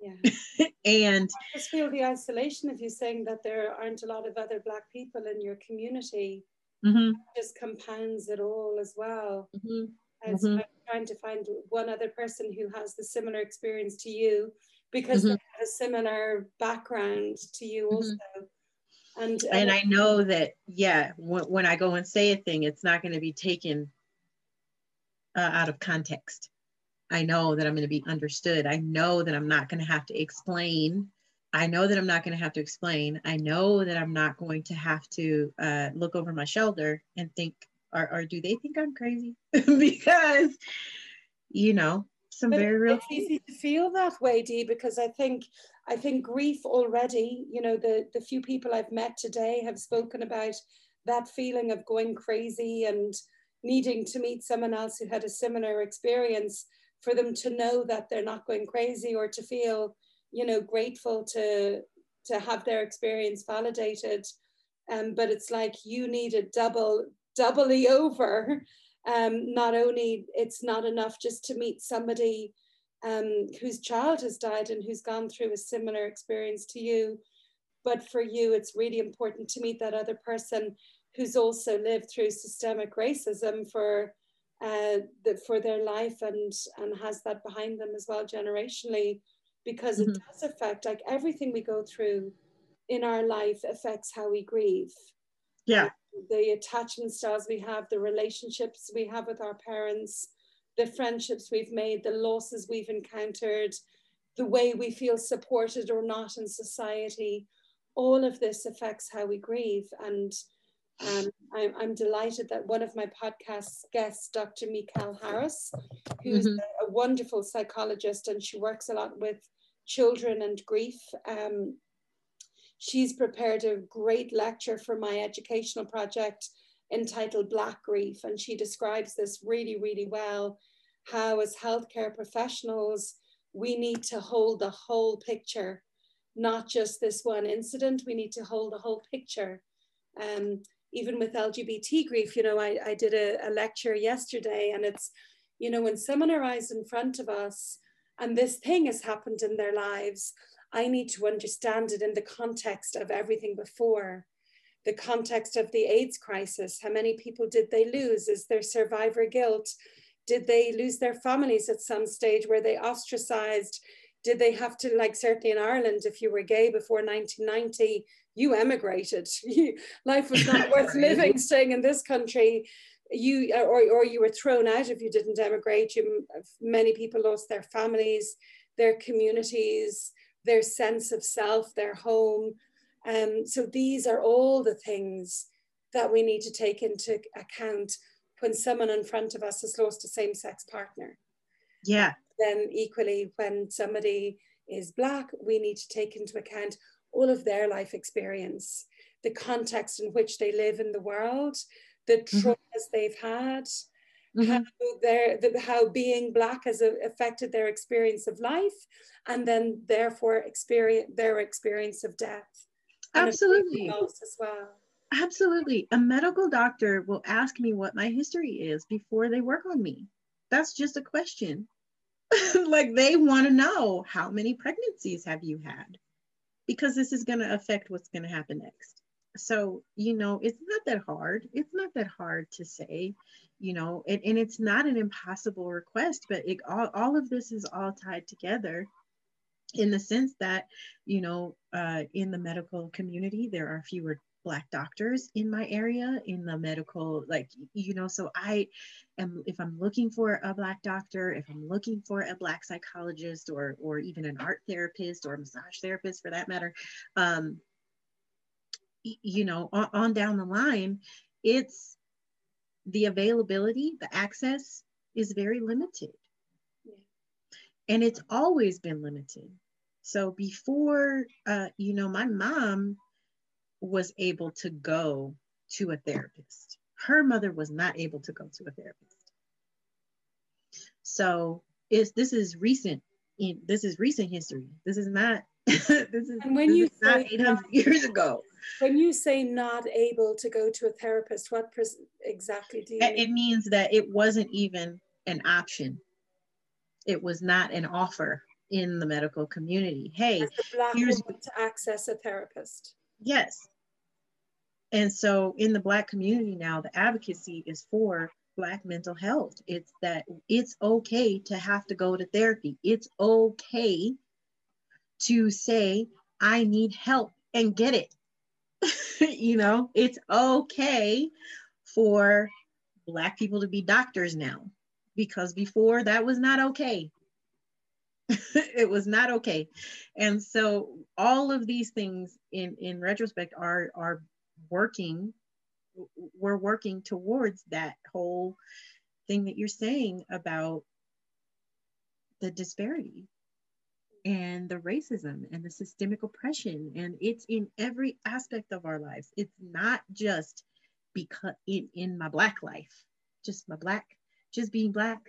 yeah 0.00 0.30
and 0.84 1.28
I 1.34 1.58
just 1.58 1.70
feel 1.70 1.90
the 1.90 2.04
isolation 2.04 2.70
of 2.70 2.80
you 2.80 2.90
saying 2.90 3.24
that 3.24 3.42
there 3.42 3.72
aren't 3.72 4.02
a 4.02 4.06
lot 4.06 4.26
of 4.26 4.36
other 4.36 4.60
black 4.64 4.90
people 4.92 5.22
in 5.30 5.40
your 5.40 5.56
community 5.66 6.44
mm-hmm. 6.84 7.12
just 7.36 7.58
compounds 7.58 8.28
it 8.28 8.40
all 8.40 8.78
as 8.80 8.94
well 8.96 9.48
mm-hmm. 9.56 9.86
as 10.30 10.42
mm-hmm. 10.42 10.60
trying 10.88 11.06
to 11.06 11.14
find 11.16 11.46
one 11.68 11.88
other 11.88 12.08
person 12.08 12.52
who 12.52 12.68
has 12.78 12.94
the 12.94 13.04
similar 13.04 13.40
experience 13.40 13.96
to 13.96 14.10
you 14.10 14.52
because 14.92 15.20
mm-hmm. 15.20 15.28
they 15.28 15.40
have 15.52 15.62
a 15.64 15.66
similar 15.66 16.46
background 16.58 17.36
to 17.54 17.64
you 17.64 17.86
mm-hmm. 17.86 17.96
also 17.96 18.46
and, 19.18 19.40
and 19.50 19.70
I 19.70 19.82
know 19.82 20.22
that, 20.22 20.52
yeah, 20.66 21.12
when, 21.16 21.44
when 21.44 21.66
I 21.66 21.76
go 21.76 21.94
and 21.94 22.06
say 22.06 22.32
a 22.32 22.36
thing, 22.36 22.64
it's 22.64 22.84
not 22.84 23.02
going 23.02 23.14
to 23.14 23.20
be 23.20 23.32
taken 23.32 23.90
uh, 25.36 25.50
out 25.52 25.68
of 25.68 25.78
context. 25.78 26.50
I 27.10 27.22
know 27.22 27.54
that 27.54 27.66
I'm 27.66 27.74
going 27.74 27.82
to 27.82 27.88
be 27.88 28.04
understood. 28.06 28.66
I 28.66 28.76
know 28.76 29.22
that 29.22 29.34
I'm 29.34 29.48
not 29.48 29.68
going 29.68 29.80
to 29.80 29.90
have 29.90 30.06
to 30.06 30.18
explain. 30.18 31.08
I 31.52 31.66
know 31.66 31.86
that 31.86 31.96
I'm 31.96 32.06
not 32.06 32.24
going 32.24 32.36
to 32.36 32.42
have 32.42 32.52
to 32.54 32.60
explain. 32.60 33.20
I 33.24 33.36
know 33.36 33.84
that 33.84 33.96
I'm 33.96 34.12
not 34.12 34.36
going 34.36 34.64
to 34.64 34.74
have 34.74 35.08
to 35.10 35.52
uh, 35.58 35.90
look 35.94 36.16
over 36.16 36.32
my 36.32 36.44
shoulder 36.44 37.02
and 37.16 37.30
think, 37.36 37.54
or, 37.92 38.12
or 38.12 38.24
do 38.24 38.40
they 38.40 38.56
think 38.56 38.76
I'm 38.76 38.94
crazy? 38.94 39.36
because, 39.52 40.56
you 41.50 41.74
know, 41.74 42.06
some 42.30 42.50
but 42.50 42.58
very 42.58 42.78
real. 42.78 42.96
It's 42.96 43.06
easy 43.10 43.40
to 43.46 43.54
feel 43.54 43.90
that 43.92 44.20
way, 44.20 44.42
Dee, 44.42 44.64
because 44.64 44.98
I 44.98 45.08
think 45.08 45.46
I 45.88 45.96
think 45.96 46.24
grief 46.24 46.64
already. 46.64 47.46
You 47.50 47.62
know, 47.62 47.76
the 47.76 48.06
the 48.12 48.20
few 48.20 48.40
people 48.40 48.74
I've 48.74 48.92
met 48.92 49.16
today 49.16 49.62
have 49.64 49.78
spoken 49.78 50.22
about 50.22 50.54
that 51.06 51.28
feeling 51.28 51.70
of 51.70 51.86
going 51.86 52.14
crazy 52.14 52.84
and 52.84 53.14
needing 53.62 54.04
to 54.04 54.18
meet 54.18 54.42
someone 54.42 54.74
else 54.74 54.98
who 54.98 55.08
had 55.08 55.24
a 55.24 55.28
similar 55.28 55.82
experience 55.82 56.66
for 57.02 57.14
them 57.14 57.34
to 57.34 57.50
know 57.50 57.84
that 57.84 58.08
they're 58.08 58.24
not 58.24 58.46
going 58.46 58.66
crazy 58.66 59.14
or 59.14 59.28
to 59.28 59.42
feel, 59.42 59.96
you 60.32 60.44
know, 60.44 60.60
grateful 60.60 61.24
to 61.32 61.82
to 62.26 62.40
have 62.40 62.64
their 62.64 62.82
experience 62.82 63.44
validated. 63.46 64.24
Um, 64.92 65.14
but 65.14 65.30
it's 65.30 65.50
like 65.50 65.74
you 65.84 66.08
need 66.08 66.34
a 66.34 66.42
double 66.42 67.06
doubly 67.36 67.88
over 68.00 68.62
um, 69.06 69.54
not 69.54 69.74
only 69.74 70.26
it's 70.34 70.62
not 70.62 70.84
enough 70.84 71.20
just 71.20 71.44
to 71.44 71.54
meet 71.54 71.80
somebody 71.80 72.52
um, 73.04 73.46
whose 73.60 73.80
child 73.80 74.20
has 74.22 74.38
died 74.38 74.70
and 74.70 74.82
who's 74.82 75.02
gone 75.02 75.28
through 75.28 75.52
a 75.52 75.56
similar 75.56 76.06
experience 76.06 76.66
to 76.66 76.80
you, 76.80 77.18
but 77.84 78.08
for 78.08 78.20
you, 78.20 78.54
it's 78.54 78.74
really 78.76 78.98
important 78.98 79.48
to 79.50 79.60
meet 79.60 79.78
that 79.80 79.94
other 79.94 80.18
person 80.24 80.76
who's 81.16 81.36
also 81.36 81.78
lived 81.78 82.10
through 82.10 82.30
systemic 82.30 82.96
racism 82.96 83.70
for 83.70 84.12
uh, 84.62 84.98
the, 85.24 85.38
for 85.46 85.60
their 85.60 85.84
life 85.84 86.22
and 86.22 86.52
and 86.78 86.98
has 86.98 87.22
that 87.22 87.44
behind 87.44 87.78
them 87.78 87.90
as 87.94 88.06
well 88.08 88.24
generationally, 88.24 89.20
because 89.64 90.00
mm-hmm. 90.00 90.10
it 90.10 90.18
does 90.26 90.42
affect 90.50 90.84
like 90.84 91.00
everything 91.08 91.52
we 91.52 91.60
go 91.60 91.82
through 91.82 92.32
in 92.88 93.04
our 93.04 93.26
life 93.26 93.60
affects 93.70 94.12
how 94.14 94.30
we 94.30 94.42
grieve. 94.42 94.92
Yeah. 95.66 95.90
The 96.30 96.50
attachment 96.50 97.12
styles 97.12 97.46
we 97.48 97.58
have, 97.60 97.84
the 97.90 98.00
relationships 98.00 98.90
we 98.94 99.06
have 99.06 99.26
with 99.26 99.40
our 99.40 99.54
parents, 99.66 100.28
the 100.76 100.86
friendships 100.86 101.48
we've 101.50 101.72
made, 101.72 102.02
the 102.02 102.10
losses 102.10 102.66
we've 102.68 102.88
encountered, 102.88 103.74
the 104.36 104.44
way 104.44 104.74
we 104.74 104.90
feel 104.90 105.16
supported 105.16 105.90
or 105.90 106.02
not 106.02 106.36
in 106.36 106.46
society. 106.46 107.46
All 107.94 108.24
of 108.24 108.38
this 108.40 108.66
affects 108.66 109.08
how 109.10 109.26
we 109.26 109.38
grieve. 109.38 109.88
And 110.04 110.32
um, 111.00 111.30
I'm, 111.54 111.74
I'm, 111.78 111.94
delighted 111.94 112.48
that 112.50 112.66
one 112.66 112.82
of 112.82 112.96
my 112.96 113.06
podcast 113.22 113.84
guests, 113.92 114.30
Dr. 114.32 114.66
Michal 114.70 115.18
Harris, 115.22 115.70
who's 116.22 116.46
mm-hmm. 116.46 116.58
a, 116.58 116.86
a, 116.86 116.90
wonderful 116.90 117.42
psychologist 117.42 118.28
and 118.28 118.42
she 118.42 118.58
works 118.58 118.88
a 118.88 118.94
lot 118.94 119.18
with 119.18 119.38
children 119.86 120.40
and 120.40 120.60
grief. 120.66 120.98
Um, 121.28 121.76
she's 122.78 123.12
prepared 123.12 123.64
a 123.64 123.76
great 123.90 124.32
lecture 124.32 124.78
for 124.78 124.98
my 124.98 125.18
educational 125.18 125.84
project 125.84 126.48
entitled 126.92 127.50
Black 127.50 127.82
Grief, 127.82 128.24
and 128.24 128.38
she 128.38 128.56
describes 128.56 129.14
this 129.14 129.40
really, 129.44 129.78
really 129.80 130.06
well. 130.06 130.58
How, 131.04 131.40
as 131.40 131.56
healthcare 131.56 132.14
professionals, 132.14 133.14
we 133.52 133.76
need 133.76 134.02
to 134.04 134.20
hold 134.20 134.60
the 134.60 134.70
whole 134.70 135.18
picture, 135.18 135.82
not 136.34 136.68
just 136.68 137.00
this 137.00 137.20
one 137.22 137.46
incident. 137.46 138.02
We 138.06 138.14
need 138.14 138.32
to 138.32 138.44
hold 138.44 138.72
the 138.72 138.78
whole 138.78 139.02
picture. 139.10 139.62
Um, 140.20 140.62
even 140.92 141.18
with 141.18 141.34
LGBT 141.34 142.06
grief, 142.06 142.36
you 142.36 142.42
know, 142.42 142.58
I, 142.58 142.78
I 142.84 142.94
did 142.94 143.14
a, 143.14 143.48
a 143.48 143.50
lecture 143.50 143.94
yesterday, 143.94 144.72
and 144.74 144.84
it's, 144.84 145.10
you 145.58 145.70
know, 145.70 145.82
when 145.82 145.96
someone 145.96 146.30
arrives 146.30 146.70
in 146.70 146.84
front 146.84 147.18
of 147.18 147.28
us 147.28 147.78
and 148.18 148.36
this 148.36 148.56
thing 148.56 148.86
has 148.86 149.02
happened 149.02 149.42
in 149.42 149.56
their 149.56 149.74
lives, 149.74 150.32
I 150.72 150.88
need 150.88 151.08
to 151.10 151.26
understand 151.26 151.92
it 151.92 152.02
in 152.02 152.14
the 152.14 152.22
context 152.22 152.96
of 152.96 153.10
everything 153.10 153.56
before, 153.56 154.26
the 154.86 154.92
context 154.92 155.56
of 155.56 155.70
the 155.72 155.84
AIDS 155.84 156.16
crisis. 156.16 156.78
How 156.80 156.90
many 156.90 157.14
people 157.14 157.48
did 157.48 157.70
they 157.70 157.90
lose? 157.90 158.28
Is 158.28 158.46
there 158.46 158.62
survivor 158.62 159.26
guilt? 159.26 159.68
Did 160.26 160.46
they 160.46 160.72
lose 160.72 160.98
their 160.98 161.14
families 161.14 161.68
at 161.68 161.82
some 161.82 162.06
stage? 162.06 162.46
Were 162.46 162.60
they 162.60 162.78
ostracized? 162.78 163.80
Did 164.24 164.38
they 164.38 164.52
have 164.52 164.78
to, 164.78 164.96
like, 164.96 165.14
certainly 165.16 165.50
in 165.50 165.58
Ireland, 165.58 166.02
if 166.04 166.22
you 166.22 166.32
were 166.32 166.42
gay 166.42 166.70
before 166.70 167.04
1990, 167.04 168.04
you 168.36 168.54
emigrated. 168.54 169.28
Life 170.04 170.30
was 170.30 170.46
not 170.46 170.70
worth 170.74 170.94
living 170.94 171.36
staying 171.38 171.72
in 171.72 171.80
this 171.80 172.02
country. 172.02 172.68
You 173.10 173.52
uh, 173.56 173.62
or, 173.62 173.82
or 173.90 174.04
you 174.04 174.20
were 174.20 174.28
thrown 174.28 174.66
out 174.68 174.88
if 174.88 175.00
you 175.00 175.10
didn't 175.10 175.38
emigrate. 175.38 175.96
You, 175.96 176.26
many 176.60 176.92
people 176.92 177.22
lost 177.22 177.48
their 177.48 177.62
families, 177.62 178.36
their 178.76 178.98
communities, 178.98 180.12
their 180.44 180.62
sense 180.62 181.12
of 181.12 181.24
self, 181.24 181.74
their 181.74 181.94
home. 181.94 182.54
Um, 183.06 183.46
so 183.46 183.66
these 183.66 184.06
are 184.06 184.22
all 184.22 184.62
the 184.62 184.74
things 184.74 185.46
that 185.92 186.12
we 186.12 186.22
need 186.22 186.40
to 186.40 186.52
take 186.52 186.82
into 186.82 187.20
account 187.36 187.96
when 188.40 188.52
someone 188.52 188.90
in 188.90 189.04
front 189.04 189.34
of 189.34 189.42
us 189.42 189.60
has 189.62 189.78
lost 189.78 190.04
a 190.04 190.08
same-sex 190.08 190.64
partner. 190.64 191.18
Yeah. 191.84 192.14
Then 192.38 192.68
equally, 192.72 193.32
when 193.36 193.70
somebody 193.70 194.38
is 194.68 194.92
black, 194.92 195.30
we 195.40 195.58
need 195.58 195.76
to 195.76 195.88
take 195.88 196.16
into 196.16 196.36
account 196.36 196.76
all 197.12 197.30
of 197.30 197.44
their 197.44 197.68
life 197.68 197.94
experience, 197.94 198.86
the 199.22 199.30
context 199.30 200.00
in 200.00 200.12
which 200.12 200.38
they 200.38 200.52
live 200.52 200.80
in 200.80 200.92
the 200.92 201.00
world, 201.00 201.56
the 202.06 202.18
mm-hmm. 202.18 202.38
traumas 202.38 202.54
mm-hmm. 202.54 202.92
they've 202.92 203.18
had, 203.22 203.64
mm-hmm. 204.36 204.50
how, 204.52 204.62
their, 205.00 205.38
the, 205.40 205.60
how 205.60 205.88
being 205.88 206.32
Black 206.32 206.64
has 206.64 206.82
affected 206.82 207.52
their 207.52 207.68
experience 207.68 208.26
of 208.26 208.38
life, 208.40 208.86
and 209.28 209.46
then 209.48 209.80
therefore 209.88 210.36
experience 210.36 211.10
their 211.16 211.38
experience 211.38 212.04
of 212.04 212.16
death. 212.16 212.65
Absolutely. 213.16 213.88
As 213.88 214.36
well. 214.38 214.68
Absolutely. 215.12 215.88
A 215.90 215.98
medical 215.98 216.48
doctor 216.48 217.02
will 217.06 217.22
ask 217.24 217.58
me 217.60 217.72
what 217.72 217.94
my 217.94 218.08
history 218.08 218.52
is 218.52 218.84
before 218.86 219.28
they 219.28 219.40
work 219.40 219.64
on 219.70 219.82
me. 219.82 220.06
That's 220.50 220.74
just 220.74 220.96
a 220.96 221.02
question. 221.02 221.68
like 222.66 222.94
they 222.94 223.16
want 223.16 223.46
to 223.46 223.52
know 223.52 224.04
how 224.06 224.30
many 224.30 224.54
pregnancies 224.54 225.24
have 225.24 225.44
you 225.44 225.60
had? 225.64 225.98
Because 226.66 226.96
this 226.96 227.12
is 227.12 227.24
going 227.24 227.38
to 227.38 227.54
affect 227.54 227.90
what's 227.90 228.08
going 228.08 228.24
to 228.24 228.28
happen 228.28 228.58
next 228.58 229.02
so 229.36 229.82
you 229.94 230.14
know 230.14 230.40
it's 230.42 230.58
not 230.66 230.80
that 230.86 231.02
hard 231.06 231.46
it's 231.52 231.72
not 231.72 231.90
that 231.94 232.06
hard 232.06 232.50
to 232.50 232.64
say 232.64 233.14
you 233.58 233.72
know 233.72 234.02
and, 234.06 234.20
and 234.24 234.38
it's 234.38 234.58
not 234.60 234.86
an 234.86 234.96
impossible 234.96 235.70
request 235.70 236.26
but 236.28 236.42
it 236.46 236.58
all, 236.68 236.90
all 236.94 237.16
of 237.16 237.28
this 237.28 237.52
is 237.52 237.66
all 237.72 237.92
tied 237.92 238.26
together 238.26 238.86
in 239.78 239.90
the 239.90 239.98
sense 239.98 240.34
that 240.40 240.66
you 241.04 241.20
know 241.20 241.56
uh, 241.72 242.02
in 242.14 242.30
the 242.30 242.38
medical 242.38 242.88
community 242.90 243.48
there 243.50 243.68
are 243.68 243.82
fewer 243.88 244.20
black 244.44 244.70
doctors 244.70 245.28
in 245.34 245.50
my 245.50 245.66
area 245.68 246.20
in 246.26 246.44
the 246.44 246.56
medical 246.56 247.24
like 247.28 247.50
you 247.74 247.94
know 247.94 248.06
so 248.06 248.30
i 248.36 248.64
am 249.18 249.42
if 249.46 249.58
i'm 249.58 249.76
looking 249.80 250.08
for 250.08 250.40
a 250.44 250.54
black 250.54 250.80
doctor 250.82 251.32
if 251.32 251.44
i'm 251.50 251.68
looking 251.68 252.00
for 252.06 252.20
a 252.20 252.34
black 252.36 252.62
psychologist 252.62 253.50
or 253.52 253.76
or 253.82 253.98
even 253.98 254.24
an 254.24 254.36
art 254.38 254.60
therapist 254.68 255.26
or 255.26 255.36
massage 255.36 255.80
therapist 255.82 256.22
for 256.22 256.30
that 256.30 256.46
matter 256.46 256.72
um, 257.16 257.58
you 259.22 259.44
know, 259.44 259.68
on, 259.72 259.88
on 259.92 260.12
down 260.12 260.36
the 260.36 260.44
line, 260.44 261.00
it's 261.42 261.96
the 262.86 263.06
availability, 263.06 263.92
the 264.00 264.14
access 264.14 264.82
is 265.14 265.32
very 265.32 265.60
limited. 265.60 266.10
And 267.88 268.02
it's 268.02 268.20
always 268.28 268.80
been 268.80 269.02
limited. 269.02 269.48
So 270.06 270.30
before, 270.30 271.26
uh, 271.48 271.66
you 271.78 271.92
know, 271.92 272.08
my 272.08 272.26
mom 272.26 272.96
was 273.80 274.12
able 274.18 274.52
to 274.52 274.70
go 274.70 275.34
to 275.72 275.90
a 275.90 275.96
therapist. 275.96 276.78
Her 276.94 277.24
mother 277.24 277.50
was 277.50 277.72
not 277.72 277.98
able 277.98 278.20
to 278.20 278.32
go 278.32 278.44
to 278.44 278.64
a 278.68 278.70
therapist. 278.70 279.16
So 281.02 281.64
is 281.90 282.12
this 282.12 282.32
is 282.32 282.54
recent 282.56 283.02
in 283.40 283.58
this 283.66 283.82
is 283.82 283.98
recent 283.98 284.30
history. 284.30 284.68
This 284.84 284.96
is 284.96 285.08
not 285.08 285.42
this 285.66 285.90
is, 285.90 286.38
and 286.44 286.54
when 286.54 286.76
you 286.76 286.88
not 287.02 287.26
800 287.32 287.64
years 287.72 288.04
ago. 288.04 288.42
When 288.78 288.96
you 288.96 289.12
say 289.12 289.42
not 289.42 289.88
able 289.88 290.36
to 290.38 290.48
go 290.48 290.70
to 290.70 290.86
a 290.86 290.92
therapist, 290.92 291.50
what 291.50 291.72
pres- 291.72 291.96
exactly 292.20 292.82
do 292.82 292.94
you 292.94 293.00
mean? 293.00 293.18
It 293.18 293.30
means 293.30 293.64
that 293.70 293.92
it 293.92 294.08
wasn't 294.08 294.50
even 294.52 295.00
an 295.26 295.44
option. 295.44 295.98
It 297.06 297.20
was 297.20 297.42
not 297.42 297.72
an 297.72 297.86
offer 297.86 298.44
in 298.70 298.98
the 298.98 299.06
medical 299.06 299.46
community. 299.46 300.12
Hey, 300.14 300.46
here's 300.94 301.22
to 301.22 301.50
access 301.58 302.08
a 302.08 302.14
therapist. 302.16 302.94
Yes. 303.22 303.68
And 304.92 305.12
so 305.12 305.54
in 305.56 305.72
the 305.72 305.80
Black 305.80 306.08
community 306.08 306.54
now, 306.54 306.80
the 306.80 306.96
advocacy 306.96 307.62
is 307.66 307.86
for 307.90 308.30
Black 308.56 308.84
mental 308.84 309.14
health. 309.14 309.60
It's 309.66 309.92
that 310.02 310.24
it's 310.48 310.76
okay 310.80 311.38
to 311.40 311.56
have 311.56 311.86
to 311.86 311.94
go 311.94 312.16
to 312.16 312.26
therapy. 312.26 312.76
It's 312.82 313.08
okay 313.20 314.14
to 315.20 315.50
say, 315.50 316.08
I 316.40 316.64
need 316.64 316.94
help 316.94 317.32
and 317.52 317.74
get 317.74 317.94
it. 317.94 318.14
you 319.20 319.56
know, 319.56 319.90
it's 319.94 320.18
okay 320.30 321.30
for 321.84 322.48
Black 323.06 323.38
people 323.38 323.60
to 323.60 323.68
be 323.68 323.82
doctors 323.82 324.34
now 324.34 324.62
because 325.14 325.52
before 325.52 326.04
that 326.04 326.24
was 326.24 326.38
not 326.38 326.60
okay. 326.70 327.10
it 328.54 328.88
was 328.88 329.06
not 329.06 329.30
okay. 329.30 329.68
And 330.16 330.42
so 330.42 330.90
all 331.16 331.52
of 331.52 331.66
these 331.66 331.90
things 331.90 332.36
in, 332.52 332.76
in 332.80 333.00
retrospect 333.00 333.54
are, 333.56 333.90
are 333.94 334.22
working, 334.70 335.32
we're 336.38 336.56
working 336.56 337.02
towards 337.02 337.62
that 337.70 337.94
whole 338.12 338.56
thing 339.28 339.44
that 339.44 339.56
you're 339.56 339.68
saying 339.68 340.24
about 340.30 340.82
the 342.40 342.50
disparity 342.50 343.28
and 344.24 344.68
the 344.68 344.76
racism 344.76 345.44
and 345.52 345.64
the 345.64 345.70
systemic 345.70 346.22
oppression. 346.22 346.92
And 346.96 347.16
it's 347.20 347.46
in 347.48 347.68
every 347.78 348.18
aspect 348.24 348.72
of 348.72 348.84
our 348.84 348.98
lives. 348.98 349.30
It's 349.36 349.54
not 349.60 350.02
just 350.12 350.64
because 351.14 351.54
in, 351.66 351.88
in 351.94 352.18
my 352.18 352.28
black 352.28 352.56
life 352.62 353.06
just 353.46 353.68
my 353.68 353.76
black 353.76 354.04
just 354.52 354.72
being 354.72 354.92
black. 354.92 355.20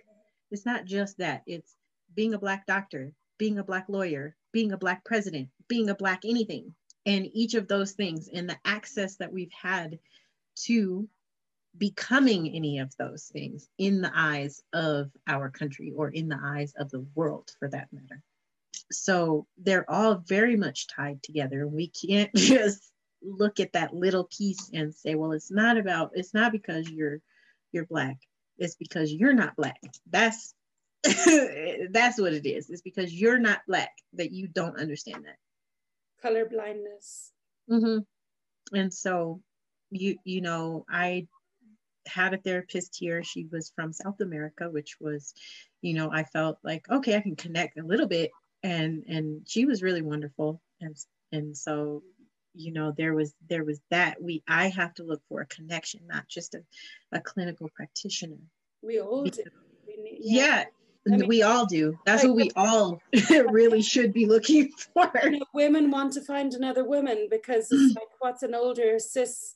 It's 0.50 0.66
not 0.66 0.84
just 0.84 1.18
that. 1.18 1.42
It's 1.46 1.74
being 2.14 2.34
a 2.34 2.38
black 2.38 2.66
doctor 2.66 3.12
being 3.38 3.58
a 3.58 3.64
black 3.64 3.86
lawyer 3.88 4.36
being 4.52 4.72
a 4.72 4.78
black 4.78 5.04
president 5.04 5.48
being 5.68 5.90
a 5.90 5.94
black 5.94 6.24
anything 6.24 6.74
and 7.06 7.28
each 7.32 7.54
of 7.54 7.68
those 7.68 7.92
things 7.92 8.28
and 8.32 8.48
the 8.48 8.58
access 8.64 9.16
that 9.16 9.32
we've 9.32 9.52
had 9.52 9.98
to 10.54 11.08
becoming 11.76 12.48
any 12.54 12.78
of 12.78 12.94
those 12.96 13.24
things 13.24 13.68
in 13.78 14.00
the 14.00 14.10
eyes 14.14 14.62
of 14.72 15.10
our 15.28 15.48
country 15.48 15.92
or 15.94 16.08
in 16.08 16.28
the 16.28 16.38
eyes 16.42 16.72
of 16.78 16.90
the 16.90 17.06
world 17.14 17.50
for 17.58 17.68
that 17.68 17.92
matter 17.92 18.22
so 18.90 19.46
they're 19.58 19.90
all 19.90 20.16
very 20.16 20.56
much 20.56 20.86
tied 20.86 21.22
together. 21.22 21.66
We 21.66 21.88
can't 21.88 22.32
just 22.36 22.90
look 23.22 23.60
at 23.60 23.72
that 23.72 23.94
little 23.94 24.24
piece 24.24 24.70
and 24.72 24.94
say, 24.94 25.14
well, 25.14 25.32
it's 25.32 25.50
not 25.50 25.76
about, 25.76 26.12
it's 26.14 26.34
not 26.34 26.52
because 26.52 26.88
you're 26.90 27.20
you're 27.72 27.86
black. 27.86 28.16
It's 28.56 28.76
because 28.76 29.12
you're 29.12 29.34
not 29.34 29.56
black. 29.56 29.80
That's 30.10 30.54
that's 31.90 32.20
what 32.20 32.32
it 32.32 32.46
is. 32.46 32.70
It's 32.70 32.82
because 32.82 33.12
you're 33.12 33.38
not 33.38 33.60
black 33.66 33.92
that 34.14 34.32
you 34.32 34.48
don't 34.48 34.78
understand 34.78 35.24
that. 35.24 35.36
Color 36.20 36.46
blindness. 36.46 37.32
Mm-hmm. 37.70 37.98
And 38.76 38.92
so 38.92 39.40
you 39.90 40.16
you 40.24 40.40
know, 40.40 40.84
I 40.90 41.26
had 42.06 42.34
a 42.34 42.38
therapist 42.38 42.96
here. 42.98 43.22
She 43.22 43.46
was 43.50 43.72
from 43.74 43.92
South 43.92 44.20
America, 44.20 44.70
which 44.70 44.96
was, 45.00 45.34
you 45.82 45.94
know, 45.94 46.10
I 46.12 46.24
felt 46.24 46.58
like 46.62 46.88
okay, 46.90 47.16
I 47.16 47.20
can 47.20 47.36
connect 47.36 47.78
a 47.78 47.84
little 47.84 48.06
bit, 48.08 48.30
and 48.62 49.04
and 49.08 49.42
she 49.46 49.64
was 49.64 49.82
really 49.82 50.02
wonderful, 50.02 50.60
and 50.80 50.96
and 51.32 51.56
so, 51.56 52.02
you 52.54 52.72
know, 52.72 52.92
there 52.96 53.14
was 53.14 53.34
there 53.48 53.64
was 53.64 53.80
that 53.90 54.22
we 54.22 54.42
I 54.48 54.68
have 54.68 54.94
to 54.94 55.04
look 55.04 55.22
for 55.28 55.40
a 55.40 55.46
connection, 55.46 56.00
not 56.06 56.28
just 56.28 56.54
a, 56.54 56.62
a 57.12 57.20
clinical 57.20 57.68
practitioner. 57.74 58.38
We 58.82 59.00
all 59.00 59.24
do. 59.24 59.42
Yeah. 59.86 60.16
yeah. 60.20 60.64
I 61.12 61.16
mean, 61.16 61.28
we 61.28 61.42
all 61.42 61.66
do. 61.66 61.98
That's 62.04 62.24
like, 62.24 62.30
what 62.30 62.36
we 62.36 62.50
all 62.56 63.00
really 63.50 63.82
should 63.82 64.12
be 64.12 64.26
looking 64.26 64.70
for. 64.94 65.10
You 65.22 65.38
know, 65.38 65.46
women 65.54 65.90
want 65.90 66.12
to 66.14 66.20
find 66.22 66.54
another 66.54 66.84
woman 66.84 67.28
because 67.30 67.68
it's 67.70 67.94
like, 67.96 68.08
what's 68.20 68.42
an 68.42 68.54
older 68.54 68.98
cis 68.98 69.54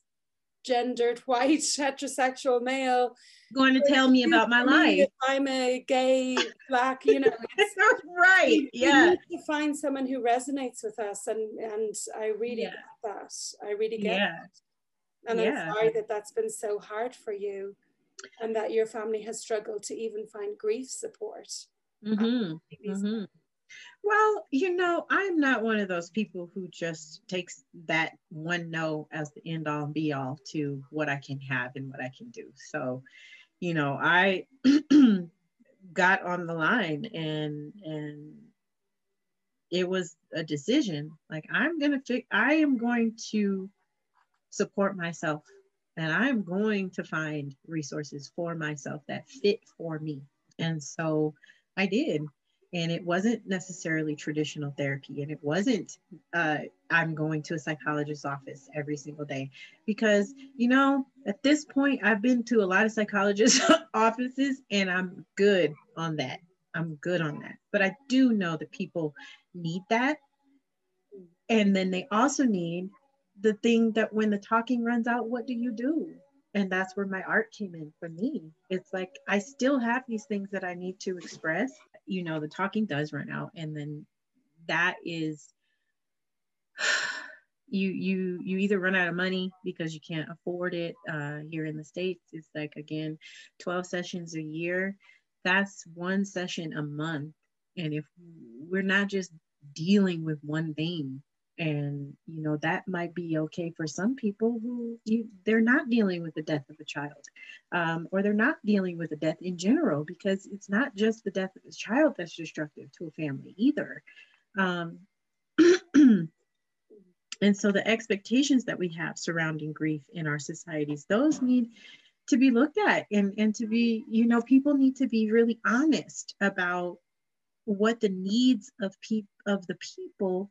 gendered 0.64 1.18
white 1.20 1.58
heterosexual 1.78 2.62
male 2.62 3.16
going 3.52 3.74
to 3.74 3.82
tell 3.86 4.08
me 4.08 4.24
about 4.24 4.48
my 4.48 4.62
life. 4.62 5.08
I'm 5.22 5.46
a 5.46 5.84
gay 5.86 6.36
black, 6.68 7.04
you 7.04 7.20
know. 7.20 7.30
It's 7.58 7.76
not 7.76 7.96
right. 8.16 8.68
Yeah. 8.72 9.04
We 9.04 9.10
need 9.10 9.38
to 9.38 9.44
find 9.46 9.76
someone 9.76 10.06
who 10.06 10.22
resonates 10.22 10.82
with 10.82 10.98
us, 10.98 11.26
and 11.26 11.58
and 11.58 11.94
I 12.18 12.28
really 12.28 12.62
yeah. 12.62 12.70
get 12.70 12.78
that. 13.04 13.32
I 13.64 13.72
really 13.72 13.98
get 13.98 14.16
yeah. 14.16 14.32
that. 14.40 15.30
And 15.30 15.40
yeah. 15.40 15.66
I'm 15.66 15.74
sorry 15.74 15.90
that 15.90 16.08
that's 16.08 16.32
been 16.32 16.50
so 16.50 16.78
hard 16.78 17.14
for 17.14 17.32
you, 17.32 17.76
and 18.40 18.56
that 18.56 18.72
your 18.72 18.86
family 18.86 19.22
has 19.22 19.40
struggled 19.40 19.82
to 19.84 19.94
even 19.94 20.26
find 20.26 20.58
grief 20.58 20.88
support. 20.90 21.48
Mm-hmm. 22.04 22.54
Mm-hmm. 22.88 23.24
Well, 24.04 24.46
you 24.50 24.74
know, 24.76 25.06
I'm 25.08 25.38
not 25.38 25.62
one 25.62 25.78
of 25.78 25.88
those 25.88 26.10
people 26.10 26.50
who 26.54 26.68
just 26.68 27.26
takes 27.28 27.64
that 27.86 28.12
one 28.30 28.70
no 28.70 29.08
as 29.12 29.30
the 29.30 29.42
end 29.46 29.68
all 29.68 29.86
be 29.86 30.12
all 30.12 30.38
to 30.50 30.82
what 30.90 31.08
I 31.08 31.16
can 31.16 31.38
have 31.40 31.72
and 31.76 31.90
what 31.90 32.02
I 32.02 32.10
can 32.16 32.30
do. 32.30 32.46
So, 32.54 33.02
you 33.60 33.74
know, 33.74 33.98
I 34.00 34.46
got 35.92 36.22
on 36.22 36.46
the 36.46 36.54
line 36.54 37.06
and 37.14 37.72
and 37.84 38.34
it 39.70 39.88
was 39.88 40.16
a 40.32 40.42
decision. 40.42 41.12
Like 41.30 41.46
I'm 41.50 41.78
gonna 41.78 42.02
fi- 42.06 42.26
I 42.30 42.54
am 42.54 42.76
going 42.76 43.16
to 43.30 43.70
support 44.50 44.96
myself 44.96 45.44
and 45.96 46.12
I'm 46.12 46.42
going 46.42 46.90
to 46.90 47.04
find 47.04 47.54
resources 47.66 48.32
for 48.34 48.54
myself 48.54 49.02
that 49.08 49.28
fit 49.28 49.60
for 49.76 49.98
me. 49.98 50.22
And 50.58 50.82
so 50.82 51.34
I 51.76 51.86
did. 51.86 52.22
And 52.74 52.90
it 52.90 53.04
wasn't 53.04 53.46
necessarily 53.46 54.16
traditional 54.16 54.72
therapy. 54.78 55.20
And 55.22 55.30
it 55.30 55.40
wasn't 55.42 55.98
uh, 56.32 56.58
i'm 56.90 57.14
going 57.14 57.42
to 57.42 57.54
a 57.54 57.58
psychologist's 57.58 58.24
office 58.24 58.68
every 58.74 58.96
single 58.96 59.26
day. 59.26 59.50
Because 59.86 60.32
you 60.56 60.68
know 60.68 61.06
at 61.26 61.42
this 61.42 61.64
point 61.64 62.00
i've 62.02 62.22
been 62.22 62.42
to 62.44 62.62
a 62.62 62.66
lot 62.66 62.86
of 62.86 62.92
psychologist 62.92 63.60
offices 63.94 64.62
and 64.70 64.90
i'm 64.90 65.26
good 65.36 65.74
on 65.96 66.16
that. 66.16 66.40
I'm 66.74 66.94
good 66.96 67.20
on 67.20 67.40
that. 67.40 67.56
But 67.70 67.82
i 67.82 67.94
do 68.08 68.32
know 68.32 68.56
that 68.56 68.70
people 68.70 69.14
need 69.54 69.82
that. 69.90 70.16
And 71.50 71.76
then 71.76 71.90
they 71.90 72.08
also 72.10 72.44
need 72.44 72.88
the 73.42 73.54
thing 73.54 73.92
that 73.92 74.12
when 74.12 74.30
the 74.30 74.38
talking 74.38 74.84
runs 74.84 75.06
out 75.06 75.28
what 75.28 75.46
do 75.46 75.52
you 75.52 75.72
do? 75.72 76.08
And 76.54 76.70
that's 76.70 76.94
where 76.96 77.06
my 77.06 77.22
art 77.22 77.50
came 77.52 77.74
in 77.74 77.92
for 77.98 78.08
me. 78.08 78.50
It's 78.70 78.92
like 78.92 79.10
i 79.28 79.38
still 79.38 79.78
have 79.78 80.04
these 80.06 80.24
things 80.26 80.50
that 80.52 80.64
i 80.64 80.74
need 80.74 81.00
to 81.00 81.18
express. 81.18 81.72
You 82.06 82.24
know 82.24 82.40
the 82.40 82.48
talking 82.48 82.86
does 82.86 83.12
run 83.12 83.30
out 83.30 83.50
and 83.56 83.76
then 83.76 84.06
that 84.68 84.96
is 85.04 85.52
you 87.68 87.90
you 87.90 88.40
you 88.44 88.58
either 88.58 88.78
run 88.78 88.94
out 88.94 89.08
of 89.08 89.14
money 89.14 89.50
because 89.64 89.94
you 89.94 90.00
can't 90.06 90.30
afford 90.30 90.74
it 90.74 90.94
uh, 91.10 91.38
here 91.50 91.66
in 91.66 91.76
the 91.76 91.84
states. 91.84 92.22
It's 92.32 92.50
like 92.54 92.74
again 92.76 93.18
12 93.60 93.86
sessions 93.86 94.34
a 94.36 94.42
year. 94.42 94.96
That's 95.44 95.84
one 95.94 96.24
session 96.24 96.74
a 96.74 96.82
month. 96.82 97.32
And 97.76 97.92
if 97.94 98.04
we're 98.68 98.82
not 98.82 99.08
just 99.08 99.32
dealing 99.74 100.24
with 100.24 100.38
one 100.42 100.74
thing 100.74 101.22
and 101.58 102.16
you 102.26 102.42
know 102.42 102.56
that 102.58 102.88
might 102.88 103.14
be 103.14 103.38
okay 103.38 103.72
for 103.76 103.86
some 103.86 104.16
people 104.16 104.58
who 104.62 104.98
you, 105.04 105.26
they're 105.44 105.60
not 105.60 105.90
dealing 105.90 106.22
with 106.22 106.34
the 106.34 106.42
death 106.42 106.64
of 106.70 106.76
a 106.80 106.84
child 106.84 107.24
um, 107.72 108.08
or 108.10 108.22
they're 108.22 108.32
not 108.32 108.56
dealing 108.64 108.98
with 108.98 109.12
a 109.12 109.16
death 109.16 109.38
in 109.40 109.58
general 109.58 110.04
because 110.04 110.46
it's 110.46 110.68
not 110.68 110.94
just 110.94 111.24
the 111.24 111.30
death 111.30 111.54
of 111.56 111.62
a 111.68 111.72
child 111.72 112.14
that's 112.16 112.36
destructive 112.36 112.90
to 112.92 113.06
a 113.06 113.10
family 113.10 113.54
either. 113.56 114.02
Um, 114.58 115.00
and 115.94 117.56
so 117.56 117.72
the 117.72 117.86
expectations 117.86 118.64
that 118.64 118.78
we 118.78 118.88
have 118.88 119.18
surrounding 119.18 119.72
grief 119.72 120.02
in 120.12 120.26
our 120.26 120.38
societies 120.38 121.04
those 121.08 121.42
need 121.42 121.70
to 122.28 122.36
be 122.36 122.50
looked 122.50 122.78
at 122.78 123.06
and, 123.12 123.34
and 123.36 123.54
to 123.56 123.66
be 123.66 124.04
you 124.08 124.26
know 124.26 124.40
people 124.40 124.74
need 124.74 124.96
to 124.96 125.06
be 125.06 125.30
really 125.30 125.60
honest 125.64 126.34
about 126.40 126.96
what 127.64 128.00
the 128.00 128.08
needs 128.08 128.72
of 128.80 128.98
people 129.00 129.28
of 129.46 129.66
the 129.66 129.76
people 129.96 130.50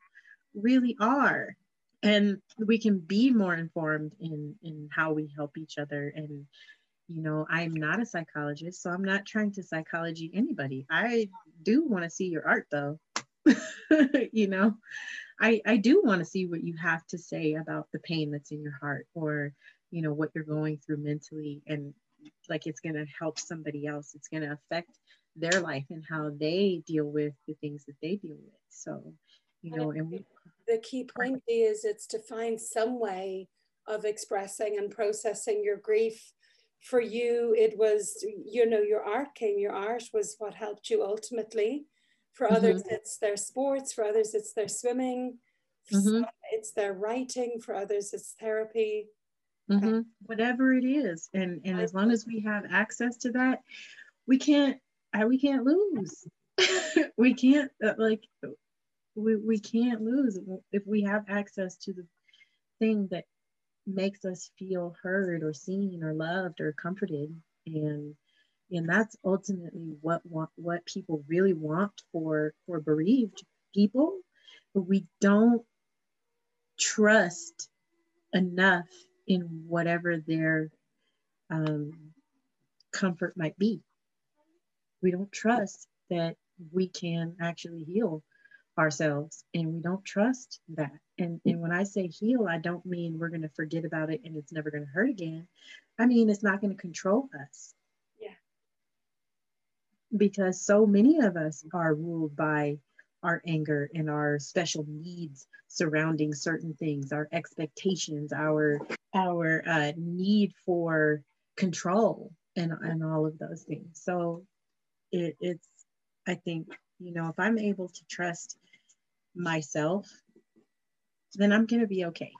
really 0.55 0.95
are. 0.99 1.55
And 2.03 2.41
we 2.57 2.79
can 2.79 2.99
be 2.99 3.29
more 3.31 3.53
informed 3.53 4.13
in 4.19 4.55
in 4.63 4.89
how 4.91 5.13
we 5.13 5.31
help 5.35 5.57
each 5.57 5.77
other. 5.77 6.11
And 6.15 6.45
you 7.07 7.21
know 7.21 7.45
i'm 7.49 7.73
not 7.73 7.99
a 7.99 8.05
psychologist 8.05 8.81
so 8.81 8.89
i'm 8.89 9.03
not 9.03 9.25
trying 9.25 9.51
to 9.51 9.63
psychology 9.63 10.31
anybody. 10.33 10.85
I 10.89 11.29
do 11.61 11.85
want 11.85 12.05
to 12.05 12.09
see 12.09 12.27
your 12.27 12.47
art 12.47 12.67
though. 12.71 12.99
You 14.31 14.47
know 14.47 14.77
i 15.39 15.61
i 15.65 15.75
do 15.75 16.01
want 16.05 16.19
to 16.19 16.25
see 16.25 16.45
what 16.45 16.63
you 16.63 16.77
have 16.77 17.05
to 17.07 17.17
say 17.17 17.55
about 17.55 17.87
the 17.91 17.99
pain 17.99 18.31
that's 18.31 18.51
in 18.51 18.61
your 18.61 18.77
heart 18.79 19.07
or 19.13 19.51
you 19.91 20.01
know 20.01 20.13
what 20.13 20.31
you're 20.33 20.43
going 20.43 20.77
through 20.77 20.97
mentally. 20.97 21.61
And 21.67 21.93
like 22.49 22.65
it's 22.65 22.79
going 22.79 22.95
to 22.95 23.05
help 23.19 23.39
somebody 23.39 23.85
else. 23.85 24.13
It's 24.15 24.27
going 24.27 24.43
to 24.43 24.53
affect 24.53 24.97
their 25.35 25.61
life 25.61 25.85
and 25.89 26.03
how 26.09 26.31
they 26.37 26.81
deal 26.85 27.05
with 27.05 27.33
the 27.47 27.53
things 27.61 27.85
that 27.85 27.95
they 28.01 28.15
deal 28.15 28.35
with. 28.35 28.61
So 28.69 29.13
you 29.61 29.75
know 29.75 29.91
and 29.91 30.09
we, 30.11 30.25
the 30.67 30.79
key 30.79 31.07
point 31.15 31.41
is 31.47 31.83
it's 31.83 32.07
to 32.07 32.19
find 32.19 32.59
some 32.59 32.99
way 32.99 33.47
of 33.87 34.05
expressing 34.05 34.77
and 34.77 34.91
processing 34.91 35.61
your 35.63 35.77
grief 35.77 36.33
for 36.81 36.99
you 36.99 37.55
it 37.57 37.77
was 37.77 38.23
you 38.45 38.67
know 38.67 38.81
your 38.81 39.03
art 39.03 39.33
came 39.35 39.59
your 39.59 39.73
art 39.73 40.03
was 40.13 40.35
what 40.39 40.53
helped 40.53 40.89
you 40.89 41.03
ultimately 41.03 41.85
for 42.33 42.47
mm-hmm. 42.47 42.55
others 42.55 42.83
it's 42.89 43.17
their 43.17 43.37
sports 43.37 43.93
for 43.93 44.03
others 44.03 44.33
it's 44.33 44.53
their 44.53 44.67
swimming 44.67 45.37
mm-hmm. 45.91 46.23
it's 46.51 46.71
their 46.71 46.93
writing 46.93 47.59
for 47.63 47.75
others 47.75 48.13
it's 48.13 48.35
therapy 48.39 49.07
mm-hmm. 49.69 49.99
whatever 50.25 50.73
it 50.73 50.85
is 50.85 51.29
and 51.33 51.61
and 51.65 51.79
as 51.79 51.93
long 51.93 52.11
as 52.11 52.25
we 52.25 52.39
have 52.39 52.63
access 52.71 53.17
to 53.17 53.31
that 53.31 53.59
we 54.27 54.37
can't 54.37 54.77
we 55.27 55.39
can't 55.39 55.63
lose 55.63 56.27
we 57.17 57.33
can't 57.33 57.71
uh, 57.85 57.93
like 57.97 58.23
we, 59.15 59.35
we 59.35 59.59
can't 59.59 60.01
lose 60.01 60.39
if 60.71 60.83
we 60.85 61.03
have 61.03 61.25
access 61.27 61.75
to 61.77 61.93
the 61.93 62.05
thing 62.79 63.07
that 63.11 63.25
makes 63.85 64.25
us 64.25 64.51
feel 64.57 64.95
heard 65.01 65.43
or 65.43 65.53
seen 65.53 66.03
or 66.03 66.13
loved 66.13 66.61
or 66.61 66.73
comforted. 66.73 67.35
And 67.65 68.15
and 68.73 68.87
that's 68.87 69.17
ultimately 69.25 69.95
what 69.99 70.25
want, 70.25 70.49
what 70.55 70.85
people 70.85 71.23
really 71.27 71.53
want 71.53 71.91
for 72.11 72.53
for 72.65 72.79
bereaved 72.79 73.43
people. 73.73 74.17
But 74.73 74.83
we 74.83 75.05
don't 75.19 75.63
trust 76.79 77.69
enough 78.33 78.87
in 79.27 79.65
whatever 79.67 80.17
their 80.17 80.71
um, 81.49 81.91
comfort 82.93 83.35
might 83.35 83.57
be. 83.57 83.81
We 85.01 85.11
don't 85.11 85.31
trust 85.31 85.87
that 86.09 86.37
we 86.71 86.87
can 86.87 87.35
actually 87.41 87.83
heal 87.83 88.23
ourselves 88.77 89.43
and 89.53 89.73
we 89.73 89.81
don't 89.81 90.03
trust 90.05 90.59
that. 90.75 90.91
And, 91.17 91.41
and 91.45 91.59
when 91.59 91.71
I 91.71 91.83
say 91.83 92.07
heal, 92.07 92.47
I 92.49 92.57
don't 92.57 92.85
mean 92.85 93.17
we're 93.17 93.29
going 93.29 93.41
to 93.41 93.49
forget 93.49 93.85
about 93.85 94.11
it 94.11 94.21
and 94.23 94.37
it's 94.37 94.51
never 94.51 94.71
going 94.71 94.85
to 94.85 94.91
hurt 94.91 95.09
again. 95.09 95.47
I 95.99 96.05
mean, 96.05 96.29
it's 96.29 96.43
not 96.43 96.61
going 96.61 96.71
to 96.75 96.81
control 96.81 97.29
us. 97.43 97.73
Yeah. 98.19 98.29
Because 100.15 100.65
so 100.65 100.85
many 100.85 101.19
of 101.19 101.35
us 101.35 101.63
are 101.73 101.93
ruled 101.93 102.35
by 102.35 102.77
our 103.23 103.41
anger 103.45 103.89
and 103.93 104.09
our 104.09 104.39
special 104.39 104.85
needs 104.87 105.47
surrounding 105.67 106.33
certain 106.33 106.73
things, 106.73 107.11
our 107.11 107.27
expectations, 107.31 108.33
our 108.33 108.79
our 109.13 109.63
uh, 109.67 109.91
need 109.97 110.53
for 110.65 111.21
control, 111.55 112.31
and 112.55 112.71
and 112.71 113.03
all 113.03 113.25
of 113.25 113.37
those 113.37 113.63
things. 113.63 114.01
So 114.01 114.43
it, 115.11 115.37
it's 115.39 115.67
I 116.27 116.35
think 116.35 116.67
you 117.01 117.13
know 117.13 117.29
if 117.29 117.39
I'm 117.39 117.57
able 117.57 117.89
to 117.89 118.05
trust 118.09 118.57
myself, 119.35 120.07
then 121.35 121.51
I'm 121.51 121.65
going 121.65 121.81
to 121.81 121.87
be 121.87 122.05
okay. 122.05 122.31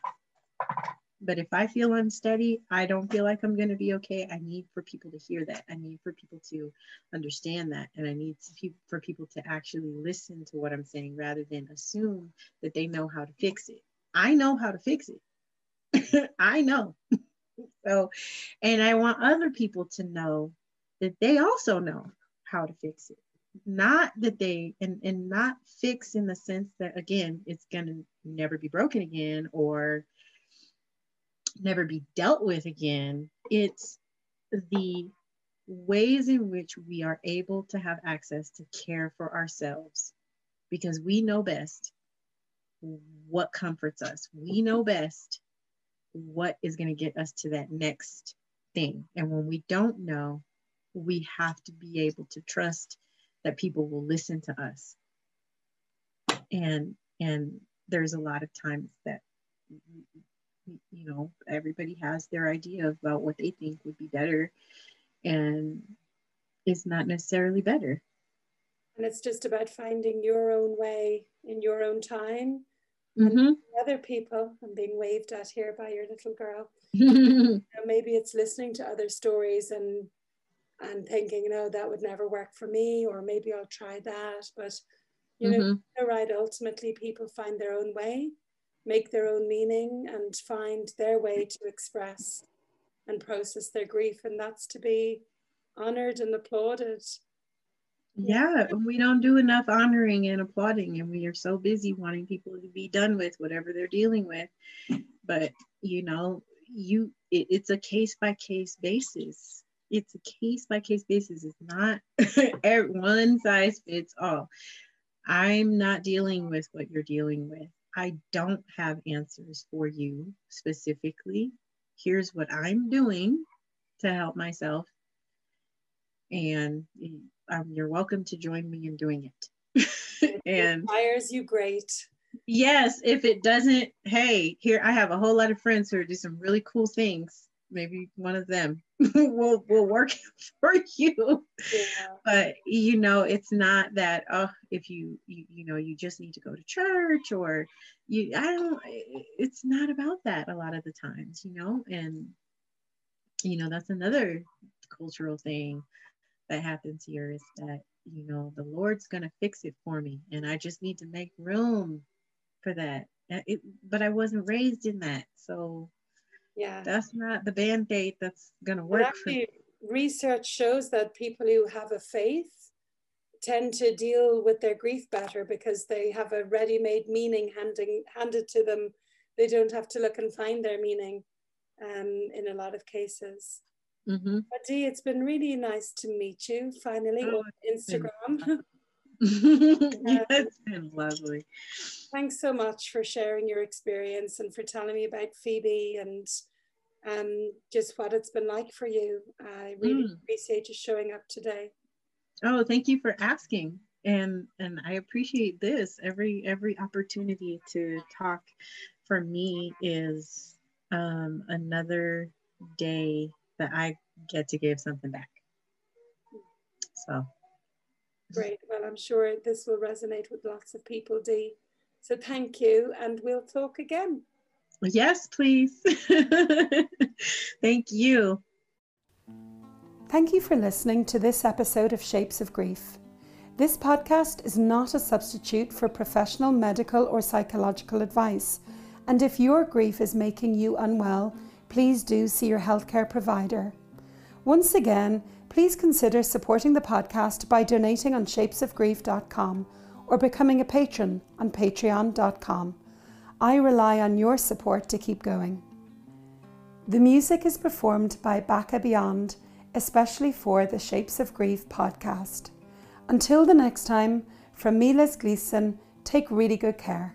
But 1.23 1.37
if 1.37 1.47
I 1.51 1.67
feel 1.67 1.93
unsteady, 1.93 2.61
I 2.71 2.87
don't 2.87 3.11
feel 3.11 3.23
like 3.23 3.43
I'm 3.43 3.55
going 3.55 3.69
to 3.69 3.75
be 3.75 3.93
okay. 3.93 4.27
I 4.31 4.39
need 4.41 4.65
for 4.73 4.81
people 4.81 5.11
to 5.11 5.19
hear 5.19 5.45
that. 5.45 5.63
I 5.69 5.75
need 5.75 5.99
for 6.03 6.13
people 6.13 6.39
to 6.49 6.71
understand 7.13 7.73
that. 7.73 7.89
And 7.95 8.07
I 8.07 8.13
need 8.13 8.37
to, 8.59 8.69
for 8.87 8.99
people 8.99 9.27
to 9.35 9.43
actually 9.47 9.93
listen 10.03 10.43
to 10.45 10.57
what 10.57 10.73
I'm 10.73 10.83
saying 10.83 11.15
rather 11.15 11.45
than 11.49 11.67
assume 11.71 12.33
that 12.63 12.73
they 12.73 12.87
know 12.87 13.07
how 13.07 13.25
to 13.25 13.33
fix 13.39 13.69
it. 13.69 13.81
I 14.15 14.33
know 14.33 14.57
how 14.57 14.71
to 14.71 14.79
fix 14.79 15.09
it. 15.09 16.31
I 16.39 16.61
know. 16.61 16.95
so, 17.87 18.09
and 18.63 18.81
I 18.81 18.95
want 18.95 19.21
other 19.21 19.51
people 19.51 19.85
to 19.93 20.03
know 20.03 20.51
that 21.01 21.15
they 21.19 21.37
also 21.37 21.77
know 21.79 22.11
how 22.43 22.65
to 22.65 22.73
fix 22.81 23.11
it. 23.11 23.17
Not 23.65 24.11
that 24.17 24.39
they, 24.39 24.75
and, 24.81 25.01
and 25.03 25.29
not 25.29 25.57
fix 25.81 26.15
in 26.15 26.25
the 26.25 26.35
sense 26.35 26.69
that, 26.79 26.97
again, 26.97 27.41
it's 27.45 27.65
going 27.71 27.87
to 27.87 28.05
never 28.23 28.57
be 28.57 28.69
broken 28.69 29.01
again 29.01 29.49
or 29.51 30.05
never 31.59 31.85
be 31.85 32.03
dealt 32.15 32.43
with 32.43 32.65
again. 32.65 33.29
It's 33.49 33.99
the 34.51 35.09
ways 35.67 36.27
in 36.27 36.49
which 36.49 36.75
we 36.77 37.03
are 37.03 37.19
able 37.23 37.63
to 37.69 37.79
have 37.79 37.99
access 38.05 38.49
to 38.51 38.65
care 38.85 39.13
for 39.17 39.35
ourselves 39.35 40.13
because 40.69 40.99
we 40.99 41.21
know 41.21 41.43
best 41.43 41.91
what 43.29 43.51
comforts 43.51 44.01
us. 44.01 44.27
We 44.33 44.61
know 44.61 44.83
best 44.83 45.39
what 46.13 46.57
is 46.63 46.75
going 46.75 46.87
to 46.87 46.93
get 46.93 47.17
us 47.17 47.31
to 47.39 47.51
that 47.51 47.71
next 47.71 48.35
thing. 48.73 49.05
And 49.15 49.29
when 49.29 49.47
we 49.47 49.63
don't 49.67 49.99
know, 49.99 50.41
we 50.93 51.27
have 51.37 51.61
to 51.63 51.71
be 51.71 52.07
able 52.07 52.27
to 52.31 52.41
trust 52.41 52.97
that 53.43 53.57
people 53.57 53.87
will 53.87 54.03
listen 54.03 54.41
to 54.41 54.61
us. 54.61 54.95
And 56.51 56.95
and 57.19 57.59
there's 57.87 58.13
a 58.13 58.19
lot 58.19 58.43
of 58.43 58.49
times 58.65 58.89
that 59.05 59.21
you 60.91 61.05
know 61.05 61.31
everybody 61.47 61.97
has 62.01 62.27
their 62.27 62.49
idea 62.49 62.87
about 62.87 63.21
what 63.21 63.37
they 63.37 63.51
think 63.59 63.79
would 63.83 63.97
be 63.97 64.07
better 64.07 64.51
and 65.23 65.81
it's 66.65 66.85
not 66.85 67.07
necessarily 67.07 67.61
better 67.61 68.01
and 68.97 69.05
it's 69.05 69.21
just 69.21 69.45
about 69.45 69.69
finding 69.69 70.21
your 70.23 70.51
own 70.51 70.75
way 70.77 71.25
in 71.43 71.61
your 71.61 71.83
own 71.83 72.01
time 72.01 72.65
mm-hmm. 73.19 73.51
other 73.81 73.97
people 73.97 74.53
i'm 74.63 74.75
being 74.75 74.97
waved 74.97 75.31
at 75.31 75.47
here 75.47 75.73
by 75.77 75.89
your 75.89 76.05
little 76.09 76.33
girl 76.33 76.69
you 76.91 77.13
know, 77.53 77.61
maybe 77.85 78.11
it's 78.11 78.35
listening 78.35 78.73
to 78.73 78.83
other 78.83 79.09
stories 79.09 79.71
and 79.71 80.07
and 80.81 81.07
thinking 81.07 81.43
you 81.43 81.49
know 81.49 81.69
that 81.69 81.87
would 81.87 82.01
never 82.01 82.27
work 82.27 82.53
for 82.53 82.67
me 82.67 83.05
or 83.07 83.21
maybe 83.21 83.53
i'll 83.53 83.65
try 83.67 83.99
that 83.99 84.43
but 84.57 84.73
you 85.39 85.49
know 85.49 85.57
mm-hmm. 85.57 85.73
you're 85.97 86.07
right 86.07 86.29
ultimately 86.37 86.93
people 86.93 87.27
find 87.27 87.59
their 87.59 87.73
own 87.73 87.93
way 87.93 88.29
make 88.85 89.11
their 89.11 89.27
own 89.27 89.47
meaning 89.47 90.05
and 90.11 90.35
find 90.35 90.89
their 90.97 91.19
way 91.19 91.45
to 91.45 91.59
express 91.65 92.43
and 93.07 93.19
process 93.19 93.69
their 93.69 93.85
grief. 93.85 94.21
And 94.23 94.39
that's 94.39 94.67
to 94.67 94.79
be 94.79 95.21
honored 95.77 96.19
and 96.19 96.33
applauded. 96.33 97.03
Yeah, 98.15 98.67
we 98.85 98.97
don't 98.97 99.21
do 99.21 99.37
enough 99.37 99.65
honoring 99.69 100.27
and 100.27 100.41
applauding, 100.41 100.99
and 100.99 101.09
we 101.09 101.25
are 101.27 101.33
so 101.33 101.57
busy 101.57 101.93
wanting 101.93 102.27
people 102.27 102.53
to 102.53 102.67
be 102.67 102.89
done 102.89 103.15
with 103.17 103.35
whatever 103.37 103.71
they're 103.73 103.87
dealing 103.87 104.25
with. 104.25 104.49
But 105.25 105.53
you 105.81 106.03
know, 106.03 106.43
you 106.67 107.13
it, 107.31 107.47
it's 107.49 107.69
a 107.69 107.77
case 107.77 108.17
by 108.19 108.33
case 108.33 108.75
basis. 108.75 109.63
It's 109.91 110.15
a 110.15 110.19
case 110.19 110.65
by 110.67 110.79
case 110.79 111.03
basis. 111.03 111.43
It's 111.43 111.55
not 111.61 111.99
one 112.95 113.39
size 113.39 113.81
fits 113.85 114.13
all. 114.17 114.49
I'm 115.27 115.77
not 115.77 116.01
dealing 116.01 116.49
with 116.49 116.67
what 116.71 116.89
you're 116.89 117.03
dealing 117.03 117.49
with. 117.49 117.67
I 117.95 118.13
don't 118.31 118.63
have 118.77 119.01
answers 119.05 119.65
for 119.69 119.85
you 119.85 120.33
specifically. 120.47 121.51
Here's 122.01 122.33
what 122.33 122.51
I'm 122.51 122.89
doing 122.89 123.43
to 123.99 124.13
help 124.13 124.37
myself. 124.37 124.85
And 126.31 126.85
um, 127.51 127.65
you're 127.69 127.89
welcome 127.89 128.23
to 128.25 128.37
join 128.37 128.69
me 128.69 128.87
in 128.87 128.95
doing 128.95 129.29
it. 129.75 129.91
and 130.45 130.81
inspires 130.83 131.31
you 131.33 131.43
great. 131.43 131.91
Yes, 132.47 133.01
if 133.03 133.25
it 133.25 133.43
doesn't, 133.43 133.89
hey, 134.05 134.55
here 134.61 134.79
I 134.81 134.93
have 134.93 135.11
a 135.11 135.17
whole 135.17 135.35
lot 135.35 135.51
of 135.51 135.59
friends 135.59 135.91
who 135.91 135.97
are 135.97 136.05
do 136.05 136.15
some 136.15 136.39
really 136.39 136.61
cool 136.61 136.87
things. 136.87 137.49
Maybe 137.69 138.09
one 138.15 138.37
of 138.37 138.47
them 138.47 138.81
will 139.15 139.63
will 139.67 139.85
work 139.85 140.11
for 140.59 140.73
you. 140.97 141.45
Yeah. 141.73 142.07
But 142.23 142.55
you 142.65 142.97
know, 142.97 143.21
it's 143.21 143.51
not 143.51 143.93
that 143.95 144.25
oh, 144.31 144.49
if 144.69 144.89
you, 144.89 145.19
you 145.27 145.45
you 145.53 145.65
know 145.65 145.77
you 145.77 145.95
just 145.95 146.19
need 146.19 146.33
to 146.35 146.39
go 146.39 146.53
to 146.53 146.63
church 146.65 147.31
or 147.31 147.67
you 148.07 148.31
I 148.35 148.41
don't. 148.41 148.79
It's 149.37 149.63
not 149.63 149.89
about 149.89 150.17
that 150.25 150.49
a 150.49 150.55
lot 150.55 150.75
of 150.75 150.83
the 150.83 150.93
times, 150.93 151.43
you 151.43 151.53
know, 151.53 151.83
and 151.89 152.27
you 153.43 153.57
know 153.57 153.69
that's 153.69 153.89
another 153.89 154.43
cultural 154.95 155.37
thing 155.37 155.81
that 156.49 156.63
happens 156.63 157.03
here 157.05 157.31
is 157.31 157.41
that 157.57 157.81
you 158.11 158.27
know 158.27 158.53
the 158.55 158.63
Lord's 158.63 159.07
gonna 159.07 159.31
fix 159.39 159.63
it 159.63 159.75
for 159.83 160.01
me, 160.01 160.19
and 160.31 160.45
I 160.45 160.57
just 160.57 160.81
need 160.81 160.99
to 160.99 161.07
make 161.07 161.31
room 161.39 162.01
for 162.61 162.73
that. 162.73 163.05
Uh, 163.31 163.39
it, 163.47 163.61
but 163.89 164.01
I 164.01 164.09
wasn't 164.09 164.47
raised 164.47 164.85
in 164.85 164.99
that, 164.99 165.25
so 165.37 165.89
yeah. 166.55 166.81
That's 166.83 167.13
not 167.13 167.45
the 167.45 167.51
band-aid 167.51 168.15
that's 168.19 168.51
going 168.63 168.77
to 168.77 168.85
work 168.85 169.03
actually, 169.03 169.47
research 169.89 170.47
shows 170.47 170.89
that 170.91 171.13
people 171.13 171.47
who 171.47 171.67
have 171.67 171.91
a 171.91 171.99
faith 171.99 172.51
tend 173.41 173.73
to 173.73 173.95
deal 173.95 174.43
with 174.43 174.61
their 174.61 174.75
grief 174.75 175.09
better 175.09 175.43
because 175.45 175.85
they 175.85 176.11
have 176.11 176.31
a 176.31 176.43
ready-made 176.45 177.07
meaning 177.07 177.51
handing, 177.55 178.03
handed 178.15 178.47
to 178.49 178.63
them. 178.63 178.89
They 179.37 179.47
don't 179.47 179.71
have 179.71 179.87
to 179.89 179.99
look 179.99 180.17
and 180.19 180.33
find 180.33 180.63
their 180.63 180.79
meaning 180.79 181.23
um, 181.83 182.29
in 182.33 182.47
a 182.49 182.53
lot 182.53 182.75
of 182.75 182.85
cases. 182.85 183.61
Mm-hmm. 184.09 184.39
but 184.49 184.59
Dee, 184.67 184.85
it's 184.85 185.01
been 185.01 185.19
really 185.19 185.55
nice 185.55 185.93
to 185.97 186.07
meet 186.07 186.49
you 186.49 186.71
finally 186.83 187.23
oh, 187.23 187.37
on 187.37 187.51
Instagram 187.71 188.61
yeah, 189.23 190.25
it's 190.31 190.59
been 190.65 190.89
lovely. 190.95 191.45
Thanks 192.11 192.41
so 192.41 192.51
much 192.51 192.91
for 192.91 193.03
sharing 193.03 193.47
your 193.47 193.61
experience 193.61 194.39
and 194.39 194.53
for 194.53 194.63
telling 194.63 194.95
me 194.95 195.05
about 195.05 195.35
Phoebe 195.35 195.97
and 196.01 196.27
um, 197.07 197.51
just 197.71 197.93
what 197.97 198.13
it's 198.13 198.31
been 198.31 198.47
like 198.47 198.71
for 198.71 198.87
you. 198.87 199.21
I 199.39 199.75
really 199.79 200.05
mm. 200.05 200.13
appreciate 200.13 200.69
you 200.69 200.73
showing 200.73 201.11
up 201.11 201.21
today. 201.27 201.69
Oh, 202.43 202.63
thank 202.63 202.87
you 202.87 202.99
for 202.99 203.15
asking. 203.19 203.79
And 204.05 204.47
and 204.57 204.81
I 204.83 204.93
appreciate 204.93 205.61
this. 205.61 205.99
Every 206.01 206.41
every 206.43 206.75
opportunity 206.79 207.61
to 207.73 208.01
talk 208.17 208.41
for 209.05 209.21
me 209.21 209.71
is 209.83 210.57
um, 210.91 211.43
another 211.47 212.27
day 212.79 213.29
that 213.59 213.69
I 213.71 213.95
get 214.27 214.47
to 214.47 214.57
give 214.57 214.79
something 214.79 215.11
back. 215.11 215.29
So 217.05 217.23
Great. 218.33 218.59
Well, 218.69 218.81
I'm 218.85 218.95
sure 218.95 219.33
this 219.43 219.67
will 219.67 219.77
resonate 219.77 220.31
with 220.31 220.45
lots 220.45 220.73
of 220.73 220.85
people, 220.85 221.19
Dee. 221.23 221.53
So 222.01 222.15
thank 222.15 222.59
you, 222.59 222.93
and 222.99 223.19
we'll 223.23 223.43
talk 223.43 223.79
again. 223.79 224.21
Yes, 224.81 225.27
please. 225.27 225.81
thank 227.61 227.91
you. 227.91 228.41
Thank 230.09 230.33
you 230.33 230.41
for 230.41 230.55
listening 230.55 231.05
to 231.05 231.19
this 231.19 231.45
episode 231.45 231.93
of 231.93 232.01
Shapes 232.01 232.41
of 232.41 232.51
Grief. 232.51 232.97
This 233.57 233.77
podcast 233.77 234.45
is 234.45 234.57
not 234.57 234.95
a 234.95 234.99
substitute 234.99 235.71
for 235.71 235.87
professional 235.87 236.51
medical 236.51 237.05
or 237.05 237.21
psychological 237.21 238.01
advice, 238.01 238.61
and 239.07 239.21
if 239.21 239.39
your 239.39 239.63
grief 239.63 240.01
is 240.01 240.15
making 240.15 240.55
you 240.55 240.77
unwell, 240.77 241.35
please 241.69 242.03
do 242.03 242.27
see 242.27 242.47
your 242.47 242.59
healthcare 242.59 243.07
provider. 243.07 243.71
Once 244.43 244.73
again, 244.73 245.21
please 245.51 245.75
consider 245.75 246.23
supporting 246.23 246.71
the 246.71 246.79
podcast 246.79 247.49
by 247.49 247.61
donating 247.61 248.15
on 248.15 248.25
shapesofgrief.com 248.25 249.65
or 250.07 250.17
becoming 250.17 250.61
a 250.61 250.65
patron 250.65 251.21
on 251.39 251.51
patreon.com. 251.51 252.73
I 253.41 253.55
rely 253.55 253.99
on 253.99 254.17
your 254.17 254.37
support 254.37 254.87
to 254.87 254.97
keep 254.97 255.21
going. 255.21 255.61
The 256.87 257.01
music 257.01 257.45
is 257.45 257.57
performed 257.57 258.15
by 258.21 258.39
Baka 258.39 258.79
Beyond, 258.79 259.35
especially 259.75 260.31
for 260.31 260.65
the 260.65 260.79
Shapes 260.79 261.19
of 261.19 261.33
Grief 261.33 261.67
podcast. 261.67 262.51
Until 263.09 263.45
the 263.45 263.53
next 263.53 263.83
time, 263.83 264.23
from 264.53 264.79
Liz 264.79 265.17
Gleeson, 265.17 265.77
take 266.05 266.31
really 266.31 266.55
good 266.55 266.77
care. 266.77 267.13